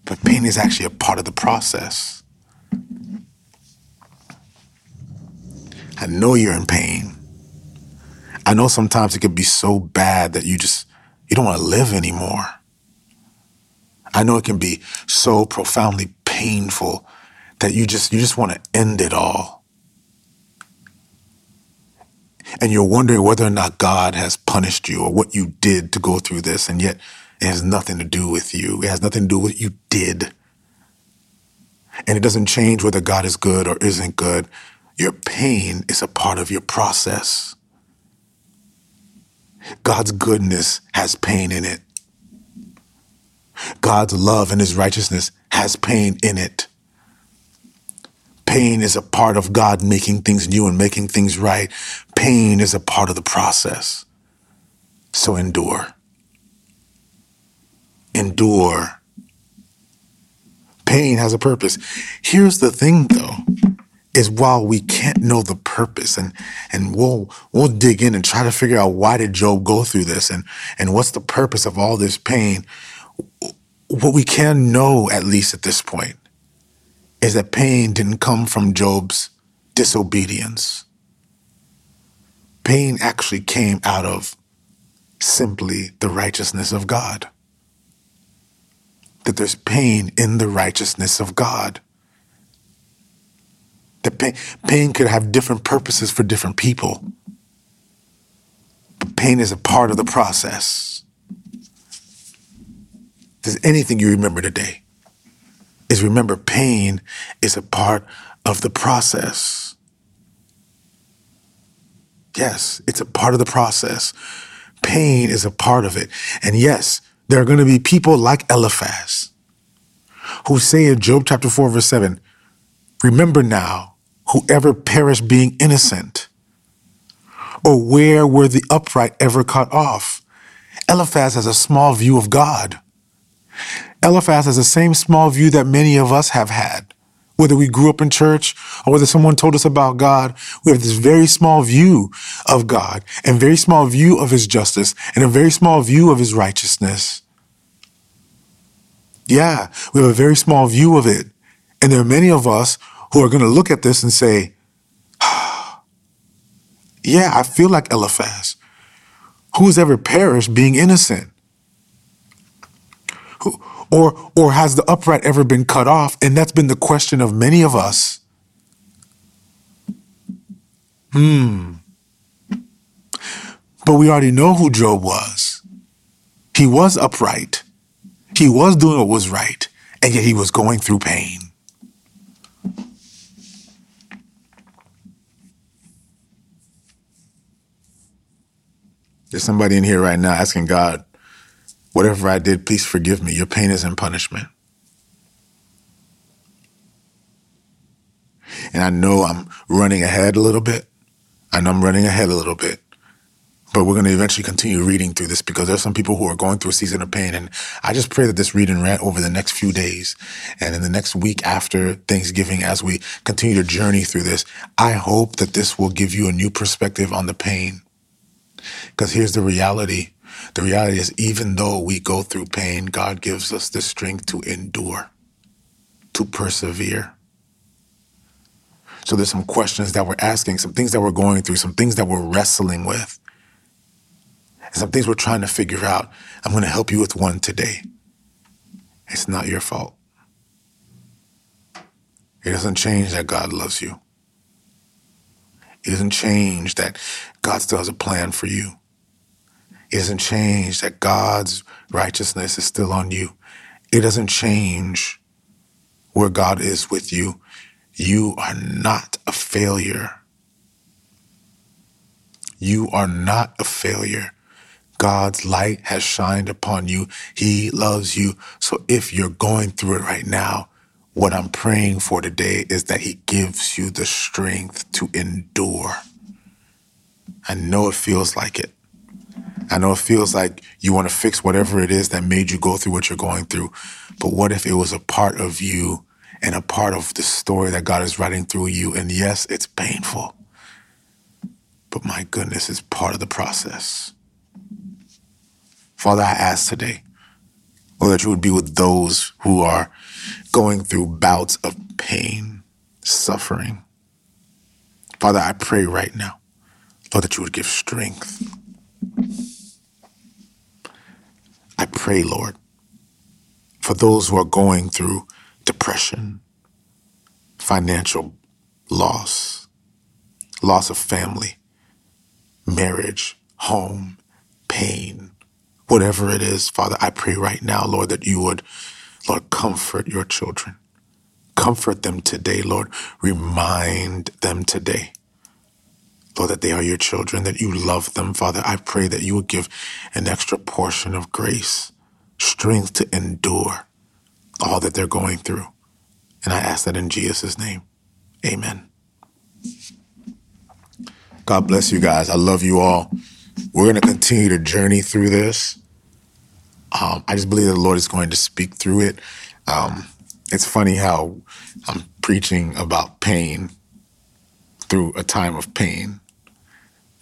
But 0.10 0.24
pain 0.24 0.44
is 0.44 0.58
actually 0.58 0.88
a 0.88 0.90
part 0.90 1.20
of 1.20 1.26
the 1.26 1.32
process. 1.32 2.24
I 6.00 6.08
know 6.08 6.34
you're 6.34 6.56
in 6.56 6.66
pain. 6.66 7.16
I 8.44 8.56
know 8.56 8.68
sometimes 8.68 9.16
it 9.16 9.20
could 9.20 9.36
be 9.36 9.44
so 9.44 9.80
bad 9.80 10.34
that 10.34 10.46
you 10.46 10.58
just 10.58 10.88
you 11.30 11.36
don't 11.36 11.46
want 11.46 11.60
to 11.60 11.64
live 11.64 11.94
anymore. 11.94 12.44
I 14.12 14.24
know 14.24 14.38
it 14.38 14.46
can 14.46 14.58
be 14.58 14.82
so 15.06 15.46
profoundly 15.46 16.16
painful 16.26 17.06
that 17.60 17.76
you 17.76 17.86
just 17.86 18.12
you 18.12 18.20
just 18.20 18.36
want 18.36 18.52
to 18.54 18.62
end 18.74 19.02
it 19.02 19.14
all. 19.14 19.64
And 22.60 22.72
you're 22.72 22.84
wondering 22.84 23.22
whether 23.22 23.46
or 23.46 23.52
not 23.52 23.78
God 23.78 24.16
has 24.16 24.38
punished 24.38 24.90
you 24.90 25.04
or 25.04 25.14
what 25.14 25.36
you 25.36 25.54
did 25.62 25.94
to 25.94 26.00
go 26.00 26.18
through 26.18 26.42
this 26.42 26.68
and 26.68 26.82
yet 26.82 26.98
it 27.42 27.46
has 27.46 27.64
nothing 27.64 27.98
to 28.00 28.04
do 28.04 28.30
with 28.30 28.54
you. 28.54 28.82
It 28.84 28.90
has 28.90 29.02
nothing 29.02 29.24
to 29.24 29.28
do 29.28 29.40
with 29.40 29.54
what 29.54 29.62
you 29.62 29.72
did. 29.90 30.34
And 32.08 32.18
it 32.18 32.24
doesn't 32.24 32.48
change 32.48 32.84
whether 32.84 33.02
God 33.02 33.26
is 33.26 33.38
good 33.38 33.68
or 33.68 33.78
isn't 33.78 34.16
good. 34.16 34.48
Your 34.98 35.14
pain 35.14 35.84
is 35.88 36.02
a 36.02 36.08
part 36.08 36.40
of 36.40 36.52
your 36.52 36.62
process. 36.62 37.56
God's 39.84 40.12
goodness 40.12 40.82
has 40.94 41.16
pain 41.16 41.52
in 41.52 41.66
it. 41.66 41.82
God's 43.82 44.14
love 44.14 44.52
and 44.52 44.62
his 44.62 44.76
righteousness 44.76 45.32
has 45.52 45.76
pain 45.76 46.18
in 46.24 46.38
it. 46.38 46.68
Pain 48.46 48.82
is 48.82 48.96
a 48.96 49.02
part 49.02 49.38
of 49.38 49.54
God 49.54 49.84
making 49.84 50.24
things 50.24 50.50
new 50.50 50.68
and 50.68 50.78
making 50.78 51.08
things 51.08 51.38
right. 51.38 51.72
Pain 52.16 52.60
is 52.60 52.74
a 52.74 52.80
part 52.80 53.10
of 53.10 53.16
the 53.16 53.22
process. 53.22 54.06
So 55.14 55.36
endure. 55.36 55.94
Endure. 58.20 59.02
Pain 60.86 61.18
has 61.18 61.34
a 61.34 61.40
purpose. 61.40 61.78
Here's 62.22 62.60
the 62.60 62.72
thing 62.72 63.08
though 63.08 63.38
is 64.16 64.30
while 64.30 64.66
we 64.66 64.82
can't 64.82 65.20
know 65.20 65.42
the 65.44 65.56
purpose 65.56 66.18
and 66.18 66.34
and 66.74 66.96
we'll 66.96 67.30
we'll 67.54 67.70
dig 67.70 68.02
in 68.02 68.16
and 68.16 68.26
try 68.26 68.44
to 68.44 68.52
figure 68.52 68.78
out 68.78 68.90
why 68.90 69.18
did 69.18 69.34
Job 69.34 69.64
go 69.64 69.84
through 69.84 70.06
this 70.06 70.30
and 70.30 70.44
and 70.78 70.94
what's 70.94 71.12
the 71.12 71.22
purpose 71.22 71.66
of 71.66 71.78
all 71.78 71.98
this 71.98 72.18
pain 72.18 72.66
what 73.88 74.14
we 74.14 74.24
can 74.24 74.72
know 74.72 75.10
at 75.12 75.24
least 75.24 75.54
at 75.54 75.62
this 75.64 75.82
point 75.82 76.18
is 77.22 77.34
that 77.36 77.52
pain 77.52 77.94
didn't 77.94 78.20
come 78.20 78.46
from 78.46 78.74
Job's 78.74 79.30
disobedience 79.76 80.86
pain 82.64 82.98
actually 83.02 83.42
came 83.42 83.80
out 83.84 84.06
of 84.06 84.36
simply 85.22 85.92
the 86.00 86.10
righteousness 86.10 86.72
of 86.72 86.88
God 86.88 87.30
that 89.30 89.38
there's 89.38 89.54
pain 89.54 90.10
in 90.18 90.40
the 90.40 90.48
righteousness 90.48 91.20
of 91.20 91.36
God 91.36 91.82
that 94.02 94.18
pain, 94.18 94.34
pain 94.68 94.92
could 94.92 95.06
have 95.06 95.32
different 95.32 95.64
purposes 95.64 96.10
for 96.10 96.24
different 96.24 96.58
people. 96.58 97.04
But 98.98 99.16
pain 99.16 99.40
is 99.40 99.52
a 99.52 99.58
part 99.58 99.92
of 99.92 99.98
the 99.98 100.04
process. 100.04 101.04
There's 103.44 103.64
anything 103.64 104.00
you 104.00 104.10
remember 104.10 104.42
today, 104.42 104.82
is 105.90 106.04
remember 106.04 106.36
pain 106.36 107.02
is 107.40 107.56
a 107.56 107.62
part 107.62 108.04
of 108.48 108.62
the 108.62 108.72
process. 108.72 109.76
Yes, 112.36 112.82
it's 112.88 113.00
a 113.00 113.06
part 113.06 113.34
of 113.36 113.40
the 113.40 113.46
process. 113.46 114.12
Pain 114.82 115.30
is 115.30 115.46
a 115.46 115.52
part 115.52 115.86
of 115.86 115.96
it. 115.96 116.10
And 116.42 116.58
yes, 116.58 117.02
there 117.30 117.42
are 117.42 117.46
going 117.46 117.60
to 117.60 117.66
be 117.66 117.80
people 117.80 118.18
like 118.18 118.50
Eliphaz 118.52 119.32
who 120.48 120.60
say 120.60 120.86
in 120.88 121.00
Job 121.00 121.24
chapter 121.26 121.50
4, 121.50 121.70
verse 121.70 121.86
7, 121.86 122.20
Remember 123.04 123.44
now, 123.44 123.96
whoever 124.34 124.74
perished 124.74 125.28
being 125.28 125.56
innocent, 125.60 126.28
or 127.66 127.84
where 127.84 128.28
were 128.28 128.48
the 128.48 128.64
upright 128.70 129.16
ever 129.20 129.44
cut 129.44 129.72
off? 129.74 130.24
Eliphaz 130.90 131.36
has 131.36 131.46
a 131.46 131.54
small 131.54 131.94
view 131.94 132.18
of 132.18 132.30
God. 132.30 132.80
Eliphaz 134.04 134.46
has 134.46 134.58
the 134.58 134.64
same 134.64 134.94
small 134.94 135.30
view 135.30 135.50
that 135.52 135.68
many 135.68 135.98
of 135.98 136.12
us 136.12 136.30
have 136.30 136.50
had. 136.50 136.94
Whether 137.40 137.56
we 137.56 137.70
grew 137.70 137.90
up 137.90 138.02
in 138.02 138.10
church 138.10 138.54
or 138.86 138.94
whether 138.94 139.06
someone 139.06 139.38
told 139.38 139.56
us 139.56 139.64
about 139.64 139.96
God, 139.98 140.36
we 140.66 140.74
have 140.74 140.82
this 140.82 140.92
very 140.92 141.26
small 141.26 141.64
view 141.64 142.12
of 142.48 142.68
God 142.68 143.06
and 143.24 143.40
very 143.40 143.56
small 143.56 143.86
view 143.88 144.20
of 144.20 144.32
his 144.32 144.46
justice 144.46 144.94
and 145.16 145.24
a 145.24 145.30
very 145.30 145.50
small 145.52 145.82
view 145.82 146.12
of 146.12 146.20
his 146.20 146.34
righteousness. 146.34 147.22
Yeah, 149.28 149.72
we 149.94 150.02
have 150.02 150.10
a 150.10 150.14
very 150.14 150.36
small 150.36 150.68
view 150.68 150.98
of 150.98 151.08
it. 151.08 151.28
And 151.82 151.92
there 151.92 152.02
are 152.02 152.06
many 152.06 152.30
of 152.30 152.48
us 152.48 152.78
who 153.14 153.24
are 153.24 153.30
going 153.30 153.44
to 153.44 153.50
look 153.50 153.72
at 153.72 153.84
this 153.84 154.04
and 154.04 154.12
say, 154.14 154.56
Yeah, 157.04 157.32
I 157.34 157.44
feel 157.44 157.70
like 157.70 157.94
Eliphaz. 157.94 158.58
Who's 159.58 159.80
ever 159.80 159.98
perished 159.98 160.54
being 160.54 160.76
innocent? 160.76 161.32
Or, 163.92 164.32
or 164.36 164.52
has 164.52 164.76
the 164.76 164.84
upright 164.90 165.24
ever 165.24 165.44
been 165.44 165.66
cut 165.66 165.88
off? 165.88 166.18
And 166.22 166.36
that's 166.36 166.52
been 166.52 166.68
the 166.68 166.76
question 166.76 167.22
of 167.22 167.34
many 167.34 167.64
of 167.64 167.76
us. 167.76 168.20
Hmm. 171.12 171.74
But 173.86 173.96
we 173.96 174.10
already 174.10 174.32
know 174.32 174.54
who 174.54 174.70
Job 174.70 175.04
was. 175.04 175.62
He 176.56 176.68
was 176.68 176.98
upright. 176.98 177.64
He 178.38 178.48
was 178.48 178.76
doing 178.76 179.00
what 179.00 179.08
was 179.08 179.30
right, 179.30 179.68
and 180.04 180.14
yet 180.14 180.24
he 180.24 180.34
was 180.34 180.52
going 180.52 180.80
through 180.80 181.00
pain. 181.00 181.40
There's 189.32 189.44
somebody 189.44 189.78
in 189.78 189.84
here 189.84 190.02
right 190.02 190.18
now 190.18 190.32
asking 190.32 190.66
God, 190.66 191.06
whatever 192.00 192.30
I 192.30 192.40
did, 192.40 192.66
please 192.66 192.86
forgive 192.86 193.22
me. 193.22 193.34
Your 193.34 193.46
pain 193.46 193.72
isn't 193.72 193.98
punishment. 193.98 194.48
And 198.72 198.82
I 198.82 198.90
know 198.90 199.24
I'm 199.24 199.50
running 199.68 200.02
ahead 200.02 200.38
a 200.38 200.40
little 200.40 200.62
bit. 200.62 200.86
I 201.52 201.60
know 201.60 201.72
I'm 201.72 201.84
running 201.84 202.06
ahead 202.06 202.30
a 202.30 202.36
little 202.36 202.56
bit. 202.56 202.80
But 203.74 203.84
we're 203.84 203.96
going 203.96 204.06
to 204.06 204.14
eventually 204.14 204.46
continue 204.46 204.82
reading 204.82 205.12
through 205.12 205.28
this 205.28 205.42
because 205.42 205.68
there's 205.68 205.82
some 205.82 205.94
people 205.94 206.16
who 206.16 206.24
are 206.24 206.38
going 206.38 206.60
through 206.60 206.70
a 206.70 206.74
season 206.74 207.02
of 207.02 207.12
pain. 207.12 207.36
And 207.36 207.50
I 207.84 207.92
just 207.92 208.10
pray 208.12 208.28
that 208.28 208.38
this 208.38 208.56
reading 208.56 208.82
ran 208.82 209.02
over 209.02 209.20
the 209.20 209.30
next 209.30 209.52
few 209.52 209.74
days 209.74 210.16
and 210.62 210.74
in 210.74 210.82
the 210.82 210.90
next 210.90 211.18
week 211.18 211.46
after 211.46 211.96
Thanksgiving, 211.96 212.64
as 212.64 212.82
we 212.82 213.02
continue 213.26 213.62
to 213.62 213.68
journey 213.68 214.04
through 214.04 214.24
this, 214.24 214.46
I 214.78 214.94
hope 214.94 215.36
that 215.36 215.54
this 215.54 215.78
will 215.78 215.90
give 215.90 216.16
you 216.16 216.30
a 216.30 216.32
new 216.32 216.50
perspective 216.50 217.12
on 217.12 217.26
the 217.26 217.34
pain. 217.34 217.82
Because 218.92 219.12
here's 219.12 219.34
the 219.34 219.42
reality. 219.42 220.12
The 220.54 220.62
reality 220.62 221.00
is, 221.00 221.14
even 221.18 221.56
though 221.56 221.80
we 221.80 222.00
go 222.00 222.24
through 222.24 222.46
pain, 222.46 222.86
God 222.86 223.22
gives 223.22 223.54
us 223.54 223.70
the 223.70 223.82
strength 223.82 224.26
to 224.28 224.42
endure, 224.42 225.10
to 226.14 226.26
persevere. 226.26 227.14
So 229.06 229.16
there's 229.16 229.30
some 229.30 229.46
questions 229.46 229.94
that 229.94 230.06
we're 230.06 230.16
asking, 230.20 230.60
some 230.60 230.74
things 230.74 230.92
that 230.92 231.02
we're 231.02 231.12
going 231.12 231.42
through, 231.42 231.56
some 231.56 231.74
things 231.74 231.96
that 231.96 232.06
we're 232.06 232.22
wrestling 232.22 232.86
with 232.86 233.20
and 234.70 234.76
some 234.76 234.92
things 234.92 235.08
we're 235.08 235.16
trying 235.16 235.42
to 235.42 235.48
figure 235.48 235.84
out. 235.84 236.12
I'm 236.44 236.52
going 236.52 236.64
to 236.64 236.70
help 236.70 236.92
you 236.92 237.00
with 237.00 237.16
one 237.16 237.40
today. 237.40 237.82
It's 239.08 239.28
not 239.28 239.48
your 239.48 239.62
fault. 239.62 239.96
It 242.46 242.52
doesn't 242.52 242.76
change 242.76 243.12
that 243.12 243.28
God 243.28 243.52
loves 243.52 243.82
you. 243.82 244.00
It 245.84 245.92
doesn't 245.92 246.12
change 246.12 246.76
that 246.76 246.98
God 247.42 247.62
still 247.62 247.80
has 247.80 247.88
a 247.88 247.94
plan 247.94 248.32
for 248.32 248.46
you. 248.48 248.79
It 249.92 249.98
doesn't 249.98 250.20
changed, 250.20 250.84
that 250.84 251.00
God's 251.00 251.64
righteousness 251.92 252.58
is 252.58 252.66
still 252.66 252.94
on 252.94 253.12
you. 253.12 253.34
It 253.92 254.02
doesn't 254.02 254.28
change 254.28 255.22
where 256.14 256.30
God 256.30 256.62
is 256.62 256.92
with 256.92 257.14
you, 257.14 257.42
you 257.96 258.36
are 258.38 258.56
not 258.56 259.18
a 259.28 259.32
failure. 259.32 260.12
You 262.60 262.90
are 262.92 263.08
not 263.08 263.56
a 263.60 263.64
failure. 263.64 264.32
God's 264.98 265.46
light 265.46 265.82
has 265.86 266.04
shined 266.04 266.50
upon 266.50 266.88
you. 266.88 267.08
He 267.36 267.72
loves 267.72 268.18
you. 268.18 268.36
So 268.60 268.84
if 268.88 269.14
you're 269.14 269.30
going 269.30 269.72
through 269.72 269.98
it 269.98 270.02
right 270.04 270.26
now, 270.28 270.70
what 271.14 271.34
I'm 271.34 271.50
praying 271.50 272.00
for 272.02 272.22
today 272.22 272.66
is 272.70 272.86
that 272.86 273.02
He 273.02 273.16
gives 273.26 273.78
you 273.78 273.90
the 273.92 274.06
strength 274.06 274.92
to 274.94 275.10
endure. 275.14 275.96
I 277.48 277.56
know 277.56 277.90
it 277.90 277.96
feels 277.96 278.36
like 278.36 278.60
it. 278.60 278.74
I 279.70 279.78
know 279.78 279.92
it 279.92 280.00
feels 280.00 280.34
like 280.34 280.64
you 280.80 280.94
want 280.94 281.10
to 281.10 281.16
fix 281.16 281.44
whatever 281.44 281.80
it 281.80 281.92
is 281.92 282.10
that 282.10 282.24
made 282.24 282.52
you 282.52 282.60
go 282.60 282.78
through 282.78 282.94
what 282.94 283.10
you're 283.10 283.18
going 283.18 283.46
through. 283.46 283.72
But 284.20 284.34
what 284.34 284.52
if 284.52 284.66
it 284.66 284.74
was 284.74 284.92
a 284.94 285.00
part 285.00 285.40
of 285.40 285.62
you 285.62 286.06
and 286.42 286.56
a 286.56 286.62
part 286.62 286.94
of 286.94 287.14
the 287.14 287.22
story 287.22 287.70
that 287.72 287.84
God 287.84 288.02
is 288.02 288.20
writing 288.20 288.46
through 288.46 288.68
you? 288.68 288.96
And 288.96 289.12
yes, 289.12 289.46
it's 289.50 289.68
painful. 289.68 290.36
But 291.90 292.06
my 292.06 292.28
goodness, 292.30 292.70
it's 292.70 292.82
part 292.82 293.14
of 293.14 293.20
the 293.20 293.28
process. 293.28 294.14
Father, 295.96 296.24
I 296.24 296.32
ask 296.32 296.70
today, 296.70 297.04
Lord, 298.00 298.14
that 298.14 298.24
you 298.24 298.30
would 298.30 298.42
be 298.42 298.52
with 298.52 298.76
those 298.76 299.34
who 299.40 299.62
are 299.62 299.92
going 300.52 300.84
through 300.84 301.08
bouts 301.08 301.58
of 301.58 301.76
pain, 301.98 302.64
suffering. 303.04 303.84
Father, 305.20 305.40
I 305.40 305.54
pray 305.54 305.86
right 305.86 306.16
now, 306.16 306.40
Lord, 307.14 307.26
that 307.26 307.38
you 307.38 307.44
would 307.44 307.54
give 307.54 307.66
strength. 307.66 308.42
I 311.80 311.86
pray, 311.88 312.24
Lord, 312.24 312.58
for 313.82 313.94
those 313.94 314.30
who 314.30 314.38
are 314.38 314.46
going 314.46 314.90
through 314.90 315.28
depression, 315.66 316.42
financial 317.58 318.36
loss, 318.92 319.68
loss 320.62 320.90
of 320.90 320.98
family, 320.98 321.58
marriage, 322.68 323.40
home, 323.58 324.18
pain, 324.68 325.32
whatever 325.88 326.30
it 326.30 326.42
is, 326.42 326.70
Father, 326.70 326.98
I 327.00 327.12
pray 327.12 327.36
right 327.36 327.64
now, 327.64 327.86
Lord, 327.88 328.10
that 328.10 328.26
you 328.28 328.42
would, 328.42 328.62
Lord, 329.30 329.50
comfort 329.50 330.08
your 330.10 330.26
children. 330.26 330.78
Comfort 331.56 332.04
them 332.04 332.22
today, 332.22 332.62
Lord. 332.62 332.90
Remind 333.22 334.28
them 334.42 334.66
today, 334.66 335.14
That 336.48 336.62
they 336.62 336.72
are 336.72 336.82
your 336.82 336.98
children, 336.98 337.44
that 337.44 337.62
you 337.62 337.74
love 337.74 338.14
them, 338.16 338.34
Father. 338.34 338.62
I 338.66 338.78
pray 338.78 339.08
that 339.08 339.22
you 339.22 339.36
would 339.36 339.48
give 339.48 339.70
an 340.16 340.28
extra 340.28 340.58
portion 340.58 341.16
of 341.16 341.32
grace, 341.32 341.92
strength 342.40 342.94
to 342.94 343.16
endure 343.16 343.88
all 344.62 344.80
that 344.80 344.94
they're 344.94 345.08
going 345.08 345.38
through. 345.38 345.68
And 346.44 346.54
I 346.54 346.60
ask 346.60 346.86
that 346.86 346.98
in 346.98 347.10
Jesus' 347.10 347.58
name. 347.58 347.84
Amen. 348.46 348.90
God 351.46 351.68
bless 351.68 351.92
you 351.92 352.00
guys. 352.00 352.30
I 352.30 352.36
love 352.36 352.64
you 352.64 352.80
all. 352.80 353.12
We're 353.74 353.86
going 353.86 353.96
to 353.96 354.02
continue 354.02 354.50
to 354.50 354.60
journey 354.60 355.02
through 355.02 355.30
this. 355.30 355.80
Um, 357.00 357.24
I 357.28 357.36
just 357.36 357.50
believe 357.50 357.68
the 357.68 357.76
Lord 357.76 357.98
is 357.98 358.08
going 358.08 358.30
to 358.32 358.36
speak 358.36 358.76
through 358.76 359.02
it. 359.02 359.20
Um, 359.68 360.06
it's 360.52 360.66
funny 360.66 360.96
how 360.96 361.38
I'm 361.88 362.04
preaching 362.22 362.76
about 362.78 363.20
pain 363.20 363.72
through 364.82 365.14
a 365.16 365.24
time 365.24 365.56
of 365.56 365.74
pain 365.74 366.19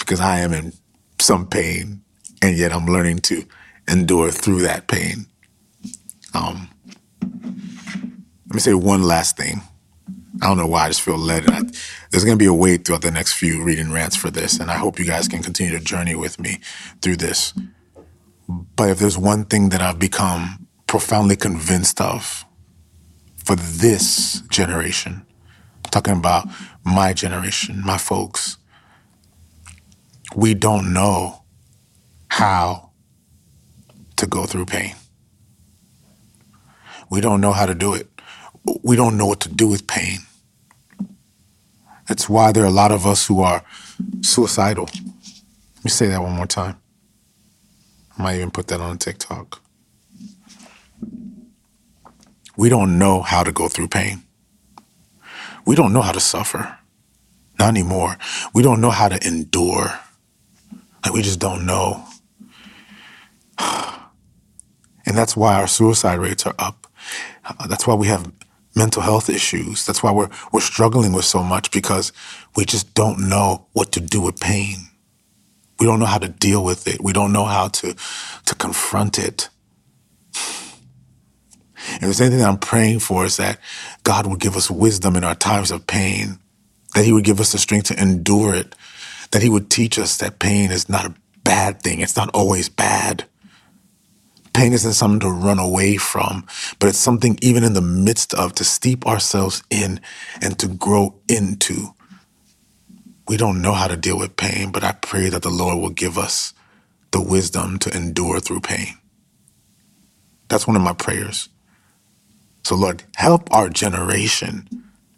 because 0.07 0.21
I 0.21 0.39
am 0.39 0.53
in 0.53 0.71
some 1.19 1.47
pain 1.47 2.01
and 2.41 2.57
yet 2.57 2.71
I'm 2.71 2.85
learning 2.85 3.19
to 3.23 3.43
endure 3.89 4.31
through 4.31 4.61
that 4.61 4.87
pain. 4.87 5.25
Um, 6.33 6.69
let 7.21 8.53
me 8.53 8.59
say 8.59 8.73
one 8.73 9.03
last 9.03 9.35
thing. 9.35 9.61
I 10.41 10.47
don't 10.47 10.57
know 10.57 10.67
why 10.67 10.85
I 10.85 10.87
just 10.87 11.01
feel 11.01 11.17
led. 11.17 11.49
I, 11.49 11.59
there's 12.09 12.23
going 12.23 12.37
to 12.37 12.41
be 12.41 12.45
a 12.45 12.53
wait 12.53 12.85
throughout 12.85 13.01
the 13.01 13.11
next 13.11 13.33
few 13.33 13.61
reading 13.61 13.91
rants 13.91 14.15
for 14.15 14.29
this, 14.29 14.61
and 14.61 14.71
I 14.71 14.75
hope 14.75 14.97
you 14.97 15.05
guys 15.05 15.27
can 15.27 15.43
continue 15.43 15.77
to 15.77 15.83
journey 15.83 16.15
with 16.15 16.39
me 16.39 16.59
through 17.01 17.17
this. 17.17 17.53
But 18.47 18.89
if 18.89 18.99
there's 18.99 19.17
one 19.17 19.43
thing 19.43 19.69
that 19.69 19.81
I've 19.81 19.99
become 19.99 20.67
profoundly 20.85 21.35
convinced 21.35 21.99
of 21.99 22.45
for 23.43 23.57
this 23.57 24.41
generation, 24.49 25.25
I'm 25.83 25.91
talking 25.91 26.15
about 26.15 26.47
my 26.85 27.11
generation, 27.11 27.81
my 27.83 27.97
folks, 27.97 28.56
we 30.37 30.53
don't 30.53 30.93
know 30.93 31.41
how 32.29 32.91
to 34.17 34.27
go 34.27 34.45
through 34.45 34.65
pain. 34.65 34.93
We 37.09 37.21
don't 37.21 37.41
know 37.41 37.53
how 37.53 37.65
to 37.65 37.73
do 37.73 37.95
it. 37.95 38.07
We 38.83 38.95
don't 38.95 39.17
know 39.17 39.25
what 39.25 39.39
to 39.41 39.49
do 39.49 39.67
with 39.67 39.87
pain. 39.87 40.19
That's 42.07 42.29
why 42.29 42.51
there 42.51 42.63
are 42.63 42.67
a 42.67 42.81
lot 42.83 42.91
of 42.91 43.07
us 43.07 43.25
who 43.25 43.41
are 43.41 43.63
suicidal. 44.21 44.87
Let 44.93 45.85
me 45.85 45.89
say 45.89 46.05
that 46.05 46.21
one 46.21 46.33
more 46.33 46.45
time. 46.45 46.77
I 48.19 48.21
might 48.21 48.35
even 48.35 48.51
put 48.51 48.67
that 48.67 48.79
on 48.79 48.99
TikTok. 48.99 49.59
We 52.55 52.69
don't 52.69 52.99
know 52.99 53.23
how 53.23 53.41
to 53.41 53.51
go 53.51 53.67
through 53.69 53.87
pain. 53.87 54.21
We 55.65 55.75
don't 55.75 55.93
know 55.93 56.03
how 56.03 56.11
to 56.11 56.19
suffer. 56.19 56.77
Not 57.57 57.69
anymore. 57.69 58.17
We 58.53 58.61
don't 58.61 58.81
know 58.81 58.91
how 58.91 59.09
to 59.09 59.27
endure. 59.27 59.99
Like 61.07 61.13
we 61.13 61.21
just 61.21 61.39
don't 61.39 61.65
know. 61.65 62.03
And 65.09 65.17
that's 65.17 65.37
why 65.37 65.55
our 65.55 65.67
suicide 65.67 66.19
rates 66.19 66.45
are 66.45 66.53
up. 66.59 66.85
Uh, 67.45 67.65
that's 67.67 67.87
why 67.87 67.93
we 67.93 68.07
have 68.07 68.29
mental 68.75 69.01
health 69.01 69.29
issues. 69.29 69.85
That's 69.85 70.03
why 70.03 70.11
we're 70.11 70.27
we're 70.51 70.59
struggling 70.59 71.13
with 71.13 71.23
so 71.23 71.41
much 71.41 71.71
because 71.71 72.11
we 72.57 72.65
just 72.65 72.93
don't 72.93 73.29
know 73.29 73.67
what 73.71 73.93
to 73.93 74.01
do 74.01 74.19
with 74.19 74.41
pain. 74.41 74.89
We 75.79 75.85
don't 75.85 75.99
know 75.99 76.07
how 76.07 76.17
to 76.17 76.27
deal 76.27 76.61
with 76.61 76.89
it. 76.89 77.01
We 77.01 77.13
don't 77.13 77.31
know 77.31 77.45
how 77.45 77.69
to 77.69 77.95
to 78.47 78.55
confront 78.55 79.17
it. 79.17 79.47
And 81.87 81.95
if 81.95 82.01
there's 82.01 82.19
anything 82.19 82.39
that 82.39 82.49
I'm 82.49 82.57
praying 82.59 82.99
for 82.99 83.23
is 83.23 83.37
that 83.37 83.61
God 84.03 84.27
would 84.27 84.41
give 84.41 84.57
us 84.57 84.69
wisdom 84.69 85.15
in 85.15 85.23
our 85.23 85.35
times 85.35 85.71
of 85.71 85.87
pain, 85.87 86.37
that 86.95 87.05
He 87.05 87.13
would 87.13 87.23
give 87.23 87.39
us 87.39 87.53
the 87.53 87.59
strength 87.59 87.87
to 87.87 88.01
endure 88.01 88.53
it, 88.53 88.75
that 89.31 89.43
He 89.43 89.49
would 89.49 89.69
teach 89.69 89.99
us 89.99 90.17
that 90.17 90.39
pain 90.39 90.71
is 90.71 90.89
not 90.89 91.05
a 91.05 91.15
bad 91.43 91.81
thing. 91.81 92.01
It's 92.01 92.17
not 92.17 92.29
always 92.33 92.69
bad. 92.69 93.25
Pain 94.53 94.73
isn't 94.73 94.93
something 94.93 95.19
to 95.21 95.29
run 95.29 95.59
away 95.59 95.97
from, 95.97 96.45
but 96.79 96.89
it's 96.89 96.97
something 96.97 97.37
even 97.41 97.63
in 97.63 97.73
the 97.73 97.81
midst 97.81 98.33
of 98.33 98.53
to 98.55 98.63
steep 98.63 99.05
ourselves 99.05 99.63
in 99.69 100.01
and 100.41 100.57
to 100.59 100.67
grow 100.67 101.15
into. 101.29 101.93
We 103.27 103.37
don't 103.37 103.61
know 103.61 103.73
how 103.73 103.87
to 103.87 103.97
deal 103.97 104.17
with 104.17 104.37
pain, 104.37 104.71
but 104.71 104.83
I 104.83 104.93
pray 104.93 105.29
that 105.29 105.43
the 105.43 105.49
Lord 105.49 105.79
will 105.79 105.91
give 105.91 106.17
us 106.17 106.53
the 107.11 107.21
wisdom 107.21 107.79
to 107.79 107.95
endure 107.95 108.39
through 108.39 108.61
pain. 108.61 108.97
That's 110.49 110.67
one 110.67 110.75
of 110.75 110.81
my 110.81 110.93
prayers. 110.93 111.49
So, 112.63 112.75
Lord, 112.75 113.03
help 113.15 113.53
our 113.53 113.69
generation 113.69 114.67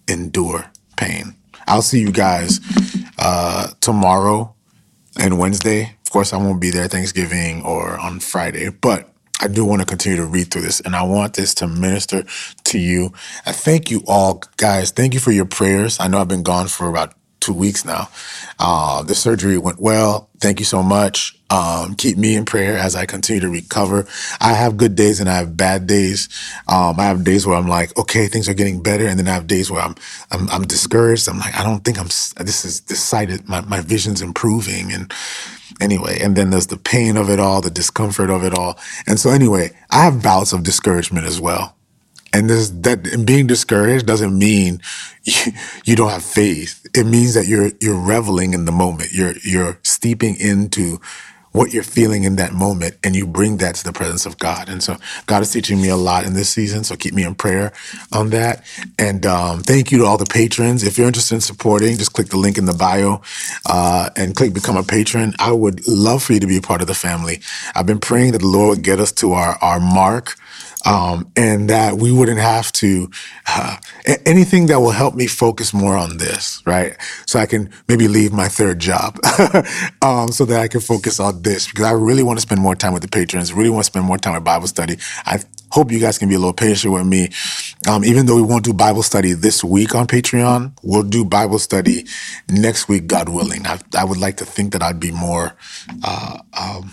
endure 0.07 0.71
pain. 0.97 1.35
I'll 1.67 1.81
see 1.81 2.01
you 2.01 2.11
guys 2.11 2.59
uh, 3.19 3.69
tomorrow 3.81 4.55
and 5.19 5.39
Wednesday. 5.39 5.95
Of 6.05 6.11
course, 6.11 6.33
I 6.33 6.37
won't 6.37 6.61
be 6.61 6.71
there 6.71 6.87
Thanksgiving 6.87 7.63
or 7.63 7.99
on 7.99 8.19
Friday, 8.21 8.69
but 8.69 9.09
I 9.41 9.47
do 9.49 9.65
want 9.65 9.81
to 9.81 9.87
continue 9.87 10.17
to 10.17 10.25
read 10.25 10.51
through 10.51 10.63
this 10.63 10.81
and 10.81 10.95
I 10.95 11.03
want 11.03 11.35
this 11.35 11.53
to 11.55 11.67
minister 11.67 12.25
to 12.65 12.79
you. 12.79 13.13
I 13.45 13.53
thank 13.53 13.91
you 13.91 14.03
all, 14.07 14.43
guys. 14.57 14.91
Thank 14.91 15.13
you 15.13 15.21
for 15.21 15.31
your 15.31 15.45
prayers. 15.45 15.99
I 15.99 16.07
know 16.07 16.19
I've 16.19 16.29
been 16.29 16.43
gone 16.43 16.67
for 16.69 16.89
about 16.89 17.13
two 17.49 17.59
weeks 17.59 17.85
now. 17.85 18.09
Uh, 18.59 19.03
the 19.03 19.15
surgery 19.15 19.57
went 19.57 19.81
well. 19.81 20.29
Thank 20.39 20.59
you 20.59 20.65
so 20.65 20.83
much. 20.83 21.35
Um, 21.49 21.95
keep 21.95 22.17
me 22.17 22.35
in 22.35 22.45
prayer 22.45 22.77
as 22.77 22.95
I 22.95 23.05
continue 23.07 23.41
to 23.41 23.49
recover. 23.49 24.07
I 24.39 24.53
have 24.53 24.77
good 24.77 24.95
days 24.95 25.19
and 25.19 25.29
I 25.29 25.35
have 25.37 25.57
bad 25.57 25.87
days. 25.87 26.29
Um, 26.67 26.99
I 26.99 27.05
have 27.05 27.23
days 27.23 27.47
where 27.47 27.57
I'm 27.57 27.67
like, 27.67 27.97
okay, 27.97 28.27
things 28.27 28.47
are 28.47 28.53
getting 28.53 28.83
better, 28.83 29.07
and 29.07 29.17
then 29.19 29.27
I 29.27 29.33
have 29.33 29.47
days 29.47 29.71
where 29.71 29.81
I'm 29.81 29.95
I'm, 30.31 30.49
I'm 30.49 30.63
discouraged. 30.63 31.27
I'm 31.27 31.39
like, 31.39 31.59
I 31.59 31.63
don't 31.63 31.83
think 31.83 31.99
I'm. 31.99 32.07
This 32.45 32.65
is 32.65 32.81
decided. 32.81 33.49
My 33.49 33.61
my 33.61 33.81
vision's 33.81 34.21
improving, 34.21 34.93
and 34.93 35.11
anyway, 35.81 36.19
and 36.21 36.35
then 36.35 36.51
there's 36.51 36.67
the 36.67 36.77
pain 36.77 37.17
of 37.17 37.29
it 37.29 37.39
all, 37.39 37.61
the 37.61 37.71
discomfort 37.71 38.29
of 38.29 38.43
it 38.43 38.57
all, 38.57 38.77
and 39.07 39.19
so 39.19 39.31
anyway, 39.31 39.71
I 39.89 40.03
have 40.05 40.21
bouts 40.23 40.53
of 40.53 40.63
discouragement 40.63 41.25
as 41.27 41.41
well. 41.41 41.75
And 42.33 42.49
this 42.49 42.69
that 42.69 43.25
being 43.25 43.47
discouraged 43.47 44.05
doesn't 44.05 44.37
mean 44.37 44.81
you, 45.23 45.53
you 45.85 45.95
don't 45.95 46.11
have 46.11 46.23
faith. 46.23 46.85
It 46.95 47.05
means 47.05 47.33
that 47.33 47.47
you're 47.47 47.71
you're 47.81 47.99
reveling 47.99 48.53
in 48.53 48.65
the 48.65 48.71
moment. 48.71 49.11
You're 49.13 49.33
you're 49.43 49.79
steeping 49.83 50.35
into 50.39 50.99
what 51.51 51.73
you're 51.73 51.83
feeling 51.83 52.23
in 52.23 52.35
that 52.35 52.53
moment 52.53 52.95
and 53.03 53.15
you 53.15 53.25
bring 53.25 53.57
that 53.57 53.75
to 53.75 53.83
the 53.83 53.91
presence 53.91 54.25
of 54.25 54.37
God. 54.37 54.69
And 54.69 54.83
so 54.83 54.97
God 55.25 55.41
is 55.41 55.51
teaching 55.51 55.81
me 55.81 55.89
a 55.89 55.95
lot 55.95 56.25
in 56.25 56.33
this 56.33 56.49
season. 56.49 56.83
So 56.83 56.95
keep 56.95 57.13
me 57.13 57.23
in 57.23 57.35
prayer 57.35 57.73
on 58.13 58.29
that. 58.31 58.63
And 58.99 59.25
um, 59.25 59.61
thank 59.61 59.91
you 59.91 59.99
to 59.99 60.05
all 60.05 60.17
the 60.17 60.25
patrons. 60.25 60.83
If 60.83 60.97
you're 60.97 61.07
interested 61.07 61.35
in 61.35 61.41
supporting, 61.41 61.97
just 61.97 62.13
click 62.13 62.27
the 62.27 62.37
link 62.37 62.57
in 62.57 62.65
the 62.65 62.73
bio 62.73 63.21
uh, 63.65 64.09
and 64.15 64.35
click 64.35 64.53
become 64.53 64.77
a 64.77 64.83
patron. 64.83 65.33
I 65.39 65.51
would 65.51 65.87
love 65.87 66.23
for 66.23 66.33
you 66.33 66.39
to 66.39 66.47
be 66.47 66.57
a 66.57 66.61
part 66.61 66.81
of 66.81 66.87
the 66.87 66.93
family. 66.93 67.41
I've 67.75 67.87
been 67.87 67.99
praying 67.99 68.33
that 68.33 68.39
the 68.39 68.47
Lord 68.47 68.77
would 68.77 68.85
get 68.85 68.99
us 68.99 69.11
to 69.13 69.33
our, 69.33 69.57
our 69.61 69.79
mark 69.79 70.35
um, 70.85 71.31
and 71.35 71.69
that 71.69 71.97
we 71.97 72.11
wouldn't 72.11 72.39
have 72.39 72.71
to 72.73 73.09
uh, 73.47 73.77
anything 74.25 74.67
that 74.67 74.79
will 74.79 74.91
help 74.91 75.15
me 75.15 75.27
focus 75.27 75.73
more 75.73 75.95
on 75.95 76.17
this, 76.17 76.61
right? 76.65 76.95
So 77.25 77.39
I 77.39 77.45
can 77.45 77.69
maybe 77.87 78.07
leave 78.07 78.31
my 78.31 78.47
third 78.47 78.79
job, 78.79 79.19
um, 80.01 80.29
so 80.29 80.45
that 80.45 80.59
I 80.59 80.67
can 80.67 80.81
focus 80.81 81.19
on 81.19 81.41
this 81.41 81.67
because 81.67 81.85
I 81.85 81.91
really 81.91 82.23
want 82.23 82.37
to 82.37 82.41
spend 82.41 82.61
more 82.61 82.75
time 82.75 82.93
with 82.93 83.01
the 83.01 83.09
patrons. 83.09 83.53
Really 83.53 83.69
want 83.69 83.83
to 83.83 83.91
spend 83.91 84.05
more 84.05 84.17
time 84.17 84.33
with 84.35 84.43
Bible 84.43 84.67
study. 84.67 84.97
I 85.25 85.39
hope 85.71 85.91
you 85.91 85.99
guys 85.99 86.17
can 86.17 86.29
be 86.29 86.35
a 86.35 86.39
little 86.39 86.53
patient 86.53 86.93
with 86.93 87.05
me. 87.05 87.29
Um, 87.87 88.03
even 88.03 88.25
though 88.25 88.35
we 88.35 88.41
won't 88.41 88.65
do 88.65 88.73
Bible 88.73 89.03
study 89.03 89.33
this 89.33 89.63
week 89.63 89.95
on 89.95 90.07
Patreon, 90.07 90.73
we'll 90.83 91.03
do 91.03 91.23
Bible 91.25 91.59
study 91.59 92.05
next 92.49 92.87
week, 92.87 93.07
God 93.07 93.29
willing. 93.29 93.65
I, 93.67 93.79
I 93.97 94.05
would 94.05 94.17
like 94.17 94.37
to 94.37 94.45
think 94.45 94.73
that 94.73 94.81
I'd 94.81 94.99
be 94.99 95.11
more. 95.11 95.55
Uh, 96.03 96.39
um, 96.59 96.91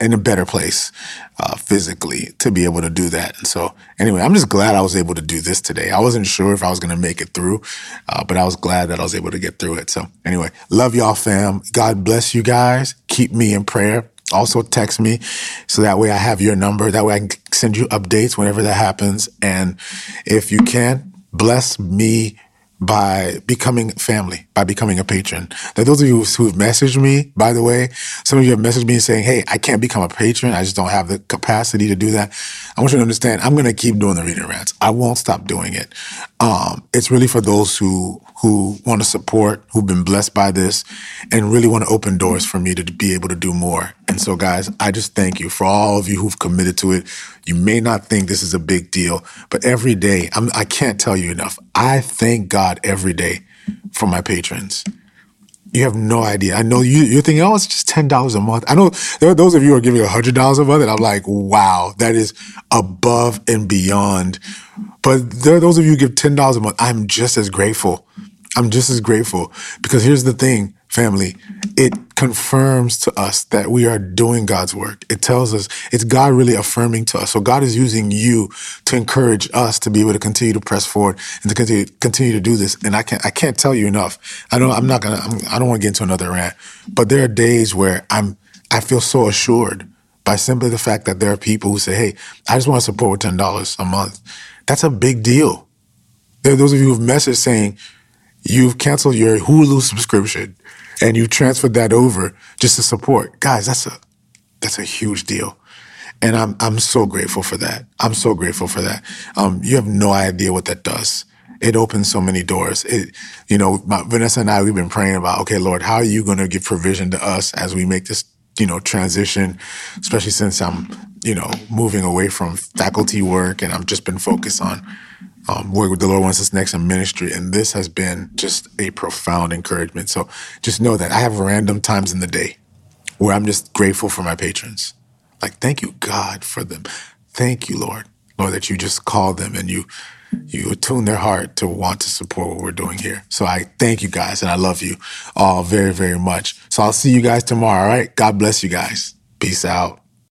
in 0.00 0.12
a 0.12 0.18
better 0.18 0.44
place 0.44 0.90
uh, 1.38 1.56
physically 1.56 2.30
to 2.38 2.50
be 2.50 2.64
able 2.64 2.80
to 2.80 2.90
do 2.90 3.08
that. 3.08 3.36
And 3.38 3.46
so, 3.46 3.74
anyway, 3.98 4.20
I'm 4.20 4.34
just 4.34 4.48
glad 4.48 4.74
I 4.74 4.80
was 4.80 4.96
able 4.96 5.14
to 5.14 5.22
do 5.22 5.40
this 5.40 5.60
today. 5.60 5.90
I 5.90 6.00
wasn't 6.00 6.26
sure 6.26 6.52
if 6.52 6.62
I 6.62 6.70
was 6.70 6.80
going 6.80 6.94
to 6.94 7.00
make 7.00 7.20
it 7.20 7.30
through, 7.30 7.62
uh, 8.08 8.24
but 8.24 8.36
I 8.36 8.44
was 8.44 8.56
glad 8.56 8.86
that 8.86 9.00
I 9.00 9.02
was 9.02 9.14
able 9.14 9.30
to 9.30 9.38
get 9.38 9.58
through 9.58 9.74
it. 9.74 9.90
So, 9.90 10.06
anyway, 10.24 10.50
love 10.70 10.94
y'all, 10.94 11.14
fam. 11.14 11.62
God 11.72 12.04
bless 12.04 12.34
you 12.34 12.42
guys. 12.42 12.94
Keep 13.08 13.32
me 13.32 13.54
in 13.54 13.64
prayer. 13.64 14.10
Also, 14.32 14.60
text 14.62 15.00
me 15.00 15.20
so 15.66 15.82
that 15.82 15.98
way 15.98 16.10
I 16.10 16.16
have 16.16 16.40
your 16.40 16.54
number. 16.54 16.90
That 16.90 17.04
way 17.04 17.14
I 17.14 17.18
can 17.20 17.30
send 17.52 17.76
you 17.76 17.86
updates 17.86 18.36
whenever 18.36 18.62
that 18.62 18.74
happens. 18.74 19.28
And 19.40 19.76
if 20.26 20.52
you 20.52 20.58
can, 20.58 21.14
bless 21.32 21.78
me 21.78 22.38
by 22.80 23.38
becoming 23.46 23.90
family, 23.90 24.46
by 24.54 24.64
becoming 24.64 24.98
a 24.98 25.04
patron. 25.04 25.48
Now, 25.76 25.84
those 25.84 26.00
of 26.00 26.06
you 26.06 26.22
who've 26.22 26.52
messaged 26.52 27.00
me, 27.00 27.32
by 27.36 27.52
the 27.52 27.62
way, 27.62 27.88
some 28.24 28.38
of 28.38 28.44
you 28.44 28.50
have 28.52 28.60
messaged 28.60 28.86
me 28.86 28.98
saying, 28.98 29.24
Hey, 29.24 29.42
I 29.48 29.58
can't 29.58 29.80
become 29.80 30.02
a 30.02 30.08
patron. 30.08 30.52
I 30.52 30.62
just 30.62 30.76
don't 30.76 30.90
have 30.90 31.08
the 31.08 31.18
capacity 31.18 31.88
to 31.88 31.96
do 31.96 32.12
that. 32.12 32.32
I 32.76 32.80
want 32.80 32.92
you 32.92 32.98
to 32.98 33.02
understand, 33.02 33.42
I'm 33.42 33.54
going 33.54 33.64
to 33.64 33.74
keep 33.74 33.98
doing 33.98 34.14
the 34.14 34.22
reading 34.22 34.46
rants. 34.46 34.74
I 34.80 34.90
won't 34.90 35.18
stop 35.18 35.46
doing 35.46 35.74
it. 35.74 35.92
Um, 36.40 36.86
it's 36.94 37.10
really 37.10 37.26
for 37.26 37.40
those 37.40 37.76
who, 37.76 38.22
who 38.42 38.78
want 38.86 39.00
to 39.00 39.04
support, 39.06 39.64
who've 39.72 39.86
been 39.86 40.04
blessed 40.04 40.32
by 40.32 40.52
this 40.52 40.84
and 41.32 41.52
really 41.52 41.66
want 41.66 41.84
to 41.84 41.90
open 41.90 42.16
doors 42.16 42.46
for 42.46 42.60
me 42.60 42.74
to 42.74 42.84
be 42.84 43.14
able 43.14 43.28
to 43.28 43.34
do 43.34 43.52
more. 43.52 43.94
And 44.06 44.20
so, 44.20 44.36
guys, 44.36 44.70
I 44.80 44.90
just 44.90 45.14
thank 45.14 45.40
you 45.40 45.50
for 45.50 45.64
all 45.64 45.98
of 45.98 46.08
you 46.08 46.20
who've 46.20 46.38
committed 46.38 46.78
to 46.78 46.92
it. 46.92 47.06
You 47.48 47.56
may 47.56 47.80
not 47.80 48.06
think 48.06 48.28
this 48.28 48.44
is 48.44 48.54
a 48.54 48.60
big 48.60 48.92
deal, 48.92 49.24
but 49.50 49.64
every 49.64 49.96
day, 49.96 50.30
I'm, 50.34 50.50
I 50.54 50.66
can't 50.66 51.00
tell 51.00 51.16
you 51.16 51.32
enough. 51.32 51.58
I 51.74 52.02
thank 52.02 52.50
God 52.50 52.80
every 52.84 53.14
day 53.14 53.40
for 53.92 54.06
my 54.06 54.22
patrons. 54.22 54.84
You 55.72 55.84
have 55.84 55.96
no 55.96 56.22
idea. 56.24 56.56
I 56.56 56.62
know 56.62 56.82
you, 56.82 57.00
you're 57.04 57.22
thinking, 57.22 57.42
oh, 57.42 57.54
it's 57.56 57.66
just 57.66 57.88
$10 57.88 58.08
a 58.36 58.40
month. 58.40 58.64
I 58.68 58.74
know 58.76 58.90
there 59.20 59.30
are 59.30 59.34
those 59.36 59.54
of 59.54 59.62
you 59.64 59.70
who 59.70 59.76
are 59.76 59.80
giving 59.82 60.02
$100 60.02 60.60
a 60.60 60.64
month, 60.64 60.82
and 60.82 60.90
I'm 60.90 60.98
like, 60.98 61.24
wow, 61.26 61.94
that 61.98 62.14
is 62.16 62.34
above 62.72 63.40
and 63.48 63.68
beyond. 63.68 64.40
But 65.02 65.30
there 65.30 65.56
are 65.56 65.60
those 65.60 65.78
of 65.78 65.84
you 65.86 65.92
who 65.92 65.98
give 65.98 66.12
$10 66.12 66.56
a 66.56 66.60
month. 66.60 66.76
I'm 66.80 67.08
just 67.08 67.38
as 67.38 67.50
grateful. 67.50 68.06
I'm 68.56 68.70
just 68.70 68.90
as 68.90 69.00
grateful 69.00 69.52
because 69.82 70.04
here's 70.04 70.24
the 70.24 70.34
thing 70.34 70.74
family, 70.88 71.36
it 71.76 71.94
confirms 72.16 72.98
to 73.00 73.12
us 73.20 73.44
that 73.44 73.68
we 73.70 73.86
are 73.86 73.98
doing 73.98 74.46
God's 74.46 74.74
work. 74.74 75.04
It 75.10 75.22
tells 75.22 75.54
us 75.54 75.68
it's 75.92 76.04
God 76.04 76.32
really 76.32 76.54
affirming 76.54 77.04
to 77.06 77.18
us. 77.18 77.30
So 77.30 77.40
God 77.40 77.62
is 77.62 77.76
using 77.76 78.10
you 78.10 78.50
to 78.86 78.96
encourage 78.96 79.48
us 79.54 79.78
to 79.80 79.90
be 79.90 80.00
able 80.00 80.14
to 80.14 80.18
continue 80.18 80.54
to 80.54 80.60
press 80.60 80.86
forward 80.86 81.18
and 81.42 81.50
to 81.50 81.54
continue 81.54 81.86
continue 82.00 82.32
to 82.32 82.40
do 82.40 82.56
this. 82.56 82.76
And 82.84 82.96
I 82.96 83.02
can't 83.02 83.24
I 83.24 83.30
can't 83.30 83.58
tell 83.58 83.74
you 83.74 83.86
enough. 83.86 84.46
I 84.52 84.58
don't 84.58 84.72
I'm 84.72 84.86
not 84.86 85.02
gonna 85.02 85.16
I'm, 85.16 85.38
I 85.50 85.58
don't 85.58 85.68
want 85.68 85.80
to 85.80 85.84
get 85.84 85.88
into 85.88 86.04
another 86.04 86.30
rant, 86.30 86.54
but 86.88 87.08
there 87.08 87.24
are 87.24 87.28
days 87.28 87.74
where 87.74 88.06
I'm 88.10 88.36
I 88.70 88.80
feel 88.80 89.00
so 89.00 89.28
assured 89.28 89.88
by 90.24 90.36
simply 90.36 90.68
the 90.70 90.78
fact 90.78 91.06
that 91.06 91.20
there 91.20 91.32
are 91.32 91.36
people 91.38 91.70
who 91.72 91.78
say, 91.78 91.94
"Hey, 91.94 92.14
I 92.48 92.56
just 92.56 92.68
want 92.68 92.80
to 92.80 92.84
support 92.84 93.20
ten 93.20 93.36
dollars 93.36 93.76
a 93.78 93.84
month." 93.84 94.20
That's 94.66 94.84
a 94.84 94.90
big 94.90 95.22
deal. 95.22 95.68
There 96.42 96.52
are 96.52 96.56
those 96.56 96.72
of 96.72 96.78
you 96.80 96.86
who've 96.86 96.98
messaged 96.98 97.36
saying 97.38 97.78
you've 98.48 98.78
canceled 98.78 99.14
your 99.14 99.38
Hulu 99.38 99.82
subscription 99.82 100.56
and 101.02 101.16
you've 101.16 101.30
transferred 101.30 101.74
that 101.74 101.92
over 101.92 102.36
just 102.58 102.76
to 102.76 102.82
support. 102.82 103.38
Guys, 103.40 103.66
that's 103.66 103.86
a 103.86 103.98
that's 104.60 104.78
a 104.78 104.82
huge 104.84 105.24
deal. 105.24 105.56
And 106.20 106.34
I'm 106.36 106.56
I'm 106.58 106.78
so 106.78 107.06
grateful 107.06 107.42
for 107.42 107.56
that. 107.58 107.84
I'm 108.00 108.14
so 108.14 108.34
grateful 108.34 108.66
for 108.66 108.80
that. 108.82 109.04
Um, 109.36 109.60
you 109.62 109.76
have 109.76 109.86
no 109.86 110.10
idea 110.12 110.52
what 110.52 110.64
that 110.64 110.82
does. 110.82 111.24
It 111.60 111.76
opens 111.76 112.10
so 112.10 112.20
many 112.20 112.42
doors. 112.42 112.84
It, 112.84 113.16
you 113.48 113.58
know, 113.58 113.82
my, 113.84 114.04
Vanessa 114.06 114.40
and 114.40 114.50
I, 114.50 114.62
we've 114.62 114.74
been 114.74 114.88
praying 114.88 115.16
about, 115.16 115.40
okay, 115.40 115.58
Lord, 115.58 115.82
how 115.82 115.96
are 115.96 116.04
you 116.04 116.24
going 116.24 116.38
to 116.38 116.46
give 116.46 116.62
provision 116.64 117.10
to 117.10 117.24
us 117.24 117.52
as 117.54 117.74
we 117.74 117.84
make 117.84 118.04
this, 118.06 118.24
you 118.60 118.66
know, 118.66 118.78
transition, 118.78 119.58
especially 120.00 120.30
since 120.30 120.62
I'm, 120.62 120.88
you 121.24 121.34
know, 121.34 121.50
moving 121.68 122.04
away 122.04 122.28
from 122.28 122.56
faculty 122.56 123.22
work 123.22 123.60
and 123.60 123.72
I've 123.72 123.86
just 123.86 124.04
been 124.04 124.18
focused 124.18 124.62
on 124.62 124.86
um, 125.48 125.72
where 125.72 125.94
the 125.96 126.06
Lord 126.06 126.22
wants 126.22 126.40
us 126.40 126.52
next 126.52 126.74
in 126.74 126.86
ministry. 126.86 127.32
And 127.32 127.52
this 127.52 127.72
has 127.72 127.88
been 127.88 128.30
just 128.34 128.68
a 128.80 128.90
profound 128.90 129.52
encouragement. 129.52 130.10
So 130.10 130.28
just 130.62 130.80
know 130.80 130.96
that 130.96 131.10
I 131.10 131.18
have 131.20 131.38
random 131.38 131.80
times 131.80 132.12
in 132.12 132.20
the 132.20 132.26
day 132.26 132.58
where 133.18 133.34
I'm 133.34 133.46
just 133.46 133.72
grateful 133.72 134.08
for 134.08 134.22
my 134.22 134.36
patrons. 134.36 134.94
Like, 135.42 135.54
thank 135.54 135.82
you, 135.82 135.94
God, 136.00 136.44
for 136.44 136.64
them. 136.64 136.84
Thank 137.30 137.68
you, 137.68 137.78
Lord. 137.78 138.06
Lord, 138.38 138.52
that 138.52 138.70
you 138.70 138.76
just 138.76 139.04
call 139.04 139.34
them 139.34 139.54
and 139.54 139.68
you 139.68 139.84
you 140.46 140.70
attune 140.70 141.06
their 141.06 141.16
heart 141.16 141.56
to 141.56 141.66
want 141.66 142.00
to 142.02 142.10
support 142.10 142.48
what 142.48 142.58
we're 142.58 142.70
doing 142.70 142.98
here. 142.98 143.24
So 143.30 143.46
I 143.46 143.64
thank 143.78 144.02
you 144.02 144.10
guys 144.10 144.42
and 144.42 144.50
I 144.50 144.56
love 144.56 144.82
you 144.82 144.96
all 145.34 145.62
very, 145.62 145.92
very 145.92 146.18
much. 146.18 146.54
So 146.70 146.82
I'll 146.82 146.92
see 146.92 147.10
you 147.10 147.22
guys 147.22 147.44
tomorrow. 147.44 147.82
All 147.82 147.88
right. 147.88 148.14
God 148.14 148.38
bless 148.38 148.62
you 148.62 148.68
guys. 148.68 149.14
Peace 149.40 149.64
out. 149.64 150.00